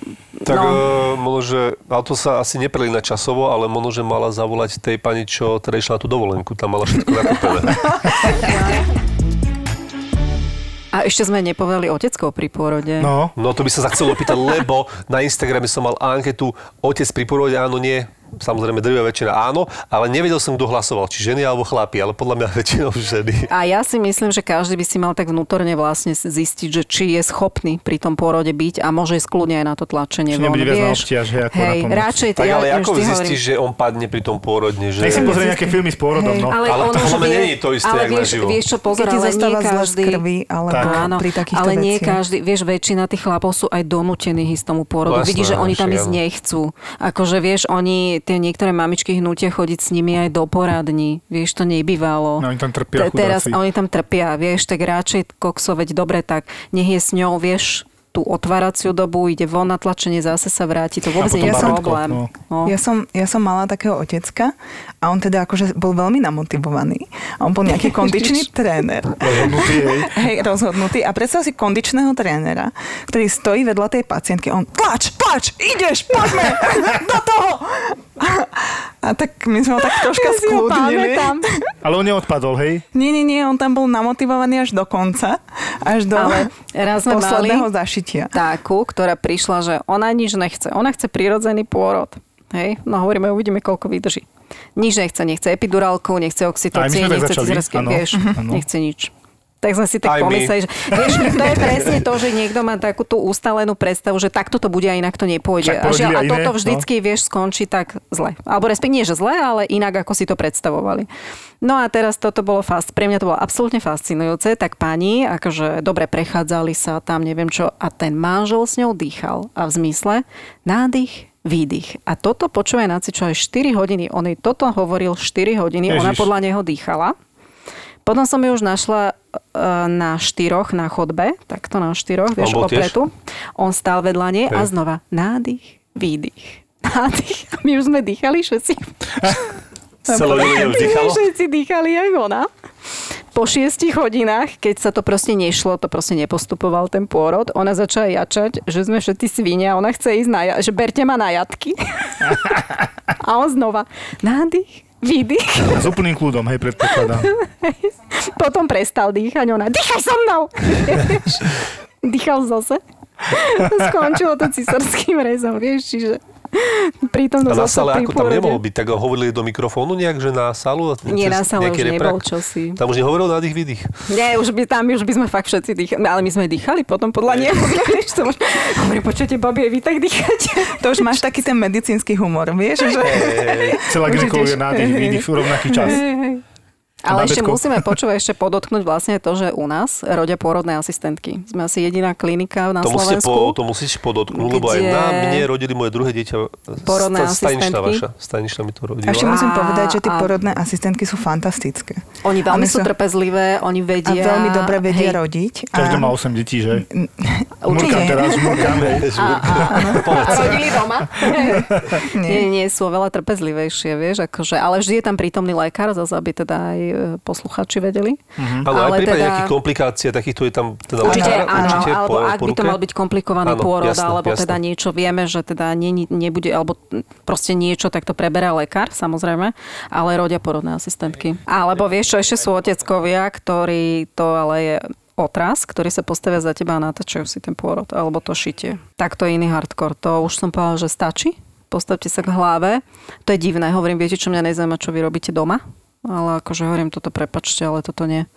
Tak 0.44 0.57
no. 0.57 0.64
uh, 0.64 1.12
možno, 1.20 1.42
že, 1.44 1.62
ale 1.85 2.03
to 2.05 2.16
sa 2.16 2.40
asi 2.40 2.57
neprelína 2.57 3.05
časovo, 3.05 3.53
ale 3.53 3.68
možno, 3.68 3.92
že 3.92 4.00
mala 4.00 4.33
zavolať 4.33 4.81
tej 4.81 4.96
pani, 4.96 5.29
čo 5.29 5.61
teda 5.61 5.77
išla 5.77 5.96
na 5.96 6.00
tú 6.00 6.09
dovolenku. 6.09 6.57
Tam 6.57 6.72
mala 6.72 6.88
všetko 6.88 7.12
nakúpené. 7.12 7.72
A 10.94 11.11
ešte 11.11 11.27
sme 11.27 11.42
nepovedali 11.42 11.90
oteckou 11.90 12.31
pri 12.31 12.46
pôrode. 12.46 13.03
No. 13.03 13.35
no 13.35 13.50
to 13.50 13.66
by 13.66 13.70
sa 13.74 13.90
chcelo 13.90 14.14
opýtať, 14.14 14.38
lebo 14.38 14.87
na 15.11 15.27
Instagrame 15.27 15.66
som 15.66 15.83
mal 15.83 15.98
anketu 15.98 16.55
otec 16.79 17.11
pri 17.11 17.24
pôrode, 17.27 17.59
áno, 17.59 17.83
nie 17.83 18.07
samozrejme 18.42 18.82
drvia 18.82 19.06
väčšina 19.06 19.32
áno, 19.32 19.70
ale 19.88 20.12
nevedel 20.12 20.42
som, 20.42 20.58
kto 20.58 20.68
hlasoval, 20.68 21.08
či 21.08 21.24
ženy 21.24 21.46
alebo 21.46 21.62
chlapi, 21.64 22.02
ale 22.02 22.12
podľa 22.12 22.44
mňa 22.44 22.48
väčšinou 22.58 22.90
ženy. 22.92 23.48
A 23.48 23.64
ja 23.64 23.80
si 23.86 23.96
myslím, 23.96 24.34
že 24.34 24.42
každý 24.44 24.76
by 24.76 24.84
si 24.84 24.96
mal 25.00 25.16
tak 25.16 25.30
vnútorne 25.32 25.72
vlastne 25.78 26.12
zistiť, 26.12 26.68
že 26.68 26.82
či 26.84 27.04
je 27.16 27.22
schopný 27.24 27.78
pri 27.80 27.96
tom 27.96 28.18
pôrode 28.18 28.50
byť 28.50 28.84
a 28.84 28.92
môže 28.92 29.16
ísť 29.16 29.28
kľudne 29.30 29.62
aj 29.62 29.66
na 29.66 29.74
to 29.78 29.84
tlačenie. 29.88 30.36
Či 30.36 30.42
nebude 30.42 30.64
viac 30.66 31.04
obtiaž, 31.04 31.26
hej, 31.30 31.42
ako 31.46 31.58
hej, 31.60 31.80
na 31.84 31.94
radšej, 32.08 32.30
tak, 32.34 32.46
ja, 32.48 32.54
ale 32.58 32.66
ako 32.80 32.90
zistíš, 32.98 33.40
že 33.40 33.54
on 33.60 33.72
padne 33.76 34.06
pri 34.08 34.20
tom 34.24 34.36
pôrodne? 34.42 34.88
Že... 34.90 35.00
Nech 35.04 35.14
si 35.14 35.22
pozrie 35.22 35.46
nejaké 35.52 35.66
filmy 35.68 35.90
s 35.92 35.98
pôrodom. 35.98 36.34
No. 36.40 36.48
Ale, 36.48 36.66
ale 36.66 36.84
to 36.90 36.98
vie, 37.20 37.28
nie 37.28 37.44
je 37.54 37.58
to 37.60 37.68
isté, 37.76 37.92
ale 37.92 38.08
vieš, 38.08 38.30
vieš 38.42 38.64
čo, 38.74 38.78
pozor, 38.80 39.06
ale 39.06 39.28
nie 39.30 39.54
každý... 39.60 40.04
krvi, 40.08 40.38
alebo 40.48 40.88
áno, 40.88 41.16
pri 41.20 41.30
ale 41.54 41.72
nie 41.76 41.96
každý, 42.00 42.40
vieš, 42.40 42.64
väčšina 42.64 43.06
tých 43.06 43.22
chlapov 43.22 43.52
sú 43.54 43.66
aj 43.68 43.84
donútení 43.84 44.50
ísť 44.56 44.64
tomu 44.72 44.82
pôrodu. 44.88 45.22
Vidíš, 45.22 45.54
že 45.54 45.56
oni 45.60 45.74
tam 45.76 45.92
ísť 45.92 46.08
nechcú. 46.08 46.72
Akože 46.98 47.38
vieš, 47.38 47.68
oni, 47.68 48.23
tie 48.24 48.40
niektoré 48.40 48.72
mamičky 48.72 49.20
hnutia 49.20 49.52
chodiť 49.52 49.78
s 49.78 49.88
nimi 49.92 50.16
aj 50.16 50.32
do 50.32 50.48
poradní. 50.48 51.20
Vieš, 51.28 51.60
to 51.60 51.64
nebývalo. 51.68 52.40
No, 52.40 52.48
oni 52.48 52.58
tam 52.58 52.72
trpia 52.72 53.12
Teraz 53.12 53.44
oni 53.44 53.70
tam 53.70 53.87
trpia, 53.87 54.34
vieš, 54.40 54.64
tak 54.64 54.80
radšej 54.80 55.37
kokso, 55.37 55.76
veď 55.76 55.92
dobre, 55.92 56.24
tak 56.24 56.48
nech 56.72 56.88
je 56.88 57.00
s 57.00 57.12
ňou, 57.12 57.37
vieš, 57.37 57.84
tú 58.14 58.22
otváraciu 58.22 58.94
dobu, 58.94 59.27
ide 59.27 59.42
von 59.42 59.66
na 59.66 59.74
tlačenie, 59.74 60.22
zase 60.22 60.46
sa 60.46 60.70
vráti, 60.70 61.03
to 61.03 61.11
vôbec 61.11 61.35
nie 61.35 61.50
je 61.50 61.59
problém. 61.59 62.14
No. 62.14 62.31
No. 62.46 62.70
Ja, 62.70 62.79
som, 62.79 63.11
ja 63.11 63.27
som 63.27 63.42
mala 63.42 63.66
takého 63.66 63.98
otecka 63.98 64.55
a 65.03 65.11
on 65.11 65.18
teda 65.18 65.42
akože 65.42 65.74
bol 65.74 65.98
veľmi 65.98 66.22
namotivovaný. 66.22 67.11
A 67.42 67.50
on 67.50 67.50
bol 67.50 67.66
nejaký 67.66 67.90
kondičný 67.98 68.55
tréner. 68.55 69.03
Rozhodnutý, 69.03 69.74
hej. 69.83 70.00
hej. 70.31 70.37
rozhodnutý. 70.46 70.98
A 71.03 71.11
predstav 71.11 71.42
si 71.42 71.50
kondičného 71.59 72.14
trénera, 72.14 72.70
ktorý 73.11 73.27
stojí 73.27 73.66
vedľa 73.66 73.98
tej 73.98 74.07
pacientky. 74.07 74.55
On 74.55 74.62
tlač, 74.62 75.11
tlač, 75.18 75.50
ideš, 75.59 76.07
poďme, 76.07 76.55
do 77.11 77.18
toho. 77.18 77.50
A, 78.14 78.46
a 79.03 79.09
tak 79.18 79.42
my 79.50 79.59
sme 79.59 79.74
ho 79.74 79.81
tak 79.83 79.94
troška 80.07 80.31
skúdnili. 80.38 81.18
Ale 81.83 81.94
on 81.98 82.07
neodpadol, 82.07 82.55
hej? 82.62 82.79
Nie, 82.94 83.11
nie, 83.11 83.27
nie, 83.27 83.42
on 83.42 83.59
tam 83.59 83.74
bol 83.74 83.90
namotivovaný 83.90 84.62
až 84.62 84.70
do 84.70 84.87
konca, 84.87 85.42
až 85.83 86.07
do 86.07 86.14
Ale 86.14 86.46
raz 86.70 87.03
sme 87.03 87.18
posledného 87.18 87.66
mali 87.66 87.74
zašitia. 88.04 88.30
takú, 88.30 88.84
ktorá 88.84 89.16
prišla, 89.16 89.58
že 89.64 89.74
ona 89.88 90.12
nič 90.12 90.36
nechce. 90.36 90.68
Ona 90.70 90.92
chce 90.92 91.08
prirodzený 91.08 91.64
pôrod. 91.64 92.12
Hej? 92.54 92.78
No 92.86 93.02
hovoríme, 93.02 93.32
uvidíme, 93.32 93.58
koľko 93.58 93.90
vydrží. 93.90 94.28
Nič 94.78 94.94
nechce, 95.00 95.24
nechce 95.26 95.50
epidurálku, 95.50 96.14
nechce 96.20 96.46
oxytocín, 96.46 97.10
nechce 97.10 97.34
cizerské, 97.34 97.82
vieš, 97.82 98.14
áno. 98.38 98.54
nechce 98.54 98.78
nič. 98.78 99.10
Tak 99.64 99.81
sme 99.81 99.87
si 99.88 99.96
tak 99.96 100.12
Aj 100.12 100.20
my. 100.20 100.29
pomysleli, 100.29 100.61
že 100.61 100.70
vieš, 100.92 101.12
to 101.33 101.44
je 101.48 101.57
presne 101.57 101.98
to, 102.05 102.12
že 102.20 102.29
niekto 102.37 102.61
má 102.61 102.77
takú 102.77 103.00
tú 103.09 103.16
ustalenú 103.16 103.72
predstavu, 103.72 104.20
že 104.20 104.29
takto 104.29 104.61
to 104.61 104.68
bude 104.68 104.85
a 104.85 104.92
inak 104.92 105.16
to 105.16 105.24
nepôjde. 105.24 105.81
A, 105.81 105.88
že, 105.88 106.05
a 106.05 106.20
toto 106.29 106.37
iné, 106.37 106.53
no. 106.53 106.53
vždycky, 106.53 107.00
vieš, 107.00 107.33
skončí 107.33 107.64
tak 107.64 107.96
zle. 108.12 108.37
Alebo 108.44 108.68
respektíve 108.68 109.00
nie, 109.00 109.09
že 109.09 109.16
zle, 109.16 109.33
ale 109.33 109.62
inak, 109.64 110.05
ako 110.05 110.12
si 110.12 110.29
to 110.29 110.37
predstavovali. 110.37 111.09
No 111.64 111.81
a 111.81 111.88
teraz 111.88 112.20
toto 112.20 112.44
bolo 112.44 112.61
fast, 112.61 112.92
pre 112.92 113.09
mňa 113.09 113.24
to 113.24 113.33
bolo 113.33 113.40
absolútne 113.40 113.81
fascinujúce, 113.81 114.53
tak 114.61 114.77
pani, 114.77 115.24
akože 115.24 115.81
dobre 115.81 116.05
prechádzali 116.05 116.77
sa 116.77 117.00
tam, 117.00 117.24
neviem 117.24 117.48
čo, 117.48 117.72
a 117.72 117.88
ten 117.88 118.12
manžel 118.12 118.68
s 118.68 118.77
ňou 118.77 118.92
dýchal. 118.92 119.48
A 119.57 119.64
v 119.64 119.70
zmysle 119.72 120.29
nádych, 120.68 121.33
výdych. 121.44 122.00
A 122.09 122.16
toto 122.16 122.48
počúvaj 122.48 122.88
na 122.88 122.98
čo 123.00 123.29
aj 123.29 123.37
4 123.37 123.77
hodiny. 123.77 124.09
On 124.12 124.24
jej 124.24 124.37
toto 124.37 124.64
hovoril 124.72 125.12
4 125.16 125.61
hodiny, 125.61 125.92
ona 125.92 126.12
Ježiš. 126.12 126.20
podľa 126.20 126.38
neho 126.40 126.61
dýchala. 126.64 127.16
Potom 128.04 128.28
som 128.28 128.40
ju 128.44 128.52
už 128.52 128.60
našla 128.60 129.12
e, 129.12 129.14
na 129.88 130.20
štyroch 130.20 130.76
na 130.76 130.92
chodbe, 130.92 131.34
takto 131.48 131.80
na 131.80 131.96
štyroch, 131.96 132.36
vieš, 132.36 132.52
tiež? 132.52 132.60
opretu. 132.68 133.02
On 133.56 133.72
stál 133.72 134.04
vedľa 134.04 134.28
nej 134.28 134.46
a 134.52 134.60
Hej. 134.60 134.76
znova 134.76 135.00
nádych, 135.08 135.80
výdych, 135.96 136.64
nádych. 136.88 137.48
A 137.56 137.64
my 137.64 137.80
už 137.80 137.88
sme 137.88 138.04
dýchali 138.04 138.44
všetci. 138.44 138.74
Už 140.04 140.76
dýchalo? 140.76 141.08
Všetci 141.16 141.44
dýchali 141.48 141.90
aj 141.96 142.10
ona. 142.12 142.42
Po 143.32 143.48
šiestich 143.48 143.96
hodinách, 143.96 144.60
keď 144.60 144.76
sa 144.78 144.90
to 144.92 145.00
proste 145.02 145.34
nešlo, 145.34 145.80
to 145.80 145.88
proste 145.88 146.14
nepostupoval 146.14 146.86
ten 146.92 147.08
pôrod, 147.08 147.50
ona 147.56 147.74
začala 147.74 148.06
jačať, 148.06 148.62
že 148.68 148.86
sme 148.86 149.00
všetci 149.02 149.26
svine 149.26 149.74
a 149.74 149.80
ona 149.80 149.90
chce 149.90 150.22
ísť 150.22 150.30
na 150.30 150.40
že 150.62 150.70
berte 150.70 151.02
ma 151.02 151.18
na 151.18 151.34
jatky. 151.34 151.74
a 153.26 153.30
on 153.40 153.48
znova 153.50 153.88
nádych, 154.22 154.86
výdych. 155.04 155.48
S 155.84 155.86
úplným 155.86 156.16
kľudom, 156.16 156.44
hej, 156.48 156.58
predpokladám. 156.58 157.20
Potom 158.42 158.64
prestal 158.64 159.12
dýchať, 159.12 159.46
ona, 159.52 159.68
dýchaj 159.68 160.00
so 160.00 160.14
mnou! 160.24 160.42
Dýchal 162.04 162.44
zase. 162.44 162.76
Skončilo 163.88 164.36
to 164.36 164.52
cisárským 164.52 165.24
rezom, 165.24 165.56
vieš, 165.56 165.96
čiže 165.96 166.20
pritom 167.10 167.46
A 167.46 167.54
na 167.54 167.68
sále 167.68 167.94
ako 168.00 168.10
tam 168.14 168.28
nemohol 168.30 168.58
byť? 168.58 168.72
Tak 168.74 168.86
ho 168.90 168.98
hovorili 168.98 169.30
do 169.34 169.42
mikrofónu 169.42 169.94
nejak, 169.98 170.18
že 170.18 170.30
na 170.30 170.50
sálu? 170.54 170.94
Nie, 171.06 171.30
na 171.30 171.42
sále 171.42 171.70
už 171.70 171.78
reprak? 171.78 172.14
nebol 172.14 172.18
čosi. 172.22 172.72
Tam 172.74 172.90
už 172.90 172.98
nehovoril 173.00 173.26
nádych, 173.30 173.54
výdych. 173.54 173.80
Nie, 174.10 174.38
už 174.38 174.50
by 174.54 174.64
tam, 174.66 174.88
už 174.90 175.02
by 175.02 175.12
sme 175.14 175.26
fakt 175.26 175.50
všetci 175.50 175.72
dýchali. 175.74 176.02
Ale 176.04 176.20
my 176.22 176.30
sme 176.30 176.44
dýchali 176.46 176.82
potom 176.86 177.10
podľa 177.10 177.40
neho. 177.40 177.56
Už... 178.14 178.36
Hovorí, 178.78 179.00
počujete, 179.02 179.36
babi, 179.36 179.68
vy 179.68 179.82
tak 179.82 179.98
dýchate. 179.98 180.80
To 180.80 180.94
už 180.94 181.02
máš 181.06 181.20
taký 181.20 181.42
ten 181.42 181.58
medicínsky 181.58 182.14
humor, 182.14 182.48
vieš? 182.54 182.86
Že... 182.88 183.00
Celá 183.90 184.06
Už 184.08 184.12
ginekológia 184.16 184.56
ideš. 184.56 184.62
nádych, 184.62 184.90
výdych 184.94 185.24
v 185.26 185.34
rovnaký 185.34 185.68
čas. 185.74 185.90
Ale 187.04 187.24
ešte 187.24 187.40
musíme 187.40 187.78
počúvať, 187.78 188.16
ešte 188.16 188.32
podotknúť 188.34 188.80
vlastne 188.80 189.16
to, 189.16 189.32
že 189.34 189.52
u 189.52 189.64
nás 189.64 190.00
rodia 190.02 190.34
pôrodné 190.34 190.74
asistentky. 190.74 191.44
Sme 191.44 191.64
asi 191.64 191.80
jediná 191.80 192.12
klinika 192.12 192.72
na 192.72 192.80
To, 192.80 192.88
musíte 192.88 193.20
Slovensku. 193.20 193.28
po, 193.28 193.52
to 193.52 193.62
musíš 193.62 193.92
podotknúť, 193.98 194.50
lebo 194.50 194.66
aj 194.66 194.80
na 194.80 195.02
mne 195.22 195.40
rodili 195.46 195.72
moje 195.72 195.90
druhé 195.90 196.10
dieťa. 196.10 196.34
Porodné 196.82 197.28
sta- 197.28 197.52
asistentky? 197.52 197.76
vaša. 197.94 198.08
Staničná 198.16 198.60
mi 198.62 198.72
to 198.72 198.82
rodila. 198.84 199.04
A 199.04 199.12
ešte 199.12 199.26
musím 199.26 199.50
A- 199.50 199.54
povedať, 199.54 199.86
že 199.90 199.98
tie 200.00 200.08
a- 200.08 200.18
porodné 200.18 200.50
asistentky 200.50 201.04
sú 201.04 201.14
fantastické. 201.14 202.00
Oni 202.22 202.40
veľmi 202.40 202.64
sú 202.64 202.80
trpezlivé, 202.80 203.60
oni 203.60 203.80
A 203.80 203.86
vedia... 203.86 204.24
veľmi 204.24 204.48
dobre 204.50 204.76
vedia 204.80 205.12
hej, 205.12 205.14
rodiť. 205.14 205.54
Každý 205.68 205.96
a... 205.96 206.00
má 206.00 206.08
8 206.08 206.32
detí, 206.32 206.64
že? 206.64 206.88
Určite. 207.60 208.00
Teraz, 208.06 208.32
murkám. 208.34 208.76
A 209.14 210.32
rodili 210.40 210.68
doma. 210.70 210.98
Nie. 212.14 212.40
nie, 212.40 212.42
nie, 212.50 212.66
sú 212.66 212.86
oveľa 212.86 213.12
trpezlivejšie, 213.12 213.92
vieš, 213.94 214.24
akože, 214.24 214.56
ale 214.56 214.80
vždy 214.80 214.98
je 214.98 215.04
tam 215.04 215.16
prítomný 215.16 215.52
lekár, 215.52 215.92
zase 215.92 216.14
aby 216.14 216.32
teda 216.32 216.56
aj 216.72 216.80
posluchači 217.20 217.78
vedeli. 217.78 218.16
Ale, 218.38 218.64
aj 218.64 218.68
Ale 218.68 218.88
v 218.88 218.98
prípade 218.98 219.16
teda- 219.16 219.26
nejakých 219.26 219.50
komplikácií, 219.50 220.07
takýchto 220.11 220.42
je 220.44 220.52
tam 220.52 220.66
teda 220.76 221.00
Určite 221.02 221.30
lekár, 221.30 221.46
áno, 221.46 221.66
určite 221.66 221.90
alebo 221.90 222.09
po, 222.09 222.16
ak 222.20 222.38
po 222.38 222.46
by 222.46 222.52
to 222.52 222.62
mal 222.62 222.78
byť 222.78 222.92
komplikovaný 222.92 223.50
Áno, 223.52 223.62
pôrod, 223.62 223.90
jasné, 223.90 224.07
alebo 224.07 224.28
jasné. 224.30 224.42
teda 224.42 224.57
niečo 224.57 224.88
vieme, 224.90 225.22
že 225.24 225.40
teda 225.40 225.66
nie, 225.74 226.07
nebude, 226.09 226.48
alebo 226.48 226.78
proste 227.22 227.52
niečo, 227.52 227.90
tak 227.90 228.04
to 228.04 228.12
preberá 228.12 228.52
lekár, 228.52 228.90
samozrejme, 228.90 229.52
ale 229.88 230.11
rodia 230.14 230.38
porodné 230.38 230.74
asistentky. 230.74 231.35
Alebo 231.44 231.87
vieš 231.87 232.14
čo, 232.14 232.16
ešte 232.18 232.37
sú 232.38 232.50
oteckovia, 232.52 233.26
ktorí 233.28 234.09
to 234.12 234.26
ale 234.35 234.57
je 234.59 234.76
otras, 235.14 235.62
ktorí 235.62 235.94
sa 235.94 236.02
postavia 236.02 236.42
za 236.42 236.50
teba 236.50 236.74
a 236.74 236.83
natáčajú 236.83 237.22
si 237.22 237.38
ten 237.38 237.54
pôrod, 237.54 237.87
alebo 237.94 238.18
to 238.18 238.35
šitie. 238.35 238.83
Tak 238.98 239.14
to 239.14 239.30
je 239.30 239.38
iný 239.38 239.46
hardcore. 239.46 239.94
To 240.02 240.26
už 240.26 240.42
som 240.42 240.50
povedala, 240.50 240.74
že 240.74 240.90
stačí. 240.90 241.38
Postavte 241.70 242.07
sa 242.07 242.22
k 242.22 242.30
hlave. 242.30 242.83
To 243.22 243.35
je 243.35 243.38
divné. 243.38 243.70
Hovorím, 243.70 243.98
viete, 243.98 244.14
čo 244.14 244.30
mňa 244.30 244.46
nezaujíma, 244.46 244.78
čo 244.78 244.90
vy 244.90 245.02
robíte 245.02 245.30
doma? 245.30 245.59
Ale 246.04 246.44
akože 246.44 246.68
hovorím, 246.68 246.92
toto 246.92 247.08
prepačte, 247.08 247.64
ale 247.64 247.80
toto 247.80 248.04
nie. 248.04 248.28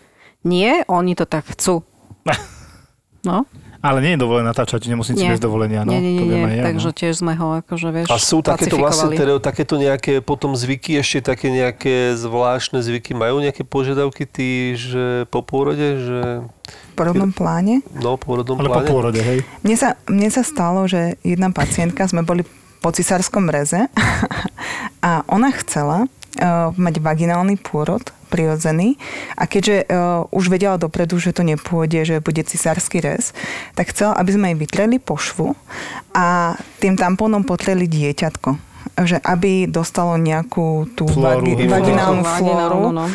Nie, 0.47 0.88
oni 0.88 1.13
to 1.13 1.27
tak 1.27 1.51
chcú. 1.51 1.84
No, 3.25 3.43
Ale 3.84 3.99
nie 3.99 4.15
je 4.15 4.23
dovolené 4.23 4.47
natáčať 4.47 4.88
nemocnici 4.88 5.19
bez 5.19 5.41
dovolenia, 5.41 5.84
no. 5.84 5.91
nie, 5.91 5.99
nie, 5.99 6.13
to 6.15 6.23
nie, 6.23 6.32
viem 6.32 6.41
nie. 6.47 6.49
aj 6.49 6.56
ja, 6.56 6.63
takže 6.71 6.89
no. 6.89 6.95
tiež 6.95 7.13
sme 7.19 7.34
ho 7.36 7.47
akože, 7.60 7.88
vieš, 7.91 8.08
A 8.08 8.15
sú 8.17 8.38
takéto 8.39 8.80
vlastne, 8.80 9.13
teda, 9.13 9.34
takéto 9.43 9.75
nejaké 9.75 10.23
potom 10.23 10.56
zvyky, 10.56 10.95
ešte 10.95 11.34
také 11.34 11.51
nejaké 11.51 12.15
zvláštne 12.15 12.80
zvyky, 12.80 13.13
majú 13.17 13.43
nejaké 13.43 13.67
požiadavky 13.67 14.23
tí, 14.23 14.80
že 14.80 15.27
po 15.27 15.43
pôrode, 15.43 15.88
že 15.99 16.19
V 16.47 16.93
porodnom 16.95 17.36
pláne. 17.36 17.84
no, 17.99 18.15
po 18.15 18.32
pôrodnom 18.32 18.63
Ale 18.63 18.69
po 18.71 18.82
pôrode, 18.88 19.19
hej. 19.19 19.43
Mne 19.62 19.75
sa, 19.75 19.89
mne 20.08 20.30
sa 20.32 20.41
stalo, 20.45 20.88
že 20.88 21.19
jedna 21.25 21.51
pacientka, 21.51 22.08
sme 22.08 22.23
boli 22.23 22.47
po 22.80 22.89
cisárskom 22.95 23.49
reze 23.51 23.91
a 25.06 25.25
ona 25.27 25.51
chcela 25.51 26.08
mať 26.73 26.95
vaginálny 27.02 27.58
pôrod 27.58 28.02
prirodzený 28.28 29.00
a 29.39 29.47
keďže 29.47 29.88
uh, 29.88 30.28
už 30.36 30.52
vedela 30.52 30.76
dopredu, 30.76 31.15
že 31.15 31.32
to 31.32 31.47
nepôjde, 31.47 32.04
že 32.04 32.15
bude 32.19 32.43
cisársky 32.43 33.00
rez, 33.00 33.32
tak 33.71 33.95
chcela, 33.95 34.19
aby 34.19 34.36
sme 34.36 34.45
jej 34.52 34.60
vytreli 34.60 35.00
pošvu 35.00 35.56
a 36.12 36.54
tým 36.84 37.00
tampónom 37.00 37.47
potreli 37.47 37.88
dieťatko 37.88 38.67
že 38.97 39.21
aby 39.21 39.69
dostalo 39.69 40.17
nejakú 40.17 40.89
tú 40.97 41.06
Flóru, 41.06 41.45
vagi- 41.45 41.69
vaginálnu 41.69 42.23
flóru. 42.23 42.34
flóru, 42.34 42.80
Vaginálnu, 42.82 42.89
no. 42.97 43.06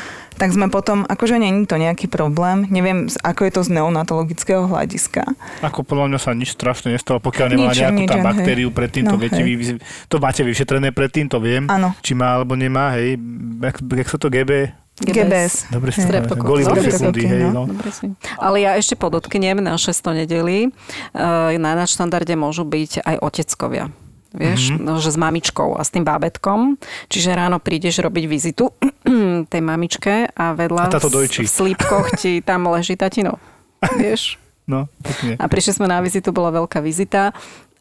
Tak 0.43 0.51
sme 0.51 0.67
potom, 0.67 1.07
akože 1.07 1.39
není 1.39 1.71
to 1.71 1.79
nejaký 1.79 2.11
problém, 2.11 2.67
neviem, 2.67 3.07
ako 3.23 3.47
je 3.47 3.53
to 3.55 3.61
z 3.63 3.79
neonatologického 3.79 4.67
hľadiska. 4.67 5.23
Ako 5.63 5.87
podľa 5.87 6.11
mňa 6.11 6.19
sa 6.19 6.35
nič 6.35 6.59
strašné 6.59 6.99
nestalo, 6.99 7.23
pokiaľ 7.23 7.47
nemá 7.55 7.71
Nič, 7.71 7.79
nejakú 7.79 8.03
nič, 8.03 8.11
tam 8.11 8.19
hej. 8.19 8.27
baktériu 8.27 8.69
predtým, 8.75 9.07
to 9.07 9.15
No, 9.15 9.23
viete, 9.23 9.39
hej. 9.39 9.55
vy, 9.55 9.65
to 10.11 10.17
máte 10.19 10.43
vyšetrené 10.43 10.91
predtým, 10.91 11.31
to 11.31 11.39
viem. 11.39 11.71
Áno. 11.71 11.95
Či 12.03 12.19
má 12.19 12.35
alebo 12.35 12.59
nemá, 12.59 12.91
hej. 12.99 13.23
Jak, 13.63 13.87
jak 13.87 14.09
sa 14.11 14.19
to 14.19 14.27
GB? 14.35 14.75
GBS. 14.99 15.71
Dobre 15.71 15.95
si 15.95 16.03
Hej. 16.03 16.27
Goli 16.37 16.67
Dobre, 16.67 16.91
sekundy, 16.91 17.23
hej, 17.23 17.43
no. 17.49 17.63
no. 17.65 17.71
Dobre 17.71 17.91
si. 17.95 18.11
Ale 18.35 18.67
ja 18.67 18.75
ešte 18.75 18.99
podotknem, 18.99 19.63
na 19.63 19.79
600 19.79 20.27
nedeli 20.27 20.69
eh, 20.69 21.55
na 21.55 21.71
náš 21.79 21.95
štandarde 21.95 22.35
môžu 22.35 22.67
byť 22.67 23.07
aj 23.07 23.17
oteckovia. 23.23 23.95
Vieš, 24.33 24.73
Mhm. 24.73 24.77
mm-hmm. 24.83 24.99
že 24.99 25.09
s 25.09 25.19
mamičkou 25.19 25.69
a 25.73 25.81
s 25.81 25.89
tým 25.89 26.03
bábetkom. 26.03 26.81
Čiže 27.07 27.33
ráno 27.33 27.57
prídeš 27.57 28.01
robiť 28.01 28.25
vizitu 28.27 28.73
tej 29.53 29.61
mamičke 29.61 30.27
a 30.27 30.53
vedľa 30.53 30.83
A 30.83 30.93
táto 30.93 31.07
v- 31.07 31.21
dojčí. 31.21 31.41
v 31.41 31.51
slípkoch 31.51 32.17
ti 32.17 32.41
tam 32.41 32.67
leží 32.67 32.95
tatino. 32.95 33.37
Vieš? 33.95 34.41
No, 34.63 34.87
pekne. 34.99 35.35
A 35.37 35.45
prišli 35.47 35.73
sme 35.75 35.87
na 35.87 35.99
vizitu, 35.99 36.31
bola 36.31 36.55
veľká 36.55 36.79
vizita 36.79 37.35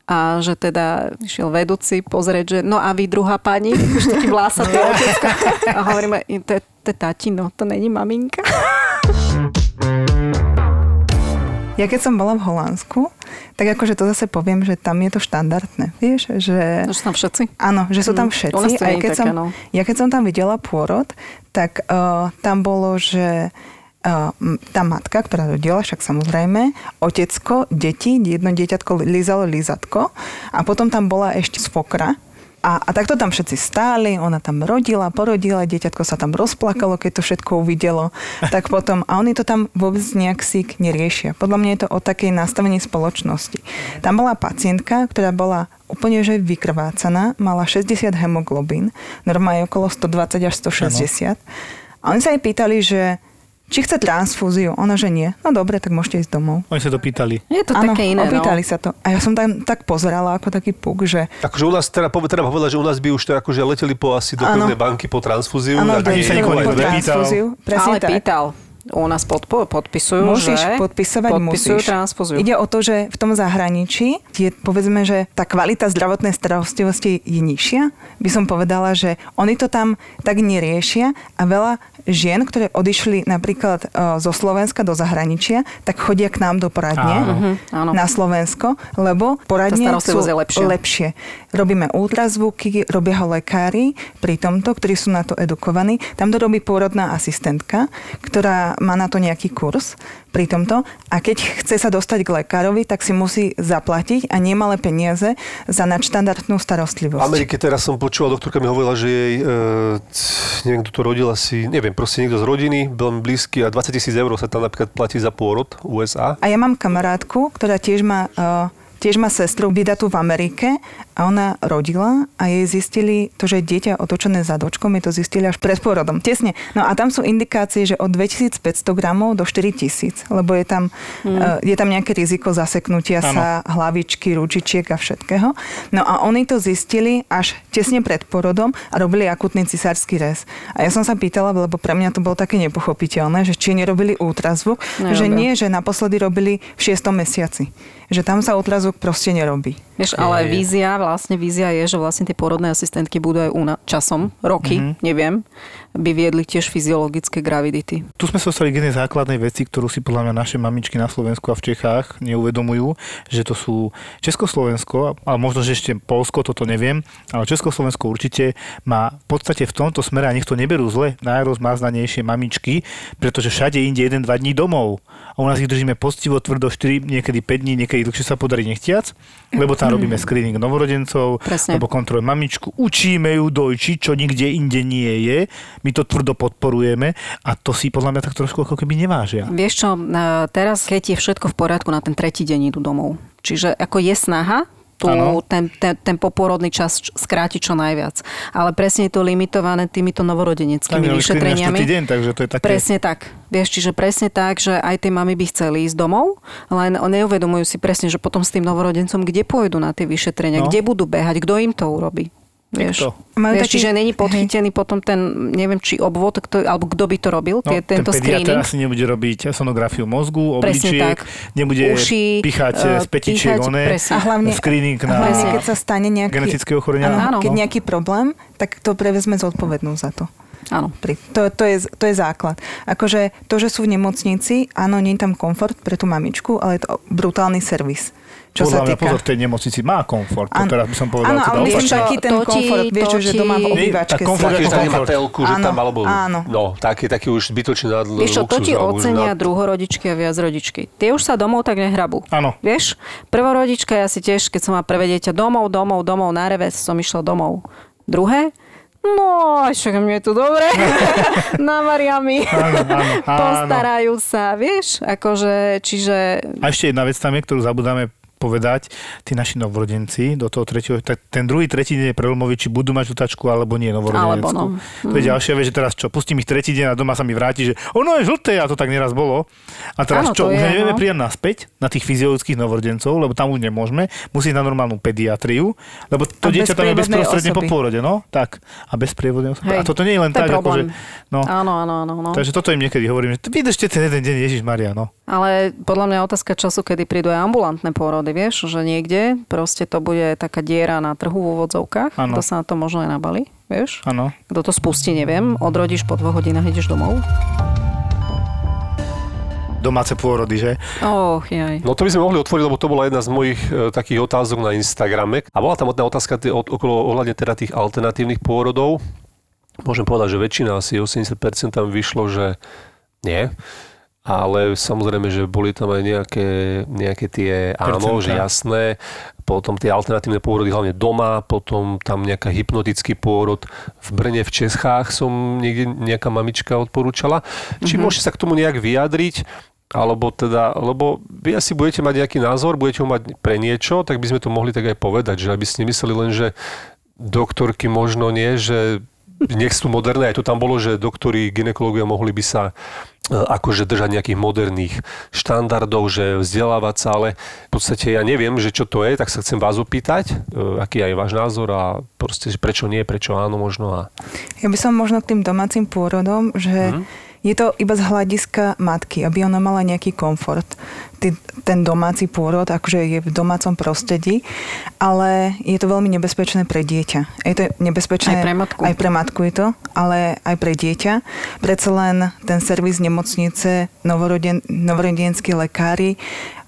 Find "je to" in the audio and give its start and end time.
6.52-6.88, 15.02-15.20, 41.74-41.90, 57.48-57.72, 124.96-125.12, 199.08-199.22, 231.64-232.06, 236.78-237.02, 367.42-367.74, 375.62-375.90, 377.46-377.64, 379.46-379.66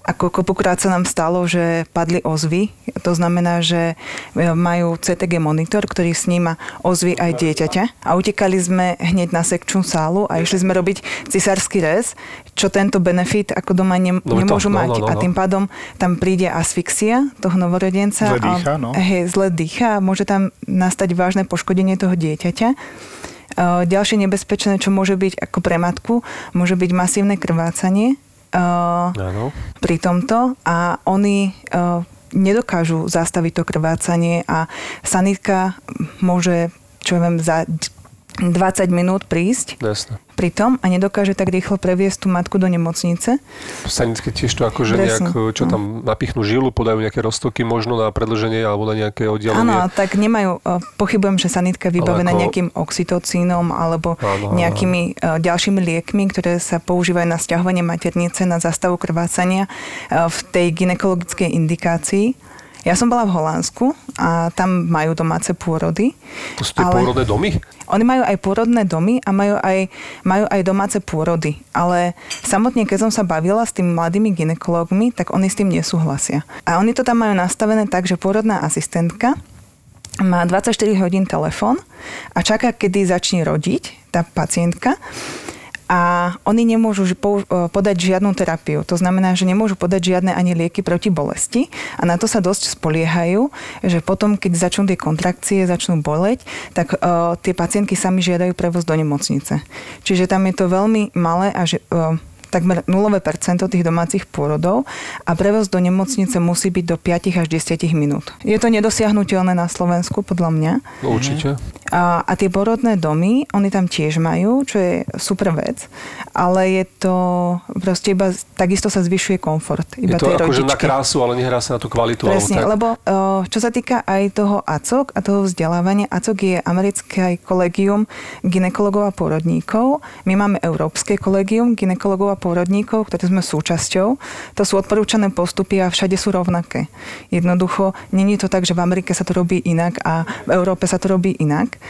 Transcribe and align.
ako 0.04 0.28
kopukrát 0.28 0.76
sa 0.76 0.92
nám 0.92 1.08
stalo, 1.08 1.48
že 1.48 1.88
padli 1.96 2.20
ozvy. 2.20 2.68
To 3.00 3.16
znamená, 3.16 3.64
že 3.64 3.96
e, 4.36 4.52
majú 4.52 5.00
CTG 5.00 5.40
monitor, 5.40 5.88
ktorý 5.88 6.12
sníma 6.12 6.60
ozvy 6.84 7.16
aj 7.16 7.40
dieťaťa. 7.40 8.04
A 8.04 8.12
utekali 8.12 8.60
sme 8.60 9.00
hneď 9.00 9.32
na 9.32 9.40
sekčnú 9.40 9.80
sálu 9.80 10.28
a 10.28 10.44
išli 10.44 10.60
sme 10.60 10.76
robiť 10.76 11.00
cisársky 11.32 11.80
rez, 11.80 12.12
čo 12.52 12.68
tento 12.68 13.00
benefit 13.00 13.56
ako 13.56 13.72
doma 13.72 13.96
ne, 13.96 14.20
no, 14.20 14.34
nemôžu 14.36 14.68
to, 14.68 14.76
no, 14.76 14.84
mať. 14.84 14.92
No, 14.92 14.96
no, 15.00 15.06
no. 15.08 15.12
A 15.16 15.22
tým 15.24 15.32
pádom 15.32 15.62
tam 15.96 16.20
príde 16.20 16.52
asfixia 16.52 17.32
toho 17.40 17.56
novorodenca. 17.56 18.28
Zle 18.28 18.44
dýcha, 18.44 18.76
no. 18.76 18.92
Hej, 18.92 19.32
zle 19.32 19.48
dýcha 19.48 19.88
a 19.98 20.04
môže 20.04 20.28
tam 20.28 20.52
nastať 20.68 21.16
vážne 21.16 21.48
poškodenie 21.48 21.96
toho 21.96 22.12
dieťaťa. 22.12 22.68
E, 22.70 22.76
ďalšie 23.88 24.20
nebezpečné, 24.20 24.76
čo 24.76 24.92
môže 24.92 25.16
byť 25.16 25.40
ako 25.40 25.58
pre 25.64 25.80
matku, 25.80 26.20
môže 26.52 26.76
byť 26.76 26.90
masívne 26.92 27.40
krvácanie 27.40 28.20
uh, 28.54 29.50
pri 29.82 29.96
tomto 29.98 30.54
a 30.62 31.02
oni 31.04 31.50
uh, 31.50 32.06
nedokážu 32.34 33.06
zastaviť 33.06 33.52
to 33.60 33.62
krvácanie 33.62 34.42
a 34.46 34.66
sanitka 35.06 35.78
môže, 36.18 36.74
čo 37.02 37.22
viem, 37.22 37.38
za 37.38 37.66
20 38.42 38.90
minút 38.90 39.30
prísť 39.30 39.78
Jasne. 39.78 40.18
pri 40.34 40.50
tom 40.50 40.82
a 40.82 40.90
nedokáže 40.90 41.38
tak 41.38 41.54
rýchlo 41.54 41.78
previesť 41.78 42.26
tú 42.26 42.28
matku 42.32 42.58
do 42.58 42.66
nemocnice. 42.66 43.38
Sanické 43.86 44.34
tiež 44.34 44.50
to 44.58 44.66
akože 44.66 44.98
nejak, 44.98 45.54
čo 45.54 45.64
tam 45.70 46.02
napichnú 46.02 46.42
žilu, 46.42 46.74
podajú 46.74 46.98
nejaké 46.98 47.22
roztoky 47.22 47.62
možno 47.62 47.94
na 47.94 48.10
predlženie 48.10 48.66
alebo 48.66 48.90
na 48.90 48.98
nejaké 49.06 49.30
oddelenie. 49.30 49.62
Áno, 49.62 49.86
tak 49.86 50.18
nemajú, 50.18 50.58
e, 50.58 50.82
pochybujem, 50.98 51.38
že 51.38 51.46
sanitka 51.46 51.94
je 51.94 52.02
vybavená 52.02 52.34
ako... 52.34 52.40
nejakým 52.42 52.68
oxytocínom 52.74 53.70
alebo 53.70 54.18
áno, 54.18 54.58
nejakými 54.58 55.14
áno. 55.22 55.38
E, 55.38 55.42
ďalšími 55.46 55.78
liekmi, 55.78 56.26
ktoré 56.34 56.58
sa 56.58 56.82
používajú 56.82 57.30
na 57.30 57.38
stiahovanie 57.38 57.86
maternice, 57.86 58.42
na 58.42 58.58
zastavu 58.58 58.98
krvácania 58.98 59.70
v 60.10 60.38
tej 60.50 60.66
ginekologickej 60.74 61.54
indikácii. 61.54 62.53
Ja 62.84 62.92
som 62.92 63.08
bola 63.08 63.24
v 63.24 63.32
Holandsku 63.32 63.96
a 64.20 64.52
tam 64.52 64.92
majú 64.92 65.16
domáce 65.16 65.56
pôrody. 65.56 66.12
To 66.60 66.64
sú 66.68 66.76
tie 66.76 66.84
ale... 66.84 67.00
pôrodné 67.00 67.24
domy? 67.24 67.50
Oni 67.88 68.04
majú 68.04 68.22
aj 68.24 68.36
pôrodné 68.40 68.82
domy 68.84 69.20
a 69.24 69.32
majú 69.32 69.56
aj, 69.60 69.88
majú 70.24 70.44
aj 70.48 70.60
domáce 70.64 70.98
pôrody. 71.00 71.60
Ale 71.72 72.12
samotne, 72.44 72.84
keď 72.84 73.08
som 73.08 73.12
sa 73.12 73.24
bavila 73.24 73.64
s 73.64 73.72
tými 73.72 73.96
mladými 73.96 74.36
ginekológmi, 74.36 75.16
tak 75.16 75.32
oni 75.32 75.48
s 75.48 75.56
tým 75.56 75.72
nesúhlasia. 75.72 76.44
A 76.68 76.76
oni 76.76 76.92
to 76.92 77.04
tam 77.04 77.24
majú 77.24 77.32
nastavené 77.32 77.88
tak, 77.88 78.04
že 78.04 78.20
pôrodná 78.20 78.60
asistentka 78.60 79.36
má 80.22 80.46
24 80.46 80.78
hodín 81.02 81.26
telefón 81.26 81.82
a 82.36 82.44
čaká, 82.44 82.70
kedy 82.70 83.10
začne 83.10 83.42
rodiť 83.42 84.14
tá 84.14 84.22
pacientka 84.22 84.94
a 85.94 86.34
oni 86.42 86.66
nemôžu 86.66 87.06
podať 87.46 87.96
žiadnu 88.10 88.34
terapiu. 88.34 88.82
To 88.82 88.98
znamená, 88.98 89.38
že 89.38 89.46
nemôžu 89.46 89.78
podať 89.78 90.10
žiadne 90.10 90.34
ani 90.34 90.58
lieky 90.58 90.82
proti 90.82 91.06
bolesti 91.06 91.70
a 91.94 92.02
na 92.02 92.18
to 92.18 92.26
sa 92.26 92.42
dosť 92.42 92.74
spoliehajú, 92.74 93.54
že 93.86 94.02
potom, 94.02 94.34
keď 94.34 94.58
začnú 94.58 94.90
tie 94.90 94.98
kontrakcie, 94.98 95.70
začnú 95.70 96.02
boleť, 96.02 96.42
tak 96.74 96.98
uh, 96.98 97.38
tie 97.38 97.54
pacientky 97.54 97.94
sami 97.94 98.26
žiadajú 98.26 98.58
prevoz 98.58 98.82
do 98.82 98.98
nemocnice. 98.98 99.62
Čiže 100.02 100.26
tam 100.26 100.50
je 100.50 100.54
to 100.58 100.66
veľmi 100.66 101.14
malé 101.14 101.54
a 101.54 101.62
že, 101.62 101.78
uh, 101.94 102.18
takmer 102.54 102.86
0% 102.86 103.18
tých 103.66 103.82
domácich 103.82 104.30
pôrodov 104.30 104.86
a 105.26 105.34
prevoz 105.34 105.66
do 105.66 105.82
nemocnice 105.82 106.38
musí 106.38 106.70
byť 106.70 106.84
do 106.86 106.94
5 106.94 107.42
až 107.42 107.46
10 107.50 107.90
minút. 107.98 108.30
Je 108.46 108.54
to 108.62 108.70
nedosiahnutelné 108.70 109.58
na 109.58 109.66
Slovensku, 109.66 110.22
podľa 110.22 110.50
mňa. 110.54 110.72
No, 111.02 111.18
určite. 111.18 111.58
A, 111.90 112.22
a 112.22 112.32
tie 112.38 112.48
porodné 112.48 112.94
domy, 112.94 113.44
oni 113.50 113.68
tam 113.68 113.90
tiež 113.90 114.22
majú, 114.22 114.62
čo 114.62 114.78
je 114.78 114.94
super 115.18 115.52
vec, 115.52 115.90
ale 116.32 116.80
je 116.80 116.84
to 117.02 117.16
proste 117.78 118.14
iba, 118.14 118.30
takisto 118.56 118.88
sa 118.88 119.02
zvyšuje 119.02 119.42
komfort. 119.42 119.86
Iba 119.98 120.16
je 120.16 120.22
to 120.22 120.34
akože 120.34 120.64
na 120.64 120.78
krásu, 120.78 121.20
ale 121.20 121.38
nehrá 121.38 121.58
sa 121.58 121.76
na 121.76 121.80
tú 121.82 121.92
kvalitu. 121.92 122.24
Presne, 122.24 122.62
tak. 122.64 122.70
lebo 122.70 122.98
čo 123.50 123.58
sa 123.60 123.70
týka 123.74 124.00
aj 124.06 124.22
toho 124.34 124.64
ACOK 124.64 125.12
a 125.12 125.20
toho 125.20 125.44
vzdelávania, 125.44 126.08
ACOK 126.08 126.38
je 126.40 126.58
americké 126.64 127.38
kolegium 127.42 128.06
ginekologov 128.42 129.08
a 129.08 129.12
porodníkov. 129.12 130.00
My 130.24 130.34
máme 130.34 130.58
európske 130.64 131.20
kolegium 131.20 131.78
ginekologov 131.78 132.28
a 132.32 132.40
pôrodníkov, 132.44 133.08
ktoré 133.08 133.32
sme 133.32 133.40
súčasťou. 133.40 134.20
To 134.52 134.62
sú 134.68 134.76
odporúčané 134.76 135.32
postupy 135.32 135.80
a 135.80 135.88
všade 135.88 136.20
sú 136.20 136.28
rovnaké. 136.36 136.92
Jednoducho, 137.32 137.96
není 138.12 138.36
to 138.36 138.52
tak, 138.52 138.68
že 138.68 138.76
v 138.76 138.84
Amerike 138.84 139.16
sa 139.16 139.24
to 139.24 139.32
robí 139.32 139.64
inak 139.64 140.04
a 140.04 140.28
v 140.44 140.52
Európe 140.52 140.84
sa 140.84 141.00
to 141.00 141.16
robí 141.16 141.32
inak. 141.40 141.80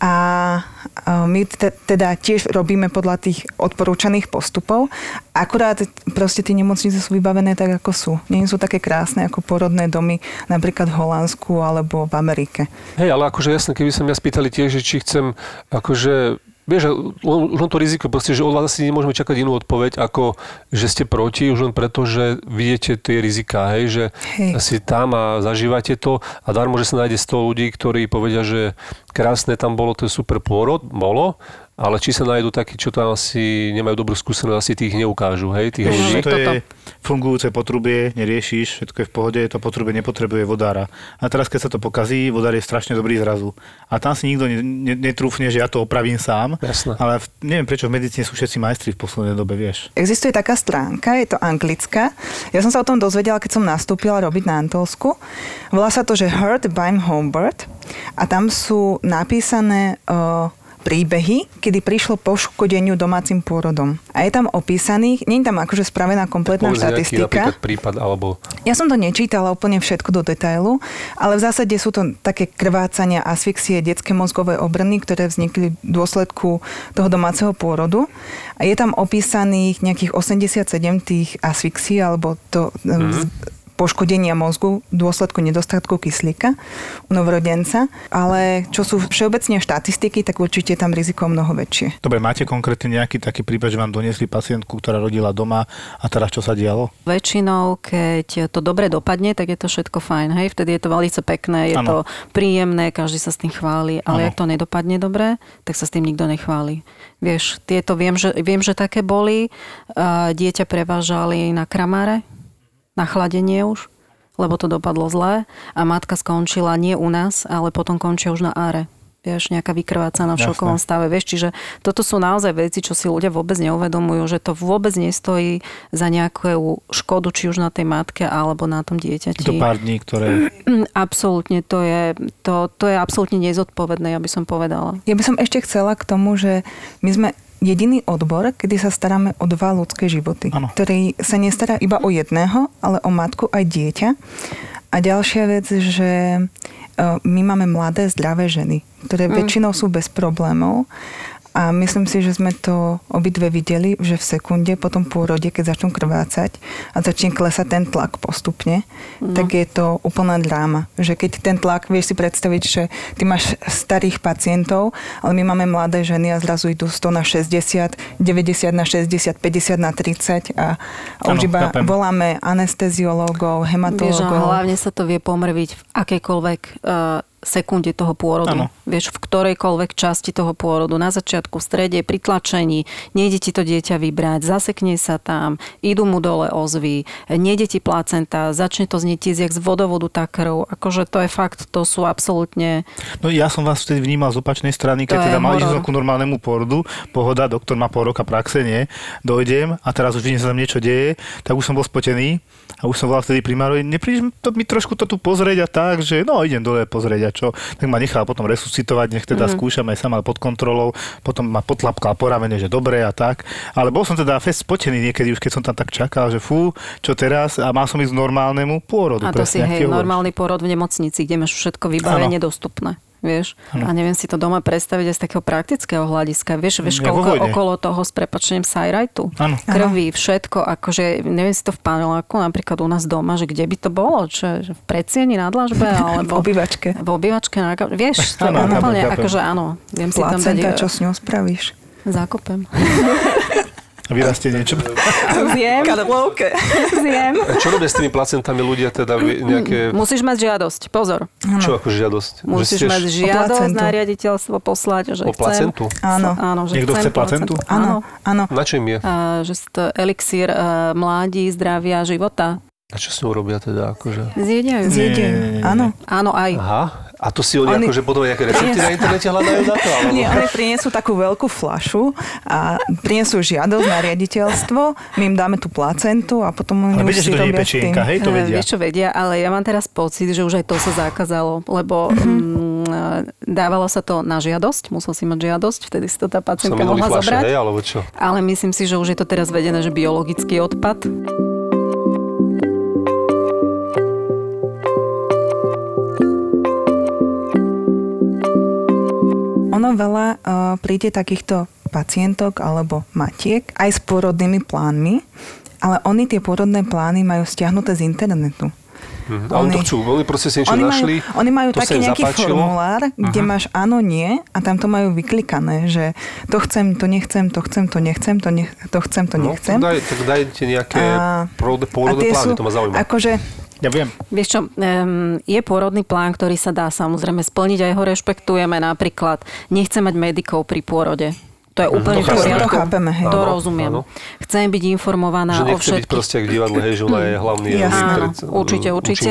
A 0.00 0.64
my 1.04 1.44
teda 1.84 2.16
tiež 2.16 2.48
robíme 2.56 2.88
podľa 2.88 3.20
tých 3.20 3.44
odporúčaných 3.60 4.32
postupov. 4.32 4.88
Akurát 5.36 5.76
proste 6.16 6.40
tie 6.40 6.56
nemocnice 6.56 6.96
sú 6.96 7.12
vybavené 7.12 7.52
tak, 7.52 7.76
ako 7.76 7.90
sú. 7.92 8.12
Nie 8.32 8.48
sú 8.48 8.56
také 8.56 8.80
krásne 8.80 9.28
ako 9.28 9.44
porodné 9.44 9.92
domy 9.92 10.16
napríklad 10.48 10.88
v 10.88 10.96
Holandsku 11.04 11.60
alebo 11.60 12.08
v 12.08 12.16
Amerike. 12.16 12.72
Hej, 12.96 13.12
ale 13.12 13.28
akože 13.28 13.52
jasne, 13.52 13.76
keby 13.76 13.92
sa 13.92 14.00
mňa 14.08 14.16
spýtali 14.16 14.48
tiež, 14.48 14.72
že 14.72 14.80
či 14.80 15.04
chcem 15.04 15.36
akože 15.68 16.40
Vieš, 16.70 17.18
už 17.26 17.58
len 17.58 17.70
to 17.70 17.82
riziko, 17.82 18.06
proste, 18.06 18.30
že 18.30 18.46
od 18.46 18.54
vás 18.54 18.70
asi 18.70 18.86
nemôžeme 18.86 19.10
čakať 19.10 19.42
inú 19.42 19.58
odpoveď, 19.58 19.98
ako 19.98 20.38
že 20.70 20.86
ste 20.86 21.02
proti, 21.02 21.50
už 21.50 21.66
len 21.66 21.74
preto, 21.74 22.06
že 22.06 22.38
vidíte 22.46 22.94
tie 22.94 23.18
rizika, 23.18 23.74
hej, 23.74 23.84
že 23.90 24.04
hej. 24.38 24.54
si 24.62 24.78
tam 24.78 25.10
a 25.18 25.42
zažívate 25.42 25.98
to 25.98 26.22
a 26.22 26.48
darmo, 26.54 26.78
že 26.78 26.94
sa 26.94 27.02
nájde 27.02 27.18
100 27.18 27.46
ľudí, 27.50 27.66
ktorí 27.74 28.06
povedia, 28.06 28.46
že 28.46 28.78
krásne 29.10 29.58
tam 29.58 29.74
bolo, 29.74 29.98
to 29.98 30.06
je 30.06 30.14
super 30.14 30.38
pôrod, 30.38 30.86
bolo, 30.86 31.42
ale 31.80 31.96
či 31.96 32.12
sa 32.12 32.28
nájdú 32.28 32.52
takí, 32.52 32.76
čo 32.76 32.92
tam 32.92 33.16
asi 33.16 33.72
nemajú 33.72 34.04
dobrú 34.04 34.12
skúsenosť, 34.12 34.58
asi 34.60 34.72
tých 34.76 35.00
neukážu, 35.00 35.48
hej, 35.56 35.72
tých 35.72 35.88
ľudí. 35.88 36.20
To 36.20 36.36
je 36.36 36.60
fungujúce 37.00 37.48
potrubie, 37.48 38.12
neriešiš, 38.12 38.84
všetko 38.84 38.98
je 39.00 39.06
v 39.08 39.12
pohode, 39.12 39.40
to 39.48 39.56
potrubie 39.56 39.96
nepotrebuje 39.96 40.44
vodára. 40.44 40.92
A 41.16 41.24
teraz, 41.32 41.48
keď 41.48 41.60
sa 41.64 41.70
to 41.72 41.80
pokazí, 41.80 42.28
vodár 42.28 42.52
je 42.52 42.60
strašne 42.60 42.92
dobrý 42.92 43.16
zrazu. 43.16 43.56
A 43.88 43.96
tam 43.96 44.12
si 44.12 44.28
nikto 44.28 44.44
netrúfne, 45.00 45.48
že 45.48 45.64
ja 45.64 45.72
to 45.72 45.80
opravím 45.80 46.20
sám. 46.20 46.60
Jasne. 46.60 47.00
Ale 47.00 47.24
v, 47.24 47.26
neviem, 47.48 47.64
prečo 47.64 47.88
v 47.88 47.96
medicíne 47.96 48.28
sú 48.28 48.36
všetci 48.36 48.60
majstri 48.60 48.92
v 48.92 49.00
poslednej 49.00 49.32
dobe, 49.32 49.56
vieš. 49.56 49.88
Existuje 49.96 50.36
taká 50.36 50.60
stránka, 50.60 51.16
je 51.16 51.32
to 51.32 51.40
anglická. 51.40 52.12
Ja 52.52 52.60
som 52.60 52.68
sa 52.68 52.84
o 52.84 52.86
tom 52.86 53.00
dozvedela, 53.00 53.40
keď 53.40 53.56
som 53.56 53.64
nastúpila 53.64 54.20
robiť 54.20 54.44
na 54.44 54.60
Antolsku. 54.60 55.16
Volá 55.72 55.88
sa 55.88 56.04
to, 56.04 56.12
že 56.12 56.28
Heard 56.28 56.68
by 56.68 57.00
Homebird 57.08 57.64
a 58.20 58.28
tam 58.28 58.52
sú 58.52 59.00
napísané 59.00 59.96
uh, 60.04 60.52
príbehy, 60.80 61.46
kedy 61.60 61.84
prišlo 61.84 62.16
poškodeniu 62.16 62.96
domácim 62.96 63.44
pôrodom. 63.44 64.00
A 64.16 64.24
je 64.24 64.32
tam 64.32 64.48
opísaných, 64.48 65.28
nie 65.28 65.44
je 65.44 65.46
tam 65.52 65.60
akože 65.60 65.84
spravená 65.84 66.24
kompletná 66.26 66.72
Povedz 66.72 66.82
štatistika. 66.82 67.52
Prípad 67.60 68.00
alebo... 68.00 68.40
Ja 68.64 68.72
som 68.72 68.88
to 68.88 68.96
nečítala 68.96 69.52
úplne 69.52 69.78
všetko 69.78 70.10
do 70.10 70.22
detailu, 70.24 70.80
ale 71.20 71.36
v 71.36 71.44
zásade 71.44 71.74
sú 71.76 71.92
to 71.92 72.16
také 72.24 72.48
krvácania, 72.48 73.20
asfixie, 73.20 73.84
detské 73.84 74.16
mozgové 74.16 74.56
obrny, 74.56 74.98
ktoré 75.00 75.28
vznikli 75.28 75.76
v 75.76 75.76
dôsledku 75.84 76.64
toho 76.96 77.08
domáceho 77.08 77.52
pôrodu. 77.52 78.08
A 78.56 78.64
je 78.68 78.74
tam 78.76 78.96
opísaných 78.96 79.84
nejakých 79.84 80.12
87 80.16 80.64
tých 81.00 81.36
asfixií, 81.40 82.00
alebo 82.00 82.36
to 82.48 82.72
mm-hmm 82.84 83.59
poškodenia 83.80 84.36
mozgu 84.36 84.84
v 84.92 84.96
dôsledku 85.00 85.40
nedostatku 85.40 85.96
kyslíka 85.96 86.52
u 87.08 87.16
novorodenca, 87.16 87.88
ale 88.12 88.68
čo 88.68 88.84
sú 88.84 89.00
všeobecne 89.00 89.56
štatistiky, 89.56 90.20
tak 90.20 90.36
určite 90.36 90.76
je 90.76 90.80
tam 90.84 90.92
riziko 90.92 91.32
mnoho 91.32 91.56
väčšie. 91.56 92.04
Dobre, 92.04 92.20
máte 92.20 92.44
konkrétne 92.44 93.00
nejaký 93.00 93.16
taký 93.16 93.40
prípad, 93.40 93.72
že 93.72 93.80
vám 93.80 93.88
doniesli 93.88 94.28
pacientku, 94.28 94.76
ktorá 94.76 95.00
rodila 95.00 95.32
doma 95.32 95.64
a 95.96 96.06
teraz 96.12 96.28
čo 96.28 96.44
sa 96.44 96.52
dialo? 96.52 96.92
Väčšinou, 97.08 97.80
keď 97.80 98.52
to 98.52 98.60
dobre 98.60 98.92
dopadne, 98.92 99.32
tak 99.32 99.48
je 99.48 99.56
to 99.56 99.72
všetko 99.72 100.04
fajn, 100.04 100.36
hej, 100.36 100.52
vtedy 100.52 100.76
je 100.76 100.82
to 100.84 100.92
veľmi 100.92 101.08
pekné, 101.24 101.72
je 101.72 101.76
ano. 101.80 101.88
to 101.88 101.96
príjemné, 102.36 102.92
každý 102.92 103.16
sa 103.16 103.32
s 103.32 103.40
tým 103.40 103.48
chváli, 103.48 104.04
ale 104.04 104.26
ano. 104.26 104.28
ak 104.28 104.36
to 104.36 104.44
nedopadne 104.44 105.00
dobre, 105.00 105.40
tak 105.64 105.72
sa 105.72 105.88
s 105.88 105.94
tým 105.96 106.04
nikto 106.04 106.28
nechváli. 106.28 106.84
Vieš, 107.24 107.64
tieto 107.64 107.96
viem, 107.96 108.16
že, 108.20 108.36
viem, 108.44 108.60
že 108.60 108.76
také 108.76 109.00
boli. 109.04 109.52
Dieťa 110.32 110.64
prevážali 110.64 111.52
na 111.52 111.68
kramáre, 111.68 112.24
na 112.98 113.04
chladenie 113.06 113.62
už, 113.66 113.86
lebo 114.40 114.56
to 114.56 114.66
dopadlo 114.66 115.06
zle 115.12 115.44
a 115.76 115.80
matka 115.84 116.16
skončila 116.16 116.74
nie 116.80 116.96
u 116.96 117.08
nás, 117.12 117.44
ale 117.44 117.68
potom 117.68 118.00
končia 118.00 118.32
už 118.32 118.50
na 118.50 118.52
áre. 118.56 118.88
vieš, 119.20 119.52
nejaká 119.52 119.76
vykrvácaná 119.76 120.32
v 120.32 120.40
Jasné. 120.40 120.48
šokovom 120.48 120.78
stave, 120.80 121.12
vieš, 121.12 121.24
čiže 121.28 121.48
toto 121.84 122.00
sú 122.00 122.16
naozaj 122.16 122.56
veci, 122.56 122.80
čo 122.80 122.96
si 122.96 123.04
ľudia 123.04 123.28
vôbec 123.28 123.60
neuvedomujú, 123.60 124.24
že 124.24 124.40
to 124.40 124.56
vôbec 124.56 124.96
nestojí 124.96 125.60
za 125.92 126.08
nejakú 126.08 126.80
škodu, 126.88 127.28
či 127.28 127.52
už 127.52 127.60
na 127.60 127.68
tej 127.68 127.84
matke, 127.84 128.24
alebo 128.24 128.64
na 128.64 128.80
tom 128.80 128.96
dieťati. 128.96 129.44
To 129.44 129.60
pár 129.60 129.76
dní, 129.76 130.00
ktoré... 130.00 130.48
Absolútne, 130.96 131.60
to 131.60 131.84
je, 131.84 132.16
to, 132.40 132.72
to 132.80 132.88
je 132.88 132.96
absolútne 132.96 133.36
nezodpovedné, 133.44 134.16
ja 134.16 134.20
by 134.24 134.30
som 134.32 134.48
povedala. 134.48 134.96
Ja 135.04 135.12
by 135.12 135.22
som 135.22 135.36
ešte 135.36 135.60
chcela 135.68 135.92
k 135.92 136.08
tomu, 136.08 136.40
že 136.40 136.64
my 137.04 137.10
sme 137.12 137.28
jediný 137.60 138.02
odbor, 138.04 138.52
kedy 138.52 138.76
sa 138.76 138.90
staráme 138.90 139.36
o 139.36 139.44
dva 139.44 139.72
ľudské 139.72 140.08
životy, 140.08 140.48
Áno. 140.50 140.72
ktorý 140.72 141.14
sa 141.20 141.36
nestará 141.36 141.76
iba 141.78 142.00
o 142.00 142.08
jedného, 142.08 142.72
ale 142.80 142.98
o 143.04 143.10
matku 143.12 143.46
aj 143.52 143.64
dieťa. 143.64 144.08
A 144.90 144.96
ďalšia 144.98 145.44
vec, 145.46 145.70
že 145.70 146.10
e, 146.36 146.40
my 147.22 147.40
máme 147.46 147.64
mladé, 147.64 148.10
zdravé 148.10 148.50
ženy, 148.50 148.82
ktoré 149.06 149.30
Mm. 149.30 149.34
väčšinou 149.38 149.72
sú 149.72 149.86
bez 149.86 150.10
problémov 150.10 150.90
a 151.52 151.70
myslím 151.70 152.04
si, 152.04 152.18
že 152.18 152.32
sme 152.32 152.52
to 152.52 152.76
obidve 153.06 153.48
videli, 153.48 153.94
že 153.96 154.14
v 154.14 154.24
sekunde 154.24 154.72
po 154.74 154.86
tom 154.86 155.02
pôrode, 155.02 155.46
keď 155.46 155.72
začnú 155.72 155.90
krvácať 155.90 156.54
a 156.90 156.98
začne 156.98 157.28
klesať 157.28 157.66
ten 157.68 157.84
tlak 157.84 158.16
postupne, 158.16 158.82
No. 159.18 159.34
tak 159.34 159.52
je 159.52 159.64
to 159.64 160.00
úplná 160.00 160.36
dráma. 160.36 160.88
Že 160.94 161.12
keď 161.18 161.30
ten 161.38 161.56
tlak, 161.56 161.86
vieš 161.86 162.08
si 162.08 162.14
predstaviť, 162.14 162.62
že 162.62 162.82
ty 163.14 163.22
máš 163.22 163.52
starých 163.62 164.18
pacientov, 164.18 164.92
ale 165.18 165.32
my 165.34 165.46
máme 165.46 165.66
mladé 165.66 166.00
ženy 166.00 166.30
a 166.30 166.38
zrazu 166.38 166.68
idú 166.68 166.86
100 166.86 167.10
na 167.10 167.20
60, 167.20 167.52
90 168.16 168.70
na 168.70 168.82
60, 168.82 169.10
50 169.36 169.76
na 169.76 169.90
30 169.90 170.54
a, 170.54 170.76
a 171.18 171.22
Áno, 171.22 171.34
už 171.34 171.44
iba 171.44 171.68
chápem. 171.68 171.84
voláme 171.84 172.28
anesteziológov, 172.40 173.62
Vieš, 173.62 173.70
hematológov. 173.70 174.40
hlavne 174.48 174.74
sa 174.74 174.88
to 174.88 175.04
vie 175.04 175.18
pomrviť 175.18 175.70
v 175.70 175.82
akejkoľvek 175.92 176.60
uh, 176.80 177.20
sekunde 177.40 177.96
toho 177.96 178.12
pôrodu. 178.12 178.52
Áno. 178.52 178.66
Vieš, 178.84 179.16
v 179.16 179.18
ktorejkoľvek 179.24 179.96
časti 179.96 180.30
toho 180.30 180.52
pôrodu. 180.52 180.96
Na 181.00 181.08
začiatku, 181.08 181.56
v 181.56 181.64
strede, 181.64 181.98
pri 182.04 182.20
tlačení. 182.20 182.84
Nejde 183.16 183.40
ti 183.40 183.50
to 183.50 183.64
dieťa 183.64 183.96
vybrať, 183.96 184.44
zasekne 184.44 184.96
sa 185.00 185.16
tam, 185.16 185.56
idú 185.80 186.04
mu 186.04 186.20
dole 186.20 186.52
ozvy, 186.52 187.08
nejde 187.28 187.66
ti 187.66 187.78
placenta, 187.80 188.52
začne 188.52 188.84
to 188.84 189.00
znieť 189.00 189.32
jak 189.40 189.52
z 189.52 189.60
vodovodu 189.60 190.08
tá 190.12 190.24
krv. 190.28 190.68
Akože 190.68 191.08
to 191.08 191.24
je 191.24 191.30
fakt, 191.30 191.68
to 191.72 191.84
sú 191.88 192.04
absolútne... 192.04 192.84
No 193.24 193.32
ja 193.32 193.48
som 193.48 193.64
vás 193.64 193.84
vtedy 193.84 194.04
vnímal 194.04 194.32
z 194.32 194.40
opačnej 194.40 194.74
strany, 194.74 195.08
To 195.08 195.16
keď 195.16 195.18
je 195.18 195.26
teda 195.32 195.40
mali 195.40 195.64
som 195.64 195.80
ku 195.80 195.92
normálnemu 195.92 196.36
porodu, 196.40 196.84
pohoda, 197.14 197.48
doktor 197.48 197.76
má 197.76 197.88
pol 197.88 198.12
roka 198.12 198.24
praxe, 198.26 198.60
nie, 198.64 198.88
dojdem 199.24 199.76
a 199.80 199.88
teraz 199.96 200.16
už 200.16 200.24
vidím, 200.24 200.38
že 200.40 200.44
sa 200.44 200.50
tam 200.52 200.60
niečo 200.60 200.80
deje, 200.80 201.16
tak 201.44 201.56
už 201.56 201.64
som 201.64 201.76
bol 201.76 201.84
spotený 201.86 202.40
a 202.80 202.88
už 202.88 202.96
som 202.96 203.12
volal 203.12 203.20
vtedy 203.20 203.44
primárovi, 203.44 203.84
neprídeš 203.84 204.32
to, 204.40 204.56
mi 204.56 204.64
trošku 204.64 204.96
to 204.96 205.04
tu 205.04 205.20
pozrieť 205.20 205.64
a 205.64 205.68
tak, 205.68 205.96
že 206.00 206.24
no 206.24 206.40
idem 206.44 206.64
dole 206.64 206.88
pozrieť 206.88 207.28
a 207.28 207.29
čo, 207.34 207.54
tak 207.54 207.86
ma 207.86 207.98
nechal 207.98 208.22
potom 208.26 208.46
resuscitovať, 208.46 209.08
nech 209.14 209.26
teda 209.26 209.48
mm. 209.48 209.52
skúšam 209.56 209.86
aj 209.90 209.98
sama 209.98 210.22
pod 210.22 210.38
kontrolou, 210.38 210.94
potom 211.26 211.48
ma 211.48 211.64
potlapkal 211.64 212.14
po 212.14 212.30
ramene, 212.30 212.60
že 212.60 212.70
dobre 212.70 213.02
a 213.02 213.10
tak, 213.10 213.42
ale 213.74 213.90
bol 213.90 214.06
som 214.06 214.14
teda 214.14 214.38
fest 214.38 214.62
spotený 214.62 215.10
niekedy 215.10 215.34
už, 215.34 215.40
keď 215.40 215.50
som 215.50 215.62
tam 215.64 215.74
tak 215.74 215.90
čakal, 215.90 216.30
že 216.30 216.38
fú, 216.38 216.70
čo 217.00 217.18
teraz 217.18 217.58
a 217.58 217.74
mal 217.74 217.90
som 217.90 217.98
ísť 217.98 218.14
normálnemu 218.14 218.82
pôrodu. 218.84 219.26
A 219.26 219.34
to 219.34 219.42
si, 219.42 219.58
presne, 219.58 219.66
ak 219.66 219.70
hej, 219.74 219.90
normálny 219.90 220.30
porod 220.30 220.62
v 220.62 220.72
nemocnici, 220.72 221.26
kde 221.26 221.46
máš 221.46 221.56
všetko 221.58 221.86
vybavenie 221.90 222.38
dostupné. 222.38 223.00
Vieš? 223.20 223.52
Áno. 223.76 223.84
A 223.84 223.92
neviem 223.92 224.16
si 224.16 224.24
to 224.24 224.40
doma 224.40 224.64
predstaviť 224.64 225.12
aj 225.12 225.14
z 225.16 225.20
takého 225.28 225.42
praktického 225.44 226.04
hľadiska. 226.08 226.56
Vieš, 226.56 226.80
vieš 226.80 227.04
Ja 227.04 227.12
koľko 227.12 227.52
okolo 227.52 227.72
toho 227.76 228.00
s 228.00 228.12
prepačením 228.16 228.64
sajrajtu? 228.64 229.28
Krvi, 229.68 230.08
všetko. 230.08 230.64
Akože, 230.64 231.20
neviem 231.24 231.52
si 231.52 231.60
to 231.60 231.72
v 231.72 231.80
paneláku, 231.84 232.40
napríklad 232.40 232.80
u 232.80 232.88
nás 232.88 233.04
doma, 233.04 233.36
že 233.36 233.44
kde 233.44 233.68
by 233.68 233.76
to 233.76 233.90
bolo? 233.92 234.24
Čo, 234.24 234.64
že 234.64 234.72
v 234.72 234.82
predsieni 234.88 235.36
na 235.36 235.52
dlažbe? 235.52 235.84
V 236.00 236.00
Alebo 236.00 236.40
obývačke. 236.40 236.96
v 236.96 237.08
obývačke 237.08 237.60
na 237.60 237.76
Vieš, 237.76 238.16
to 238.40 238.48
chápem, 238.48 238.72
úplne, 238.72 239.00
chápem. 239.04 239.16
akože 239.20 239.38
áno. 239.40 239.64
Viem 239.92 240.10
si 240.10 240.20
tam 240.20 240.36
dať... 240.36 240.40
Placenta, 240.40 240.68
čo 240.76 240.86
s 240.88 240.96
ňou 241.04 241.12
spravíš? 241.12 241.64
Zakopem. 242.08 242.64
Vyrastie 244.10 244.50
niečo. 244.50 244.74
Zjem. 245.54 245.82
Kadlovke. 245.84 246.50
Zjem. 246.92 247.34
A 247.38 247.54
čo 247.56 247.70
robia 247.70 247.86
s 247.86 247.94
tými 247.94 248.08
placentami 248.08 248.58
ľudia 248.58 248.90
teda 248.90 249.16
nejaké... 249.20 249.90
Musíš 249.90 250.20
mať 250.20 250.36
žiadosť. 250.44 250.80
Pozor. 250.88 251.30
Čo 251.40 251.78
ako 251.78 251.88
žiadosť? 251.88 252.34
Musíš 252.42 252.84
ste- 252.84 252.90
mať 252.90 253.02
žiadosť 253.06 253.48
placentu. 253.70 253.78
na 253.78 253.86
riaditeľstvo 253.88 254.56
poslať, 254.58 255.04
že 255.14 255.22
O 255.22 255.30
chcem. 255.30 255.38
placentu? 255.38 255.84
Áno. 256.00 256.30
Áno, 256.34 256.60
že 256.66 256.72
Niekto 256.76 256.92
chce 256.92 257.10
placentu? 257.10 257.52
Áno, 257.66 258.02
áno. 258.22 258.44
Na 258.46 258.62
čím 258.62 258.84
je? 258.86 258.98
A, 259.00 259.12
že 259.40 259.54
si 259.54 259.66
to 259.68 259.94
elixír 259.94 260.48
uh, 260.48 260.90
mládí, 260.92 261.46
zdravia, 261.50 262.02
života. 262.02 262.58
A 262.90 262.98
čo 262.98 263.14
s 263.14 263.22
ňou 263.22 263.30
robia 263.32 263.62
teda? 263.62 263.94
Akože? 263.94 264.34
Zjedajú. 264.34 264.90
Zjedejú. 264.90 265.30
nie, 265.30 265.50
nie. 265.56 265.62
Áno. 265.62 265.94
Áno, 266.04 266.34
aj. 266.34 266.52
Aha. 266.58 266.84
A 267.20 267.28
to 267.28 267.44
si 267.44 267.60
oni, 267.60 267.76
Oni- 267.76 267.84
akože 267.84 268.00
potom 268.00 268.24
nejaké 268.24 268.48
recepty 268.48 268.80
na 268.80 268.96
internete 268.96 269.28
hľadajú 269.28 269.62
na 269.68 269.76
to? 269.76 269.88
Alebo... 269.92 270.12
Nie, 270.16 270.26
oni 270.32 270.48
prinesú 270.48 270.88
takú 270.88 271.12
veľkú 271.20 271.52
flašu 271.52 272.16
a 272.48 272.80
prinesú 273.04 273.44
žiadosť 273.44 273.84
na 273.84 273.98
riaditeľstvo, 274.00 274.80
my 275.20 275.24
im 275.28 275.36
dáme 275.36 275.60
tú 275.60 275.68
placentu 275.68 276.40
a 276.40 276.48
potom 276.48 276.88
oni 276.88 276.96
Ale 276.96 277.04
už 277.04 277.08
viete, 277.12 277.20
si 277.20 277.28
že 277.28 277.32
to 277.36 277.42
robia 277.44 277.60
pečienka, 277.60 278.00
hej, 278.08 278.18
to 278.24 278.32
Eh, 278.32 278.36
vedia. 278.40 278.56
Vieš 278.56 278.68
čo 278.72 278.78
vedia, 278.80 279.08
ale 279.12 279.36
ja 279.36 279.52
mám 279.52 279.60
teraz 279.60 279.84
pocit, 279.84 280.32
že 280.32 280.40
už 280.40 280.58
aj 280.58 280.64
to 280.64 280.80
sa 280.80 281.08
zakázalo, 281.08 281.60
lebo 281.68 282.08
mm, 282.08 282.88
eh, 282.88 283.20
dávalo 283.44 283.84
sa 283.84 284.00
to 284.00 284.24
na 284.24 284.40
žiadosť, 284.40 284.88
musel 284.88 285.12
si 285.12 285.28
mať 285.28 285.38
žiadosť, 285.44 285.80
vtedy 285.92 286.08
si 286.08 286.16
to 286.16 286.24
tá 286.24 286.40
pacientka 286.40 286.80
mohla 286.88 287.04
fľaše, 287.04 287.28
zobrať. 287.28 287.42
hej, 287.44 287.54
alebo 287.54 287.80
čo? 287.84 288.00
Ale 288.16 288.40
myslím 288.40 288.72
si, 288.72 288.88
že 288.88 288.96
už 288.96 289.12
je 289.12 289.18
to 289.20 289.28
teraz 289.28 289.52
vedené, 289.52 289.84
že 289.84 289.92
biologický 289.92 290.56
odpad. 290.64 291.04
Ono 299.80 299.96
veľa 299.96 300.26
uh, 300.36 300.76
príde 300.76 301.08
takýchto 301.08 301.64
pacientok 301.88 302.60
alebo 302.60 303.08
matiek 303.16 303.64
aj 303.80 303.96
s 303.96 303.98
pôrodnými 303.98 304.60
plánmi, 304.60 305.24
ale 305.80 306.04
oni 306.04 306.28
tie 306.28 306.36
pôrodné 306.36 306.84
plány 306.84 307.24
majú 307.24 307.48
stiahnuté 307.48 307.96
z 307.96 308.04
internetu. 308.04 308.68
Mhm. 309.30 309.46
A 309.48 309.56
oni 309.62 309.72
to 309.72 309.80
chcú, 309.80 309.96
oni 310.04 310.24
proste 310.28 310.50
si 310.50 310.60
niečo 310.60 310.74
Oni 310.74 310.84
našli, 310.84 311.14
majú, 311.24 311.38
oni 311.38 311.50
majú 311.50 311.70
taký 311.72 311.96
nejaký 311.96 312.24
zapáčilo. 312.28 312.52
formulár, 312.52 313.00
kde 313.14 313.40
máš 313.40 313.64
áno, 313.70 314.02
nie 314.02 314.42
a 314.50 314.58
tam 314.60 314.76
to 314.76 314.90
majú 314.90 315.14
vyklikané, 315.14 315.86
že 315.88 316.12
to 316.50 316.58
chcem, 316.60 316.98
to 316.98 317.06
nechcem, 317.06 317.48
to 317.48 317.62
chcem, 317.62 317.86
to 317.86 318.02
nechcem, 318.02 318.36
to, 318.36 318.50
nech, 318.50 318.68
to 318.90 318.98
chcem, 319.00 319.24
to 319.30 319.38
No, 319.38 319.54
nechcem. 319.54 319.78
tak, 319.78 319.86
daj, 319.86 319.98
tak 320.04 320.18
dajte 320.26 320.62
nejaké 320.66 321.00
A- 321.00 321.46
pôrodné 321.56 321.88
plány, 322.28 322.52
to 322.52 322.64
ma 322.66 322.72
zaujíma. 322.74 322.94
Akože, 323.00 323.32
Ja. 323.80 324.06
Vieš 324.28 324.48
čo, 324.48 324.60
um, 324.68 325.40
je 325.48 325.60
pôrodný 325.64 326.04
plán, 326.04 326.36
ktorý 326.36 326.60
sa 326.60 326.68
dá 326.68 326.92
samozrejme 326.92 327.40
splniť, 327.40 327.80
aj 327.88 327.92
ho 327.96 328.02
rešpektujeme. 328.04 328.76
Napríklad, 328.76 329.40
nechcem 329.72 330.04
mať 330.04 330.14
medikov 330.20 330.68
pri 330.68 330.84
pôrode. 330.84 331.32
To 331.80 331.84
je 331.88 331.90
úplne 331.96 332.20
v 332.20 332.28
to 332.28 332.36
chápeme. 332.36 332.60
To 332.60 332.68
chápeme, 332.68 333.10
hej. 333.10 333.24
To 333.24 333.40
Áno, 333.40 333.48
rozumiem. 333.56 333.88
áno. 333.88 334.00
Chcem 334.44 334.68
byť 334.68 334.82
informovaná 334.92 335.52
že 335.56 335.62
o 335.64 335.66
nechce 335.66 335.80
byť 335.80 335.84
všetkých 335.88 336.12
proste 336.12 336.36
v 336.36 336.46
divadle, 336.46 336.78
hej, 336.84 336.94
že 337.00 337.02
ona 337.08 337.20
je 337.24 337.34
hlavný 337.40 337.68
Jasné. 337.80 337.88
interpret, 337.88 338.36
Áno, 338.36 338.52
určite, 338.52 338.88
určite. 338.92 339.30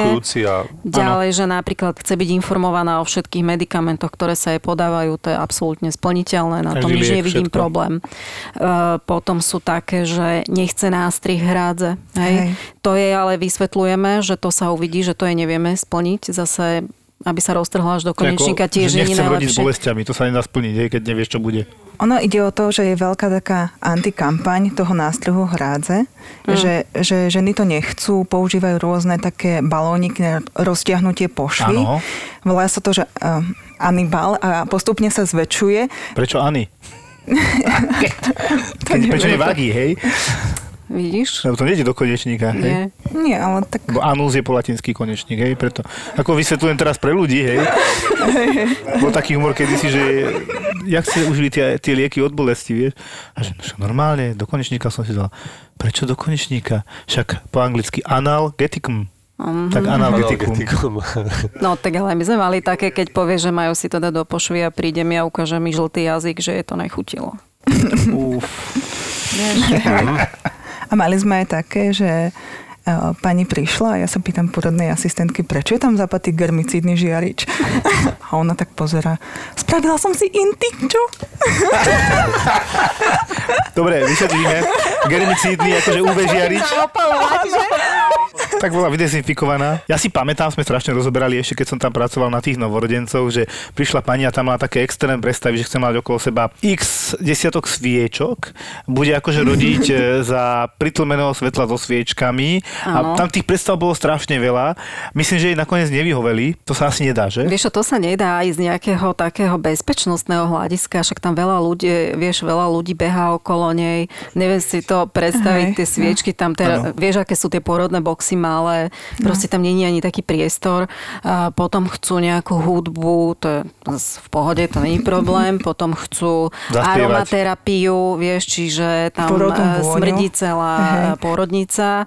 a 0.50 0.56
Ďalej, 0.82 1.30
že 1.38 1.44
napríklad 1.46 1.94
chce 1.94 2.14
byť 2.18 2.30
informovaná 2.34 2.98
o 2.98 3.06
všetkých 3.06 3.44
medikamentoch, 3.46 4.10
ktoré 4.10 4.34
sa 4.34 4.58
jej 4.58 4.62
podávajú, 4.62 5.22
to 5.22 5.30
je 5.30 5.38
absolútne 5.38 5.94
splniteľné, 5.94 6.66
na 6.66 6.74
tom 6.82 6.90
nič 6.90 7.14
nevidím 7.14 7.46
všetko. 7.46 7.54
problém. 7.54 8.02
Uh, 8.58 8.98
potom 9.06 9.38
sú 9.40 9.62
také, 9.62 10.10
že 10.10 10.42
nechce 10.50 10.90
nástrih 10.90 11.38
hrádze. 11.38 12.02
Hej. 12.18 12.34
Hej. 12.34 12.50
To 12.82 12.98
je 12.98 13.10
ale 13.14 13.38
vysvetľujeme, 13.38 14.26
že 14.26 14.34
to 14.34 14.50
sa 14.50 14.74
uvidí, 14.74 15.06
že 15.06 15.14
to 15.14 15.30
je 15.30 15.38
nevieme 15.38 15.78
splniť. 15.78 16.34
Zase 16.34 16.88
aby 17.20 17.44
sa 17.44 17.52
roztrhla 17.52 18.00
až 18.00 18.08
do 18.08 18.16
konečníka, 18.16 18.72
tiež 18.72 18.96
nie 18.96 19.04
nechcem 19.04 19.28
rodiť 19.28 19.52
s 19.52 19.60
najlepšie. 19.60 19.60
bolestiami, 19.60 20.02
to 20.08 20.16
sa 20.16 20.32
nedá 20.32 20.40
splniť, 20.40 20.88
keď 20.88 21.02
nevieš, 21.04 21.36
čo 21.36 21.40
bude. 21.44 21.68
Ono 22.00 22.16
ide 22.18 22.40
o 22.40 22.50
to, 22.50 22.72
že 22.72 22.88
je 22.88 22.96
veľká 22.96 23.28
taká 23.28 23.76
antikampaň 23.84 24.72
toho 24.72 24.96
nástrhu 24.96 25.44
hrádze, 25.46 26.08
Mm. 26.50 26.56
že, 26.56 26.74
že 26.98 27.18
ženy 27.30 27.52
to 27.54 27.62
nechcú, 27.68 28.26
používajú 28.26 28.82
rôzne 28.82 29.22
také 29.22 29.62
balóniky 29.62 30.20
na 30.24 30.34
roztiahnutie 30.58 31.30
pošvy. 31.30 31.78
Áno. 31.78 32.02
Volá 32.42 32.66
sa 32.66 32.82
to, 32.82 32.96
že 32.96 33.06
uh, 33.06 33.44
Anibal 33.78 34.40
a 34.42 34.66
postupne 34.66 35.14
sa 35.14 35.30
zväčšuje. 35.30 35.92
Prečo 36.18 36.42
Ani? 36.42 36.66
Keď, 38.88 39.00
prečo 39.14 39.30
nevadí, 39.30 39.70
hej? 39.70 39.94
Vidíš? 40.90 41.46
Lebo 41.46 41.54
to 41.54 41.70
nejde 41.70 41.86
do 41.86 41.94
konečníka, 41.94 42.50
hej? 42.50 42.66
Nie. 42.66 42.82
Nie, 43.14 43.38
ale 43.38 43.62
tak... 43.62 43.86
Lebo 43.86 44.02
anus 44.02 44.34
je 44.34 44.42
po 44.42 44.58
latinský 44.58 44.98
konečník, 44.98 45.38
hej, 45.38 45.54
preto. 45.54 45.86
Ako 46.18 46.34
vysvetľujem 46.34 46.82
teraz 46.82 46.98
pre 46.98 47.14
ľudí, 47.14 47.46
hej. 47.46 47.62
Bol 49.02 49.14
taký 49.14 49.38
humor 49.38 49.54
kedysi, 49.54 49.88
že 49.94 50.04
jak 50.90 51.06
ste 51.06 51.30
užili 51.30 51.54
tie, 51.54 51.78
tie 51.78 51.94
lieky 51.94 52.26
od 52.26 52.34
bolesti, 52.34 52.74
vieš. 52.74 52.94
A 53.38 53.46
že 53.46 53.54
však 53.54 53.78
normálne, 53.78 54.34
do 54.34 54.50
konečníka 54.50 54.90
som 54.90 55.06
si 55.06 55.14
dal. 55.14 55.30
Prečo 55.78 56.10
do 56.10 56.18
konečníka? 56.18 56.82
Však 57.06 57.54
po 57.54 57.62
anglicky 57.62 58.02
analgeticum. 58.02 59.14
Mhm. 59.40 59.72
Tak. 59.72 59.84
Analgetikum. 59.88 60.52
No 61.64 61.80
tak 61.80 61.96
ale 61.96 62.12
my 62.18 62.24
sme 62.28 62.38
mali 62.42 62.60
také, 62.60 62.92
keď 62.92 63.16
povie, 63.16 63.40
že 63.40 63.56
majú 63.56 63.72
si 63.72 63.88
to 63.88 64.02
dať 64.02 64.12
do 64.12 64.24
pošvy 64.28 64.68
a 64.68 64.74
príde 64.74 65.06
mi 65.08 65.16
a 65.16 65.24
ukáže 65.24 65.56
mi 65.62 65.72
žltý 65.72 66.04
jazyk, 66.04 66.44
že 66.44 66.60
je 66.60 66.64
to 66.66 66.76
nechutilo. 66.76 67.40
Uf. 68.12 68.44
A 70.90 70.94
mali 70.98 71.16
sme 71.22 71.46
aj 71.46 71.48
také, 71.62 71.94
že 71.94 72.34
pani 73.22 73.44
prišla 73.46 73.90
a 73.96 74.00
ja 74.06 74.08
sa 74.10 74.20
pýtam 74.24 74.50
porodnej 74.50 74.90
asistentky, 74.90 75.44
prečo 75.46 75.76
je 75.76 75.82
tam 75.82 76.00
zapatý 76.00 76.32
germicídny 76.34 76.96
žiarič? 76.96 77.46
A 78.30 78.38
ona 78.38 78.54
tak 78.54 78.78
pozera, 78.78 79.18
spravila 79.58 79.98
som 79.98 80.14
si 80.14 80.30
intik, 80.30 80.78
čo? 80.86 81.02
Dobre, 83.78 84.06
vysvetlíme. 84.06 84.58
Germicídny, 85.10 85.70
akože 85.82 86.00
UV 86.06 86.18
žiarič. 86.30 86.66
Tak 88.60 88.76
bola 88.76 88.92
vydezinfikovaná. 88.92 89.88
Ja 89.88 89.96
si 89.96 90.12
pamätám, 90.12 90.52
sme 90.52 90.68
strašne 90.68 90.92
rozoberali 90.92 91.40
ešte, 91.40 91.64
keď 91.64 91.68
som 91.70 91.80
tam 91.80 91.96
pracoval 91.96 92.28
na 92.28 92.44
tých 92.44 92.60
novorodencoch, 92.60 93.32
že 93.32 93.48
prišla 93.72 94.04
pani 94.04 94.28
a 94.28 94.36
tam 94.36 94.52
mala 94.52 94.60
také 94.60 94.84
extrémne 94.84 95.24
predstavy, 95.24 95.64
že 95.64 95.70
chce 95.70 95.80
mať 95.80 96.04
okolo 96.04 96.20
seba 96.20 96.52
x 96.60 97.16
desiatok 97.24 97.72
sviečok, 97.72 98.52
bude 98.84 99.16
akože 99.16 99.48
rodiť 99.48 99.84
e, 99.88 99.96
za 100.28 100.68
pritlmeného 100.76 101.32
svetla 101.32 101.72
so 101.72 101.80
sviečkami 101.80 102.60
a 102.86 103.16
tam 103.18 103.28
tých 103.28 103.46
predstav 103.46 103.76
bolo 103.76 103.96
strašne 103.96 104.38
veľa. 104.38 104.76
Myslím, 105.18 105.38
že 105.40 105.48
jej 105.54 105.58
nakoniec 105.60 105.90
nevyhoveli. 105.90 106.60
To 106.64 106.78
sa 106.78 106.92
asi 106.92 107.08
nedá, 107.08 107.28
že? 107.28 107.48
Vieš, 107.48 107.72
to 107.74 107.82
sa 107.84 107.98
nedá 107.98 108.40
aj 108.44 108.56
z 108.56 108.70
nejakého 108.70 109.12
takého 109.16 109.56
bezpečnostného 109.60 110.48
hľadiska, 110.48 111.04
však 111.04 111.20
tam 111.20 111.34
veľa 111.36 111.58
ľudí, 111.60 112.16
vieš, 112.16 112.46
veľa 112.46 112.70
ľudí 112.72 112.94
behá 112.96 113.36
okolo 113.36 113.72
nej. 113.76 114.08
Neviem 114.34 114.62
si 114.62 114.84
to 114.84 115.10
predstaviť, 115.10 115.76
tie 115.76 115.88
sviečky 115.88 116.32
tam 116.32 116.54
teda, 116.54 116.96
vieš, 116.96 117.24
aké 117.24 117.36
sú 117.36 117.52
tie 117.52 117.64
porodné 117.64 118.00
boxy 118.00 118.40
malé, 118.40 118.94
proste 119.20 119.52
tam 119.52 119.64
není 119.64 119.84
ani 119.84 120.00
taký 120.00 120.24
priestor. 120.24 120.88
A 121.24 121.52
potom 121.52 121.90
chcú 121.90 122.20
nejakú 122.20 122.60
hudbu, 122.60 123.18
to 123.40 123.46
je 123.48 123.60
v 124.00 124.28
pohode, 124.30 124.64
to 124.70 124.80
není 124.80 125.00
problém. 125.02 125.58
Potom 125.70 125.94
chcú 125.94 126.50
Zaspievať. 126.72 126.88
aromaterapiu, 126.98 128.18
vieš, 128.18 128.50
čiže 128.50 129.14
tam 129.14 129.38
e, 129.38 129.84
smrdí 129.86 130.28
celá 130.34 130.78
Hej. 130.80 131.22
porodnica, 131.22 132.04
e, 132.04 132.06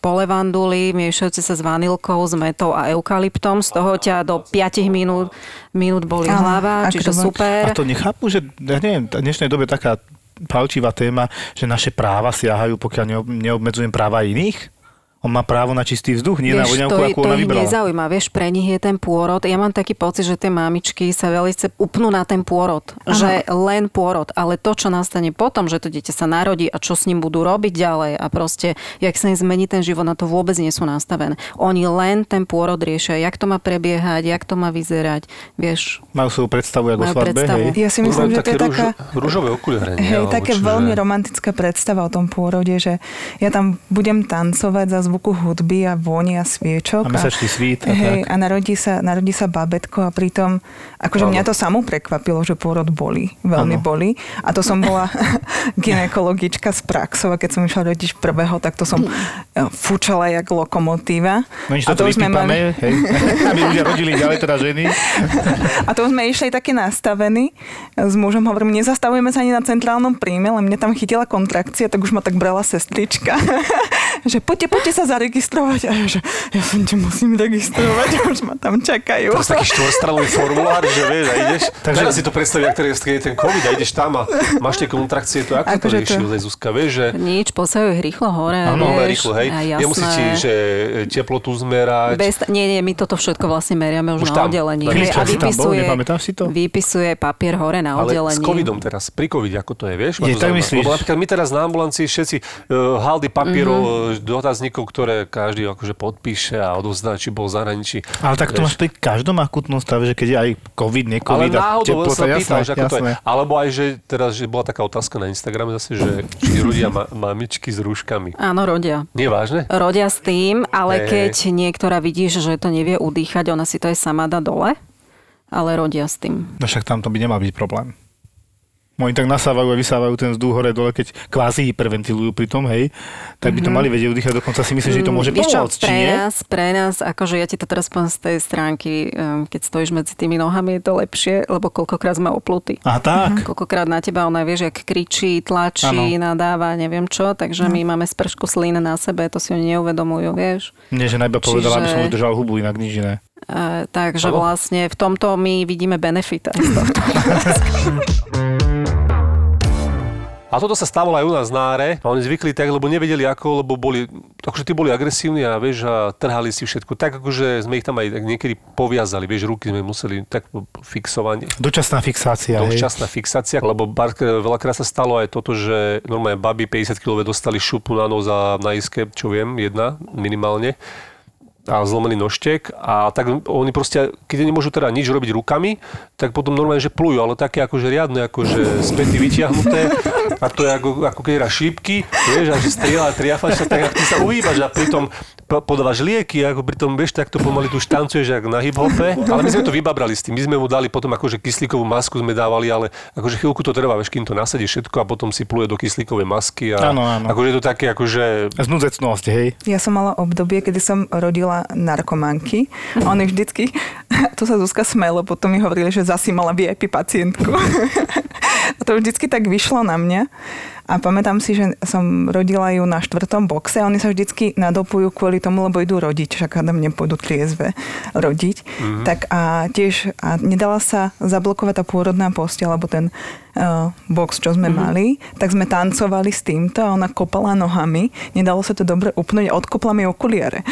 polevanduli, 0.00 0.94
miešajúce 0.96 1.40
sa 1.42 1.54
s 1.54 1.62
vanilkou, 1.62 2.22
s 2.24 2.34
metou 2.38 2.72
a 2.72 2.90
eukalyptom. 2.94 3.60
Z 3.60 3.70
toho 3.74 3.96
ťa 3.98 4.22
do 4.24 4.42
5 4.42 4.86
minút, 4.88 5.34
minút 5.74 6.04
boli 6.06 6.30
hlava, 6.30 6.88
ako 6.88 6.94
čiže 6.94 7.12
super. 7.12 7.70
A 7.70 7.76
to 7.76 7.86
nechápu, 7.86 8.30
že, 8.30 8.42
ja 8.62 8.78
neviem, 8.78 9.06
v 9.06 9.22
dnešnej 9.22 9.48
dobe 9.50 9.68
taká 9.68 10.00
palčivá 10.48 10.94
téma, 10.94 11.28
že 11.52 11.68
naše 11.68 11.92
práva 11.92 12.32
siahajú, 12.32 12.80
pokiaľ 12.80 13.04
neob, 13.04 13.26
neobmedzujem 13.28 13.92
práva 13.92 14.24
iných? 14.24 14.79
On 15.20 15.28
má 15.28 15.44
právo 15.44 15.76
na 15.76 15.84
čistý 15.84 16.16
vzduch, 16.16 16.40
nie 16.40 16.56
na 16.56 16.64
Vieš, 16.64 16.72
voňavku, 16.80 16.96
to, 16.96 17.04
ako 17.12 17.20
to 17.20 17.28
ona 17.28 17.36
vybrala. 17.36 17.60
nezaujíma. 17.68 18.04
Vieš, 18.08 18.26
pre 18.32 18.48
nich 18.48 18.64
je 18.64 18.80
ten 18.80 18.96
pôrod. 18.96 19.44
Ja 19.44 19.60
mám 19.60 19.68
taký 19.76 19.92
pocit, 19.92 20.24
že 20.24 20.40
tie 20.40 20.48
mamičky 20.48 21.12
sa 21.12 21.28
veľmi 21.28 21.52
upnú 21.76 22.08
na 22.08 22.24
ten 22.24 22.40
pôrod. 22.40 22.80
Že 23.04 23.44
len 23.52 23.92
pôrod. 23.92 24.32
Ale 24.32 24.56
to, 24.56 24.72
čo 24.72 24.88
nastane 24.88 25.28
potom, 25.28 25.68
že 25.68 25.76
to 25.76 25.92
dieťa 25.92 26.16
sa 26.16 26.24
narodí 26.24 26.72
a 26.72 26.80
čo 26.80 26.96
s 26.96 27.04
ním 27.04 27.20
budú 27.20 27.44
robiť 27.44 27.68
ďalej 27.68 28.12
a 28.16 28.26
proste, 28.32 28.80
jak 29.04 29.12
sa 29.20 29.28
im 29.28 29.36
zmení 29.36 29.68
ten 29.68 29.84
život, 29.84 30.08
na 30.08 30.16
to 30.16 30.24
vôbec 30.24 30.56
nie 30.56 30.72
sú 30.72 30.88
nastavené. 30.88 31.36
Oni 31.60 31.84
len 31.84 32.24
ten 32.24 32.48
pôrod 32.48 32.80
riešia, 32.80 33.20
jak 33.20 33.36
to 33.36 33.44
má 33.44 33.60
prebiehať, 33.60 34.24
jak 34.24 34.48
to 34.48 34.56
má 34.56 34.72
vyzerať. 34.72 35.28
Vieš, 35.60 36.00
Majú 36.16 36.32
svoju 36.32 36.48
predstavu, 36.48 36.96
ako 36.96 37.04
svadbe, 37.12 37.36
predstavu. 37.36 37.64
hej? 37.68 37.76
Ja 37.76 37.90
si 37.92 38.00
myslím, 38.00 38.32
že 38.32 38.40
to 38.40 38.50
je 38.56 38.60
taká... 38.72 38.86
rúž, 39.12 39.20
rúžové 39.20 39.48
okuliare. 39.52 40.00
Hej, 40.00 40.32
také 40.32 40.56
veľmi 40.56 40.96
romantická 40.96 41.52
predstava 41.52 42.08
o 42.08 42.10
tom 42.10 42.24
pôrode, 42.24 42.72
že 42.80 42.96
ja 43.36 43.52
tam 43.52 43.76
budem 43.92 44.24
tancovať 44.24 44.88
za 44.88 45.09
zvuku 45.10 45.34
hudby 45.34 45.90
a 45.90 45.98
vôni 45.98 46.38
a 46.38 46.46
sviečok. 46.46 47.10
A 47.10 47.10
mesačný 47.10 47.50
svít 47.50 47.82
a 47.84 47.90
hej, 47.90 48.22
tak. 48.22 48.30
a 48.30 48.34
narodí 48.38 48.74
sa, 48.78 49.02
narodí 49.02 49.34
sa 49.34 49.50
babetko 49.50 50.06
a 50.06 50.10
pritom, 50.14 50.62
akože 51.02 51.26
Áno. 51.26 51.32
mňa 51.34 51.42
to 51.42 51.50
samo 51.50 51.82
prekvapilo, 51.82 52.46
že 52.46 52.54
pôrod 52.54 52.86
boli, 52.86 53.34
veľmi 53.42 53.76
Áno. 53.76 53.82
boli. 53.82 54.14
A 54.46 54.54
to 54.54 54.62
som 54.62 54.78
bola 54.78 55.10
ginekologička 55.84 56.70
z 56.70 56.80
praxov 56.86 57.34
a 57.34 57.36
keď 57.42 57.50
som 57.58 57.62
išla 57.66 57.90
rodiť 57.90 58.22
prvého, 58.22 58.62
tak 58.62 58.78
to 58.78 58.86
som 58.86 59.02
eh, 59.02 59.66
fúčala 59.74 60.30
jak 60.30 60.46
lokomotíva. 60.46 61.42
No 61.66 61.74
nič, 61.74 61.90
a 61.90 61.98
už 61.98 62.14
sme 62.14 62.30
vypípame, 62.30 62.54
hej. 62.78 62.92
Aby 63.50 63.60
ľudia 63.66 63.82
rodili 63.82 64.10
ďalej, 64.14 64.36
teda 64.38 64.54
ženy. 64.62 64.84
A 65.88 65.90
to 65.96 66.06
sme 66.06 66.30
išli 66.30 66.54
také 66.54 66.70
nastavení 66.70 67.50
s 67.98 68.14
mužom, 68.14 68.46
hovorím, 68.46 68.78
nezastavujeme 68.78 69.34
sa 69.34 69.42
ani 69.42 69.50
na 69.50 69.62
centrálnom 69.64 70.14
príjme, 70.14 70.52
len 70.54 70.64
mne 70.68 70.78
tam 70.78 70.94
chytila 70.94 71.26
kontrakcia, 71.26 71.90
tak 71.90 71.98
už 71.98 72.14
ma 72.14 72.22
tak 72.22 72.36
brala 72.36 72.62
sestrička. 72.62 73.34
že 74.30 74.38
poďte, 74.44 74.68
poďte 74.68 74.92
sa 75.00 75.16
zaregistrovať. 75.16 75.80
A 75.88 75.92
ja, 75.96 76.06
že 76.06 76.20
ja 76.52 76.60
som 76.60 76.84
ťa 76.84 76.96
musím 77.00 77.40
registrovať, 77.40 78.08
už 78.32 78.38
ma 78.44 78.54
tam 78.60 78.80
čakajú. 78.84 79.32
To 79.32 79.40
je 79.40 79.48
taký 79.48 79.66
štvorstranový 79.72 80.28
formulár, 80.28 80.84
že 80.84 81.02
vieš, 81.08 81.26
a 81.26 81.34
ideš. 81.48 81.62
Takže- 81.80 81.98
teraz 82.04 82.12
si 82.12 82.22
to 82.22 82.30
predstaví, 82.34 82.64
ak 82.68 82.74
teraz 82.76 83.00
je 83.00 83.20
ten 83.20 83.34
COVID 83.34 83.64
a 83.64 83.70
ideš 83.72 83.90
tam 83.96 84.20
a 84.20 84.22
máš 84.60 84.76
tie 84.84 84.88
kontrakcie, 84.90 85.48
to 85.48 85.56
ako 85.56 85.66
Akože 85.66 85.96
to 85.96 86.02
rieši 86.04 86.16
to- 86.20 86.38
Zuzka, 86.40 86.68
vieš, 86.72 86.90
že 86.96 87.06
nič, 87.20 87.52
posajú 87.52 87.92
ich 87.96 88.00
rýchlo 88.00 88.32
hore. 88.32 88.56
Áno, 88.64 88.96
ale 88.96 89.12
rýchlo, 89.12 89.36
hej. 89.36 89.48
a 89.52 89.76
Nemusí 89.76 90.00
jasné. 90.00 90.16
ti, 90.16 90.24
že 90.40 90.52
teplotu 91.10 91.52
zmerať. 91.52 92.16
Bez, 92.16 92.34
nie, 92.48 92.64
nie, 92.64 92.80
my 92.80 92.92
toto 92.96 93.14
všetko 93.16 93.44
vlastne 93.44 93.76
meriame 93.76 94.16
už, 94.16 94.24
Už 94.24 94.32
na 94.32 94.36
tam. 94.36 94.46
oddelení. 94.48 94.84
Na 94.88 94.94
Hej, 94.96 95.12
a 95.12 95.22
vypisuje, 95.22 95.80
si 96.20 96.32
to? 96.32 96.48
vypisuje 96.48 97.10
papier 97.16 97.54
hore 97.60 97.84
na 97.84 97.96
Ale 97.96 98.08
oddelení. 98.10 98.40
s 98.40 98.44
covidom 98.44 98.76
teraz, 98.80 99.12
pri 99.12 99.28
covid, 99.28 99.52
ako 99.60 99.72
to 99.76 99.84
je, 99.88 99.94
vieš? 100.00 100.14
Je, 100.24 100.34
to 100.34 100.42
tak 100.42 100.52
myslíš? 100.56 100.80
Lebo 100.82 100.90
napríklad 100.96 101.16
my 101.20 101.26
teraz 101.28 101.48
na 101.52 101.60
ambulancii 101.68 102.06
všetci 102.08 102.36
uh, 102.40 102.98
haldy 103.00 103.28
papierov, 103.28 103.80
mm-hmm. 103.80 104.24
dotazníkov, 104.24 104.82
ktoré 104.90 105.22
každý 105.24 105.64
akože 105.64 105.94
podpíše 105.94 106.58
a 106.58 106.74
odovzdá, 106.74 107.14
či 107.14 107.30
bol 107.30 107.46
v 107.46 107.54
zahraničí. 107.54 108.02
Ale 108.18 108.34
tak 108.34 108.50
to 108.50 108.60
máš 108.60 108.74
pri 108.74 108.90
každom 108.90 109.38
akutnom 109.38 109.78
stave, 109.78 110.04
že 110.04 110.18
keď 110.18 110.26
je 110.26 110.36
aj 110.36 110.50
COVID, 110.74 111.06
Ale 111.06 111.12
ne-COVID 111.14 111.52
a 111.54 111.60
náhodou 111.62 111.86
teplota, 111.86 112.10
sa 112.10 112.24
pýtal, 112.26 112.34
jasné, 112.34 112.58
že 112.60 112.72
ako 112.72 112.82
to 112.82 112.96
je. 112.98 113.00
jasné. 113.00 113.12
Alebo 113.22 113.52
aj, 113.54 113.68
že 113.70 113.84
teraz, 114.02 114.30
že 114.34 114.44
bola 114.44 114.64
taká 114.66 114.82
otázka 114.82 115.16
na 115.16 115.30
Instagrame 115.30 115.70
zase, 115.78 115.94
že 115.94 116.10
či 116.42 116.58
rodia 116.58 116.90
ma- 116.90 117.06
mamičky 117.06 117.70
s 117.70 117.78
rúškami. 117.78 118.34
Áno, 118.34 118.66
rodia. 118.66 119.06
Nie 119.14 119.30
vážne? 119.30 119.70
Rodia 119.70 120.10
s 120.10 120.18
tým, 120.18 120.66
ale 120.68 120.98
Hej. 120.98 121.06
keď 121.06 121.32
niektorá 121.54 122.02
vidíš, 122.02 122.42
že 122.42 122.58
to 122.58 122.68
nevie 122.68 122.98
udýchať, 122.98 123.54
ona 123.54 123.62
si 123.62 123.78
to 123.78 123.86
aj 123.86 123.94
sama 123.94 124.26
dá 124.26 124.42
dole, 124.42 124.74
ale 125.46 125.70
rodia 125.74 126.08
s 126.08 126.16
tým. 126.16 126.46
No 126.58 126.66
však 126.66 126.82
tam 126.82 126.98
to 126.98 127.12
by 127.12 127.18
nemal 127.18 127.38
byť 127.38 127.52
problém. 127.52 127.94
Oni 129.00 129.16
tak 129.16 129.24
nasávajú 129.24 129.72
a 129.72 129.76
vysávajú 129.76 130.14
ten 130.14 130.30
vzduch 130.36 130.52
hore 130.52 130.70
dole, 130.70 130.92
keď 130.92 131.12
kvázi 131.32 131.72
hyperventilujú 131.72 132.30
pri 132.36 132.46
tom, 132.46 132.68
hej, 132.68 132.92
tak 133.40 133.56
by 133.56 133.60
to 133.64 133.70
mali 133.72 133.88
vedieť 133.88 134.12
udýchať, 134.12 134.32
dokonca 134.36 134.60
si 134.60 134.76
myslím, 134.76 134.92
že 134.92 135.02
to 135.02 135.14
môže 135.14 135.32
pomôcť, 135.32 135.76
či 135.80 135.86
pre 135.88 135.96
nie? 135.96 136.08
nás, 136.12 136.34
pre 136.44 136.66
nás, 136.76 136.94
akože 137.00 137.40
ja 137.40 137.46
ti 137.48 137.56
to 137.56 137.64
teraz 137.64 137.88
poviem 137.88 138.12
z 138.12 138.18
tej 138.20 138.36
stránky, 138.38 138.92
keď 139.48 139.60
stojíš 139.64 139.90
medzi 139.96 140.12
tými 140.12 140.36
nohami, 140.36 140.76
je 140.78 140.82
to 140.84 140.92
lepšie, 141.00 141.48
lebo 141.48 141.72
koľkokrát 141.72 142.20
sme 142.20 142.28
oplutí. 142.28 142.76
A 142.84 143.00
tak. 143.00 143.40
Koľkokrát 143.42 143.88
na 143.88 144.04
teba 144.04 144.28
ona, 144.28 144.44
vieš, 144.44 144.68
jak 144.68 144.84
kričí, 144.84 145.40
tlačí, 145.40 146.20
Áno. 146.20 146.32
nadáva, 146.32 146.76
neviem 146.76 147.08
čo, 147.08 147.32
takže 147.32 147.66
my 147.66 147.96
máme 147.96 148.04
spršku 148.04 148.44
slín 148.44 148.76
na 148.76 149.00
sebe, 149.00 149.26
to 149.32 149.40
si 149.40 149.56
oni 149.56 149.76
neuvedomujú, 149.76 150.30
vieš. 150.36 150.76
Nie, 150.92 151.08
že 151.08 151.16
najba 151.16 151.40
povedala, 151.40 151.80
aby 151.80 151.88
som 151.88 152.00
Čiže- 152.04 152.08
udržal 152.12 152.32
hubu, 152.36 152.60
inak 152.60 152.76
nič 152.76 153.00
iné. 153.00 153.14
E, 153.48 153.88
takže 153.88 154.28
Áno. 154.28 154.44
vlastne 154.44 154.84
v 154.86 154.96
tomto 154.96 155.32
my 155.40 155.64
vidíme 155.64 155.96
benefit. 155.96 156.52
A 160.50 160.58
toto 160.58 160.74
sa 160.74 160.82
stávalo 160.82 161.14
aj 161.14 161.24
u 161.24 161.32
nás 161.32 161.48
na 161.54 161.78
áre. 161.78 162.02
A 162.02 162.06
oni 162.10 162.26
zvykli 162.26 162.50
tak, 162.50 162.66
lebo 162.66 162.90
nevedeli 162.90 163.22
ako, 163.22 163.62
lebo 163.62 163.78
boli, 163.78 164.10
akože 164.42 164.66
tí 164.66 164.74
boli 164.74 164.90
agresívni 164.90 165.46
a 165.46 165.54
vieš, 165.62 165.86
a 165.86 166.10
trhali 166.10 166.50
si 166.50 166.66
všetko. 166.66 166.98
Tak 166.98 167.22
akože 167.22 167.62
sme 167.62 167.78
ich 167.78 167.86
tam 167.86 168.02
aj 168.02 168.10
tak 168.18 168.24
niekedy 168.26 168.54
poviazali, 168.74 169.30
vieš, 169.30 169.46
ruky 169.46 169.70
sme 169.70 169.86
museli 169.86 170.26
tak 170.26 170.50
fixovať. 170.82 171.62
Dočasná 171.62 172.02
fixácia, 172.02 172.58
hej. 172.58 172.66
Dočasná 172.66 173.06
fixácia, 173.06 173.62
lebo 173.62 173.86
bar, 173.86 174.10
veľakrát 174.18 174.74
sa 174.74 174.86
stalo 174.86 175.22
aj 175.22 175.30
toto, 175.30 175.54
že 175.54 176.02
normálne 176.10 176.34
baby 176.34 176.66
50 176.66 176.98
kg 176.98 177.22
dostali 177.22 177.62
šupu 177.62 177.94
na 177.94 178.10
nos 178.10 178.26
a 178.26 178.58
na 178.58 178.74
iske, 178.74 179.06
čo 179.14 179.30
viem, 179.30 179.54
jedna 179.62 180.02
minimálne 180.10 180.74
a 181.68 181.84
zlomený 181.84 182.16
nožtek 182.16 182.72
a 182.72 183.12
tak 183.12 183.44
oni 183.44 183.70
proste, 183.70 184.16
keď 184.24 184.48
nemôžu 184.48 184.72
teda 184.72 184.88
nič 184.88 185.04
robiť 185.06 185.30
rukami, 185.30 185.76
tak 186.16 186.32
potom 186.32 186.56
normálne, 186.56 186.80
že 186.80 186.88
plujú, 186.88 187.20
ale 187.20 187.36
také 187.36 187.60
akože 187.60 187.86
riadne, 187.86 188.26
akože 188.26 188.80
späty 188.80 189.20
vytiahnuté 189.20 189.92
a 190.40 190.46
to 190.48 190.64
je 190.64 190.70
ako, 190.72 190.88
ako 191.04 191.20
keď 191.20 191.32
hra 191.36 191.48
šípky, 191.48 192.02
vieš, 192.32 192.46
a 192.48 192.56
že 192.56 192.70
strieľa, 192.70 193.12
triafaš 193.12 193.60
sa 193.60 193.66
tak, 193.68 193.92
ty 193.92 194.02
sa 194.02 194.24
uhýbaš 194.24 194.56
a 194.60 194.68
pritom 194.70 195.12
podávaš 195.50 196.00
lieky, 196.00 196.46
ako 196.46 196.62
pritom, 196.62 196.94
vieš, 196.94 197.10
tak 197.10 197.26
to 197.26 197.42
pomaly 197.42 197.66
tu 197.66 197.82
štancuješ, 197.82 198.38
jak 198.38 198.44
na 198.46 198.62
hip-hope, 198.62 199.18
ale 199.18 199.40
my 199.42 199.50
sme 199.50 199.66
to 199.66 199.74
vybabrali 199.74 200.14
s 200.14 200.22
tým, 200.22 200.38
my 200.38 200.46
sme 200.46 200.54
mu 200.54 200.70
dali 200.70 200.86
potom 200.86 201.10
akože 201.10 201.42
kyslíkovú 201.42 201.82
masku 201.82 202.22
sme 202.22 202.30
dávali, 202.30 202.70
ale 202.70 202.94
akože 203.18 203.42
chvíľku 203.42 203.66
to 203.66 203.74
trvá, 203.74 203.98
vieš, 203.98 204.14
kým 204.14 204.22
to 204.22 204.30
nasadí 204.30 204.70
všetko 204.70 205.02
a 205.02 205.04
potom 205.04 205.34
si 205.34 205.42
pluje 205.42 205.66
do 205.66 205.74
kyslíkovej 205.74 206.22
masky 206.22 206.70
a 206.70 206.94
Áno, 206.94 207.02
áno. 207.02 207.26
akože 207.26 207.46
je 207.50 207.56
to 207.58 207.62
také 207.66 207.90
akože 207.90 208.24
Znudecnosť, 208.62 209.24
hej. 209.34 209.46
Ja 209.66 209.82
som 209.82 209.98
mala 209.98 210.14
obdobie, 210.14 210.62
kedy 210.62 210.78
som 210.78 211.10
rodila 211.10 211.49
narkomanky 211.74 212.70
a 213.02 213.12
oni 213.12 213.26
vždycky, 213.26 213.70
to 214.38 214.42
sa 214.48 214.58
Zuzka 214.58 214.82
smelo, 214.82 215.22
potom 215.22 215.52
mi 215.52 215.62
hovorili, 215.62 215.90
že 215.92 216.06
zasi 216.06 216.30
mala 216.34 216.56
VIP 216.56 216.90
pacientku. 216.90 217.50
a 218.78 218.80
to 218.82 218.96
vždycky 218.98 219.26
tak 219.26 219.46
vyšlo 219.46 219.82
na 219.86 219.96
mňa. 220.00 220.22
A 220.90 220.98
pamätám 220.98 221.38
si, 221.38 221.54
že 221.54 221.78
som 221.86 222.26
rodila 222.26 222.74
ju 222.74 222.82
na 222.82 222.98
štvrtom 222.98 223.46
boxe 223.46 223.78
a 223.78 223.86
oni 223.86 224.02
sa 224.02 224.10
vždycky 224.10 224.58
nadopujú 224.58 225.14
kvôli 225.14 225.38
tomu, 225.38 225.62
lebo 225.62 225.78
idú 225.78 226.02
rodiť, 226.02 226.34
však 226.34 226.66
Adam 226.66 226.82
nepôjdu 226.82 227.14
triezve 227.14 227.78
rodiť. 228.10 228.66
Mm-hmm. 228.66 229.04
Tak 229.06 229.30
a 229.30 229.70
tiež 229.70 230.18
a 230.18 230.34
nedala 230.42 230.82
sa 230.82 231.14
zablokovať 231.22 231.78
tá 231.78 231.84
pôrodná 231.86 232.34
postel, 232.34 232.74
alebo 232.74 232.90
ten 232.90 233.14
uh, 233.60 233.92
box, 234.08 234.40
čo 234.40 234.56
sme 234.56 234.72
mm-hmm. 234.72 234.80
mali, 234.80 235.06
tak 235.36 235.52
sme 235.52 235.68
tancovali 235.68 236.32
s 236.32 236.40
týmto 236.40 236.80
a 236.80 236.96
ona 236.96 237.12
kopala 237.12 237.52
nohami. 237.52 238.08
Nedalo 238.32 238.64
sa 238.64 238.72
to 238.72 238.88
dobre 238.88 239.12
upnúť 239.12 239.52
a 239.52 239.56
odkopla 239.56 239.92
mi 239.92 240.08
okuliare. 240.08 240.64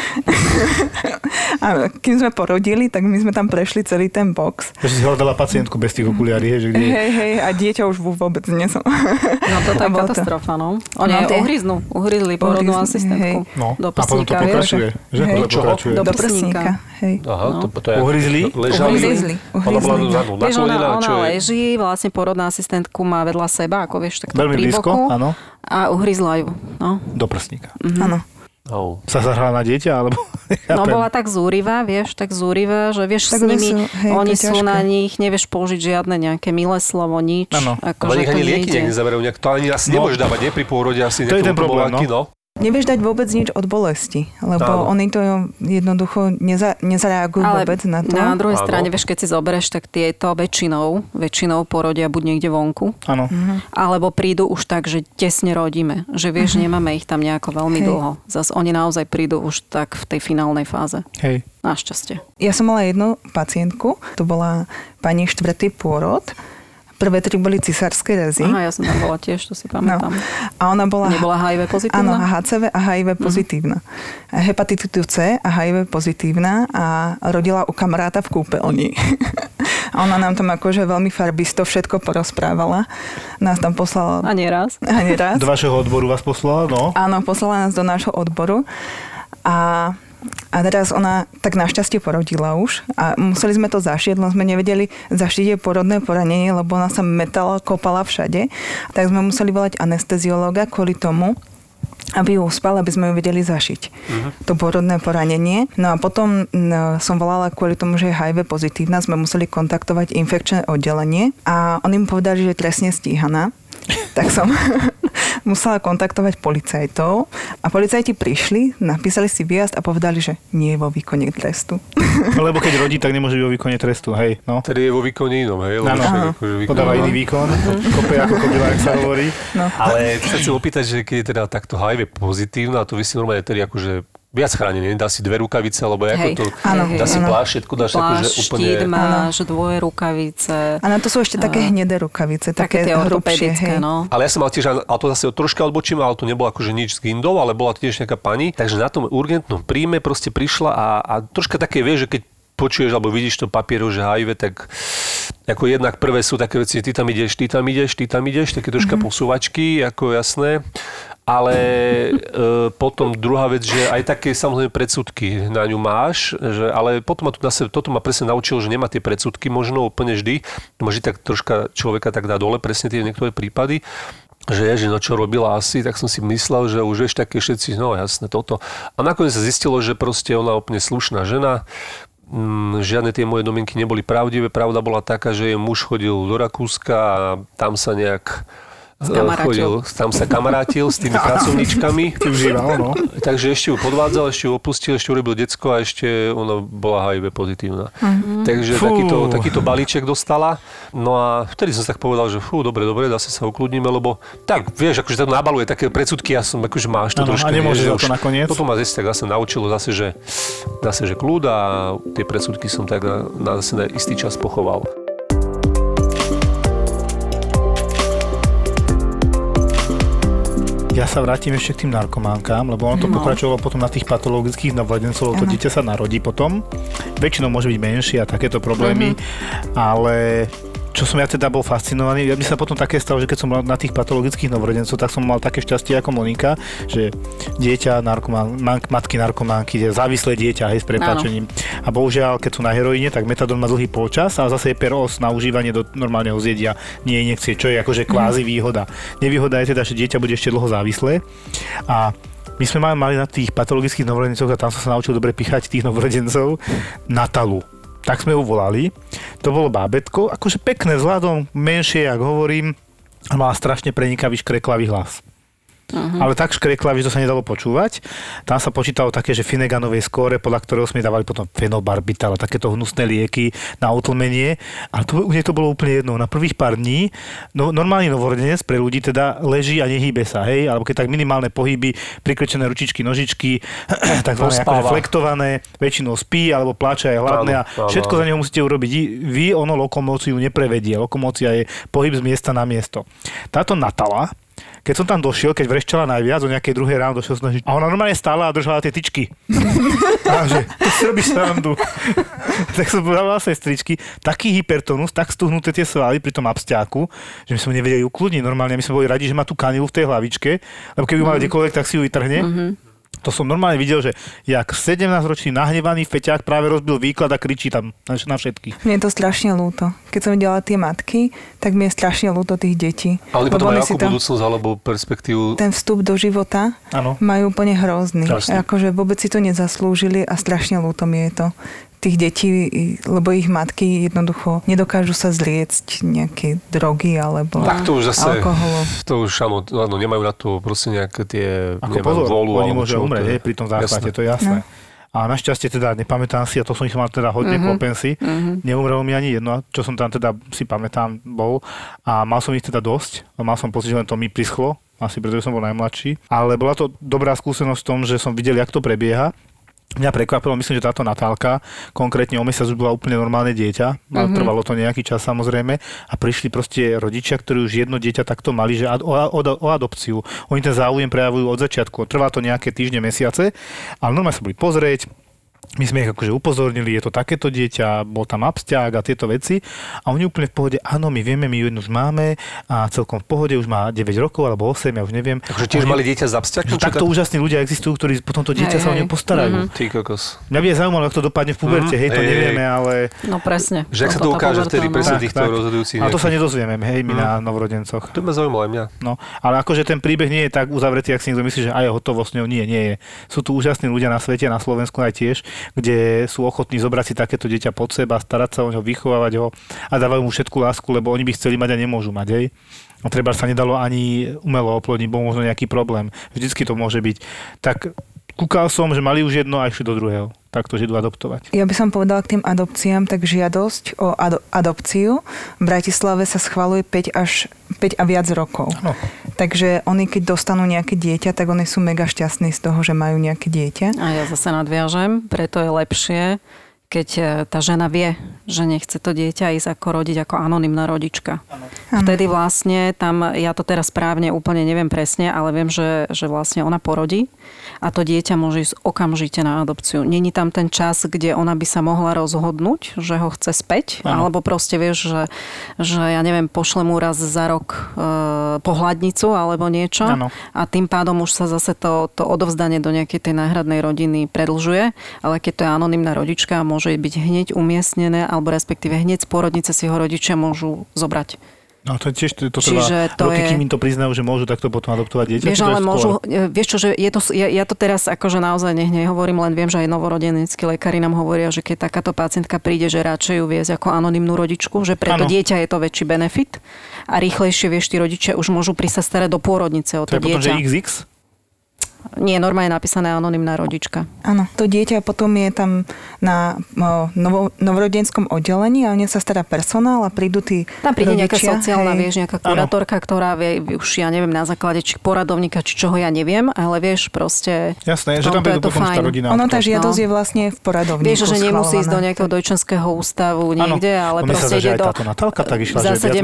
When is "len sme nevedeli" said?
94.19-94.91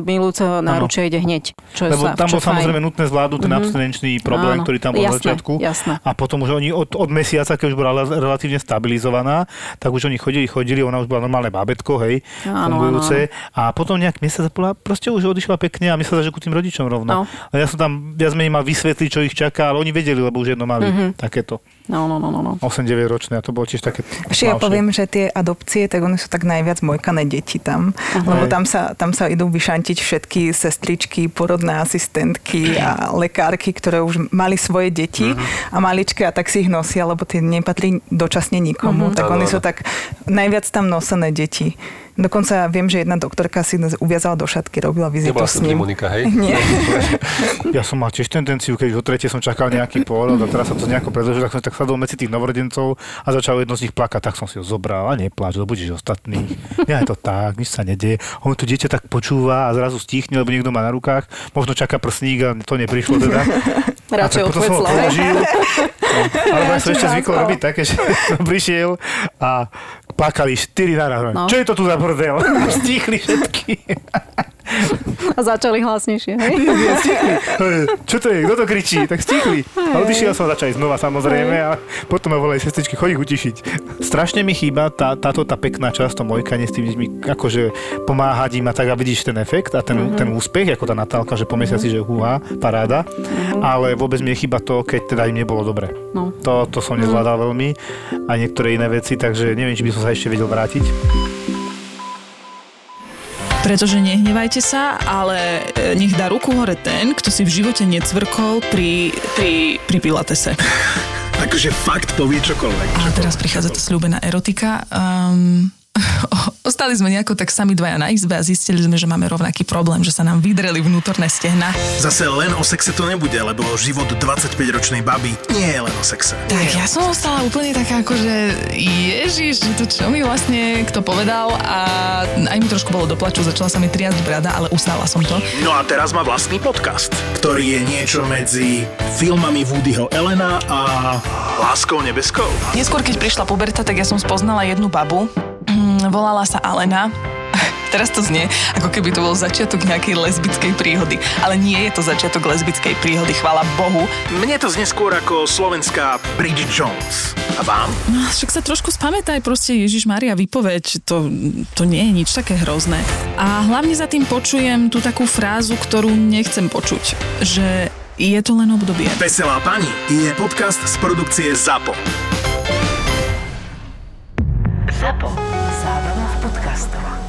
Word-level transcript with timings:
milujúceho 0.00 0.64
náručia 0.64 1.04
ide 1.04 1.20
hneď. 1.20 1.52
Čo 1.76 1.86
Lebo 1.86 2.16
tam 2.16 2.28
bol 2.32 2.40
samozrejme 2.42 2.80
nutné 2.80 3.04
zvládnuť 3.06 3.40
ten 3.44 3.52
mhm. 3.52 3.58
abstinenčný 3.60 4.10
problém, 4.24 4.49
ktorý 4.58 4.78
tam 4.82 4.92
bol 4.96 5.04
na 5.06 5.14
začiatku. 5.14 5.52
Jasné. 5.62 6.02
A 6.02 6.10
potom 6.16 6.42
už 6.42 6.58
oni 6.58 6.74
od, 6.74 6.90
od 6.98 7.10
mesiaca, 7.12 7.54
keď 7.54 7.66
už 7.70 7.76
bola 7.78 8.02
relatívne 8.02 8.58
stabilizovaná, 8.58 9.46
tak 9.78 9.94
už 9.94 10.10
oni 10.10 10.18
chodili, 10.18 10.46
chodili, 10.50 10.82
ona 10.82 10.98
už 10.98 11.06
bola 11.06 11.24
normálne 11.24 11.52
bábetko, 11.54 12.00
hej, 12.02 12.24
áno, 12.48 12.80
fungujúce. 12.80 13.30
Áno. 13.30 13.70
A 13.70 13.70
potom 13.76 14.00
nejak 14.00 14.18
mesiac 14.24 14.50
bola, 14.50 14.74
proste 14.74 15.12
už 15.12 15.30
odišla 15.30 15.60
pekne 15.60 15.94
a 15.94 15.96
myslela, 16.00 16.26
že 16.26 16.34
ku 16.34 16.42
tým 16.42 16.56
rodičom 16.56 16.90
rovno. 16.90 17.10
No. 17.10 17.22
A 17.26 17.54
ja 17.54 17.66
som 17.70 17.78
tam 17.78 18.18
viac 18.18 18.34
menej 18.34 18.52
mal 18.52 18.64
vysvetliť, 18.66 19.08
čo 19.08 19.20
ich 19.22 19.34
čaká, 19.36 19.70
ale 19.70 19.82
oni 19.82 19.92
vedeli, 19.94 20.18
lebo 20.18 20.40
už 20.40 20.56
jedno 20.56 20.64
mali 20.64 20.88
mm-hmm. 20.88 21.20
takéto. 21.20 21.62
No, 21.88 22.06
no, 22.06 22.20
no, 22.20 22.28
no. 22.28 22.40
no. 22.44 22.52
8-9 22.60 23.08
ročné 23.08 23.34
a 23.38 23.42
to 23.42 23.50
bolo 23.56 23.64
tiež 23.64 23.80
také... 23.80 24.04
Ešte 24.28 24.46
ja 24.46 24.54
poviem, 24.60 24.92
že 24.92 25.08
tie 25.08 25.24
adopcie, 25.32 25.88
tak 25.88 26.04
oni 26.04 26.20
sú 26.20 26.28
tak 26.28 26.44
najviac 26.44 26.84
mojkané 26.84 27.24
deti 27.24 27.56
tam. 27.56 27.96
Uh-huh. 27.96 28.26
Lebo 28.26 28.44
tam 28.46 28.68
sa, 28.68 28.92
tam 28.94 29.16
sa 29.16 29.26
idú 29.26 29.48
vyšantiť 29.48 29.98
všetky 29.98 30.52
sestričky, 30.52 31.26
porodné 31.26 31.80
asistentky 31.80 32.76
a 32.76 33.10
lekárky, 33.16 33.72
ktoré 33.72 34.04
už 34.04 34.30
mali 34.30 34.60
svoje 34.60 34.92
deti 34.92 35.32
uh-huh. 35.32 35.74
a 35.74 35.76
maličké 35.80 36.28
a 36.28 36.34
tak 36.34 36.52
si 36.52 36.66
ich 36.66 36.70
nosia, 36.70 37.08
lebo 37.08 37.24
tie 37.24 37.40
nepatrí 37.42 38.04
dočasne 38.12 38.60
nikomu. 38.60 39.10
Uh-huh. 39.10 39.16
Tak 39.16 39.26
oni 39.26 39.46
sú 39.48 39.58
tak 39.58 39.82
najviac 40.28 40.68
tam 40.68 40.86
nosené 40.86 41.34
deti. 41.34 41.74
Dokonca 42.18 42.66
viem, 42.66 42.90
že 42.90 43.06
jedna 43.06 43.14
doktorka 43.14 43.62
si 43.62 43.78
nás 43.78 43.94
uviazala 44.02 44.34
do 44.34 44.46
šatky, 44.48 44.82
robila 44.82 45.06
vizitu 45.10 45.30
Nebola 45.30 45.46
s 45.46 45.62
ním. 45.62 45.78
Monika, 45.78 46.10
hej? 46.10 46.26
Nie. 46.44 46.58
Ja 47.70 47.86
som 47.86 48.02
mal 48.02 48.10
tiež 48.10 48.26
tendenciu, 48.26 48.74
keď 48.74 48.98
o 48.98 49.02
tretie 49.04 49.30
som 49.30 49.38
čakal 49.38 49.70
nejaký 49.70 50.02
pôrod 50.02 50.42
a 50.42 50.46
teraz 50.50 50.66
sa 50.66 50.74
to 50.74 50.90
nejako 50.90 51.14
predlžil, 51.14 51.46
tak 51.46 51.54
som 51.54 51.62
tak 51.62 51.74
sadol 51.78 51.94
medzi 51.94 52.18
tých 52.18 52.26
novorodencov 52.26 52.98
a 52.98 53.28
začal 53.30 53.62
jedno 53.62 53.78
z 53.78 53.86
nich 53.86 53.94
plakať, 53.94 54.26
tak 54.26 54.34
som 54.34 54.50
si 54.50 54.58
ho 54.58 54.64
zobral 54.66 55.06
a 55.06 55.14
nepláč, 55.14 55.54
lebo 55.54 55.70
budeš 55.70 56.02
ostatný. 56.02 56.50
Ja 56.90 56.98
je 56.98 57.14
to 57.14 57.16
tak, 57.16 57.54
nič 57.62 57.70
sa 57.70 57.86
nedieje. 57.86 58.18
On 58.42 58.58
to 58.58 58.66
dieťa 58.66 58.90
tak 58.90 59.06
počúva 59.06 59.70
a 59.70 59.74
zrazu 59.76 60.02
stichne, 60.02 60.42
lebo 60.42 60.50
niekto 60.50 60.74
má 60.74 60.82
na 60.82 60.90
rukách, 60.90 61.30
možno 61.54 61.78
čaká 61.78 62.02
prsník 62.02 62.38
a 62.42 62.58
to 62.58 62.74
neprišlo 62.74 63.22
teda. 63.22 63.46
Radšej 64.10 64.42
a 64.42 64.44
tak 64.44 64.48
potom 64.50 64.62
som 64.66 64.74
ho 64.74 64.82
odkvecla, 64.82 64.90
hej? 64.90 64.98
položil. 64.98 65.36
No, 66.10 66.22
ale 66.58 66.64
ja 66.66 66.78
som 66.82 66.90
ešte 66.90 67.06
zvykol 67.06 67.34
robiť 67.46 67.58
také, 67.62 67.80
že 67.86 67.94
som 68.26 68.42
prišiel 68.42 68.98
a 69.38 69.70
plakali 70.20 70.52
štyri 70.52 71.00
naraz. 71.00 71.32
No. 71.32 71.48
Čo 71.48 71.56
je 71.56 71.64
to 71.64 71.72
tu 71.72 71.88
za 71.88 71.96
bordel? 71.96 72.36
Stichli 72.76 73.16
všetky. 73.16 73.72
A 75.36 75.40
začali 75.44 75.84
hlasnejšie, 75.84 76.34
hej? 76.36 76.54
Ja 76.90 76.94
stichli. 76.96 77.32
Čo 78.08 78.16
to 78.18 78.28
je? 78.32 78.38
Kto 78.46 78.54
to 78.56 78.64
kričí? 78.64 78.98
Tak 79.04 79.20
stichli. 79.20 79.66
A 79.76 80.00
odišiel 80.00 80.32
som 80.32 80.48
začať 80.48 80.80
znova 80.80 80.96
samozrejme 80.96 81.56
a 81.60 81.76
potom 82.08 82.32
ma 82.32 82.38
volali 82.40 82.62
sestričky, 82.62 82.96
chodí 82.96 83.14
utišiť. 83.14 83.56
Strašne 84.00 84.40
mi 84.40 84.56
chýba 84.56 84.88
tá, 84.88 85.14
táto 85.14 85.44
tá 85.44 85.60
pekná 85.60 85.92
časť, 85.92 86.22
to 86.22 86.24
mojkanie 86.24 86.66
s 86.66 86.74
tými 86.74 86.86
deťmi, 86.94 87.06
akože 87.28 87.62
pomáhať 88.08 88.60
im 88.62 88.66
a 88.70 88.72
tak 88.72 88.88
a 88.90 88.96
vidíš 88.96 89.28
ten 89.28 89.36
efekt 89.38 89.76
a 89.76 89.84
ten, 89.84 89.98
mm-hmm. 89.98 90.18
ten 90.18 90.28
úspech, 90.32 90.72
ako 90.74 90.84
tá 90.88 90.94
Natálka, 90.96 91.36
že 91.36 91.48
po 91.48 91.60
mesiaci, 91.60 91.92
že 91.92 92.00
húha, 92.00 92.40
paráda. 92.58 93.04
Mm-hmm. 93.04 93.60
Ale 93.60 93.94
vôbec 93.94 94.18
mi 94.24 94.32
chýba 94.32 94.58
to, 94.62 94.82
keď 94.82 95.14
teda 95.14 95.22
im 95.28 95.36
nebolo 95.36 95.62
dobre. 95.62 95.92
No. 96.16 96.32
To, 96.42 96.66
to 96.66 96.80
som 96.80 96.98
nezvládal 96.98 97.50
veľmi 97.50 97.76
a 98.26 98.32
niektoré 98.40 98.74
iné 98.74 98.88
veci, 98.88 99.14
takže 99.14 99.52
neviem, 99.54 99.76
či 99.76 99.84
by 99.84 99.92
som 99.92 100.02
sa 100.02 100.14
ešte 100.14 100.32
vedel 100.32 100.48
vrátiť. 100.48 101.29
Pretože 103.60 104.00
nehnevajte 104.00 104.64
sa, 104.64 104.96
ale 104.96 105.60
e, 105.76 105.92
nech 105.92 106.16
dá 106.16 106.32
ruku 106.32 106.52
hore 106.56 106.80
ten, 106.80 107.12
kto 107.12 107.28
si 107.28 107.44
v 107.44 107.60
živote 107.60 107.84
necvrkol 107.84 108.64
pri, 108.72 109.12
pri, 109.36 109.76
pri 109.84 109.98
pilatese. 110.00 110.56
Akože 111.44 111.72
fakt 111.72 112.12
povie 112.16 112.40
čokoľvek. 112.40 112.88
A 113.00 113.12
teraz 113.16 113.36
prichádza 113.36 113.72
tá 113.72 113.80
slúbená 113.80 114.20
erotika. 114.20 114.84
Um, 114.92 115.72
ostali 116.70 116.94
sme 116.94 117.10
nejako 117.10 117.34
tak 117.34 117.50
sami 117.50 117.74
dvaja 117.74 117.98
na 117.98 118.08
izbe 118.12 118.38
a 118.38 118.42
zistili 118.42 118.80
sme, 118.80 118.94
že 118.94 119.08
máme 119.10 119.26
rovnaký 119.26 119.66
problém, 119.66 120.06
že 120.06 120.14
sa 120.14 120.22
nám 120.22 120.38
vydreli 120.38 120.80
vnútorné 120.80 121.26
stehna. 121.26 121.74
Zase 121.98 122.30
len 122.30 122.54
o 122.56 122.64
sexe 122.64 122.94
to 122.94 123.04
nebude, 123.08 123.36
lebo 123.36 123.64
život 123.74 124.06
25-ročnej 124.06 125.02
baby 125.02 125.34
nie 125.50 125.66
je 125.66 125.80
len 125.82 125.94
o 125.98 126.04
sexe. 126.04 126.38
Tak 126.46 126.66
ja 126.70 126.86
som 126.86 127.10
ostala 127.10 127.42
úplne 127.42 127.74
taká 127.74 128.02
ako, 128.06 128.14
že 128.16 128.34
ježiš, 128.78 129.66
že 129.66 129.72
to 129.76 129.84
čo 129.90 130.06
mi 130.08 130.22
vlastne 130.22 130.86
kto 130.86 131.02
povedal 131.02 131.54
a 131.58 131.78
aj 132.38 132.58
mi 132.60 132.68
trošku 132.70 132.94
bolo 132.94 133.10
doplaču, 133.10 133.42
začala 133.42 133.68
sa 133.68 133.82
mi 133.82 133.90
triasť 133.90 134.22
brada, 134.22 134.54
ale 134.54 134.70
ustála 134.70 135.04
som 135.10 135.20
to. 135.26 135.36
No 135.66 135.74
a 135.74 135.82
teraz 135.82 136.14
má 136.14 136.22
vlastný 136.22 136.62
podcast, 136.62 137.10
ktorý 137.42 137.78
je 137.78 137.80
niečo 137.82 138.20
medzi 138.30 138.86
filmami 139.18 139.66
Woodyho 139.66 140.06
Elena 140.14 140.62
a 140.70 140.80
Láskou 141.60 142.00
nebeskou. 142.00 142.48
Neskôr, 142.72 143.04
keď 143.04 143.20
prišla 143.20 143.44
puberta, 143.44 143.84
tak 143.84 144.00
ja 144.00 144.06
som 144.06 144.16
spoznala 144.16 144.64
jednu 144.64 144.88
babu. 144.88 145.28
Mm, 145.70 146.10
Volala 146.10 146.42
sa 146.42 146.58
Alena. 146.58 147.06
Teraz 147.94 148.10
to 148.10 148.22
znie, 148.22 148.46
ako 148.78 148.90
keby 148.90 149.10
to 149.10 149.22
bol 149.22 149.34
začiatok 149.34 149.82
nejakej 149.86 150.14
lesbickej 150.14 150.72
príhody. 150.78 151.18
Ale 151.42 151.58
nie 151.58 151.78
je 151.86 151.90
to 151.94 152.02
začiatok 152.02 152.46
lesbickej 152.46 152.94
príhody, 153.02 153.34
chvála 153.34 153.66
Bohu. 153.74 154.06
Mne 154.34 154.58
to 154.58 154.70
znie 154.70 154.86
skôr 154.86 155.10
ako 155.14 155.46
slovenská 155.46 156.18
Bridget 156.38 156.70
Jones. 156.70 157.34
A 157.58 157.66
vám? 157.66 157.90
No, 158.10 158.22
však 158.30 158.50
sa 158.50 158.62
trošku 158.62 158.94
spamätaj, 158.94 159.42
proste 159.42 159.74
Ježiš 159.74 160.06
Maria, 160.06 160.38
vypoveď, 160.38 161.02
to, 161.02 161.28
to 161.74 161.82
nie 161.82 162.02
je 162.02 162.12
nič 162.22 162.30
také 162.30 162.54
hrozné. 162.62 162.98
A 163.38 163.66
hlavne 163.66 163.92
za 163.92 164.06
tým 164.06 164.22
počujem 164.26 164.86
tú 164.86 165.02
takú 165.02 165.26
frázu, 165.26 165.74
ktorú 165.74 166.10
nechcem 166.14 166.70
počuť, 166.70 167.18
že 167.42 167.90
je 168.20 168.40
to 168.44 168.52
len 168.54 168.70
obdobie. 168.70 169.08
Veselá 169.18 169.58
pani 169.64 169.88
je 170.08 170.30
podcast 170.36 170.78
z 170.78 170.94
produkcie 171.00 171.56
ZAPO. 171.56 171.92
ZAPO. 175.00 175.59
Zábrná 176.80 176.88
v 176.88 176.92
podcastovách. 176.92 177.19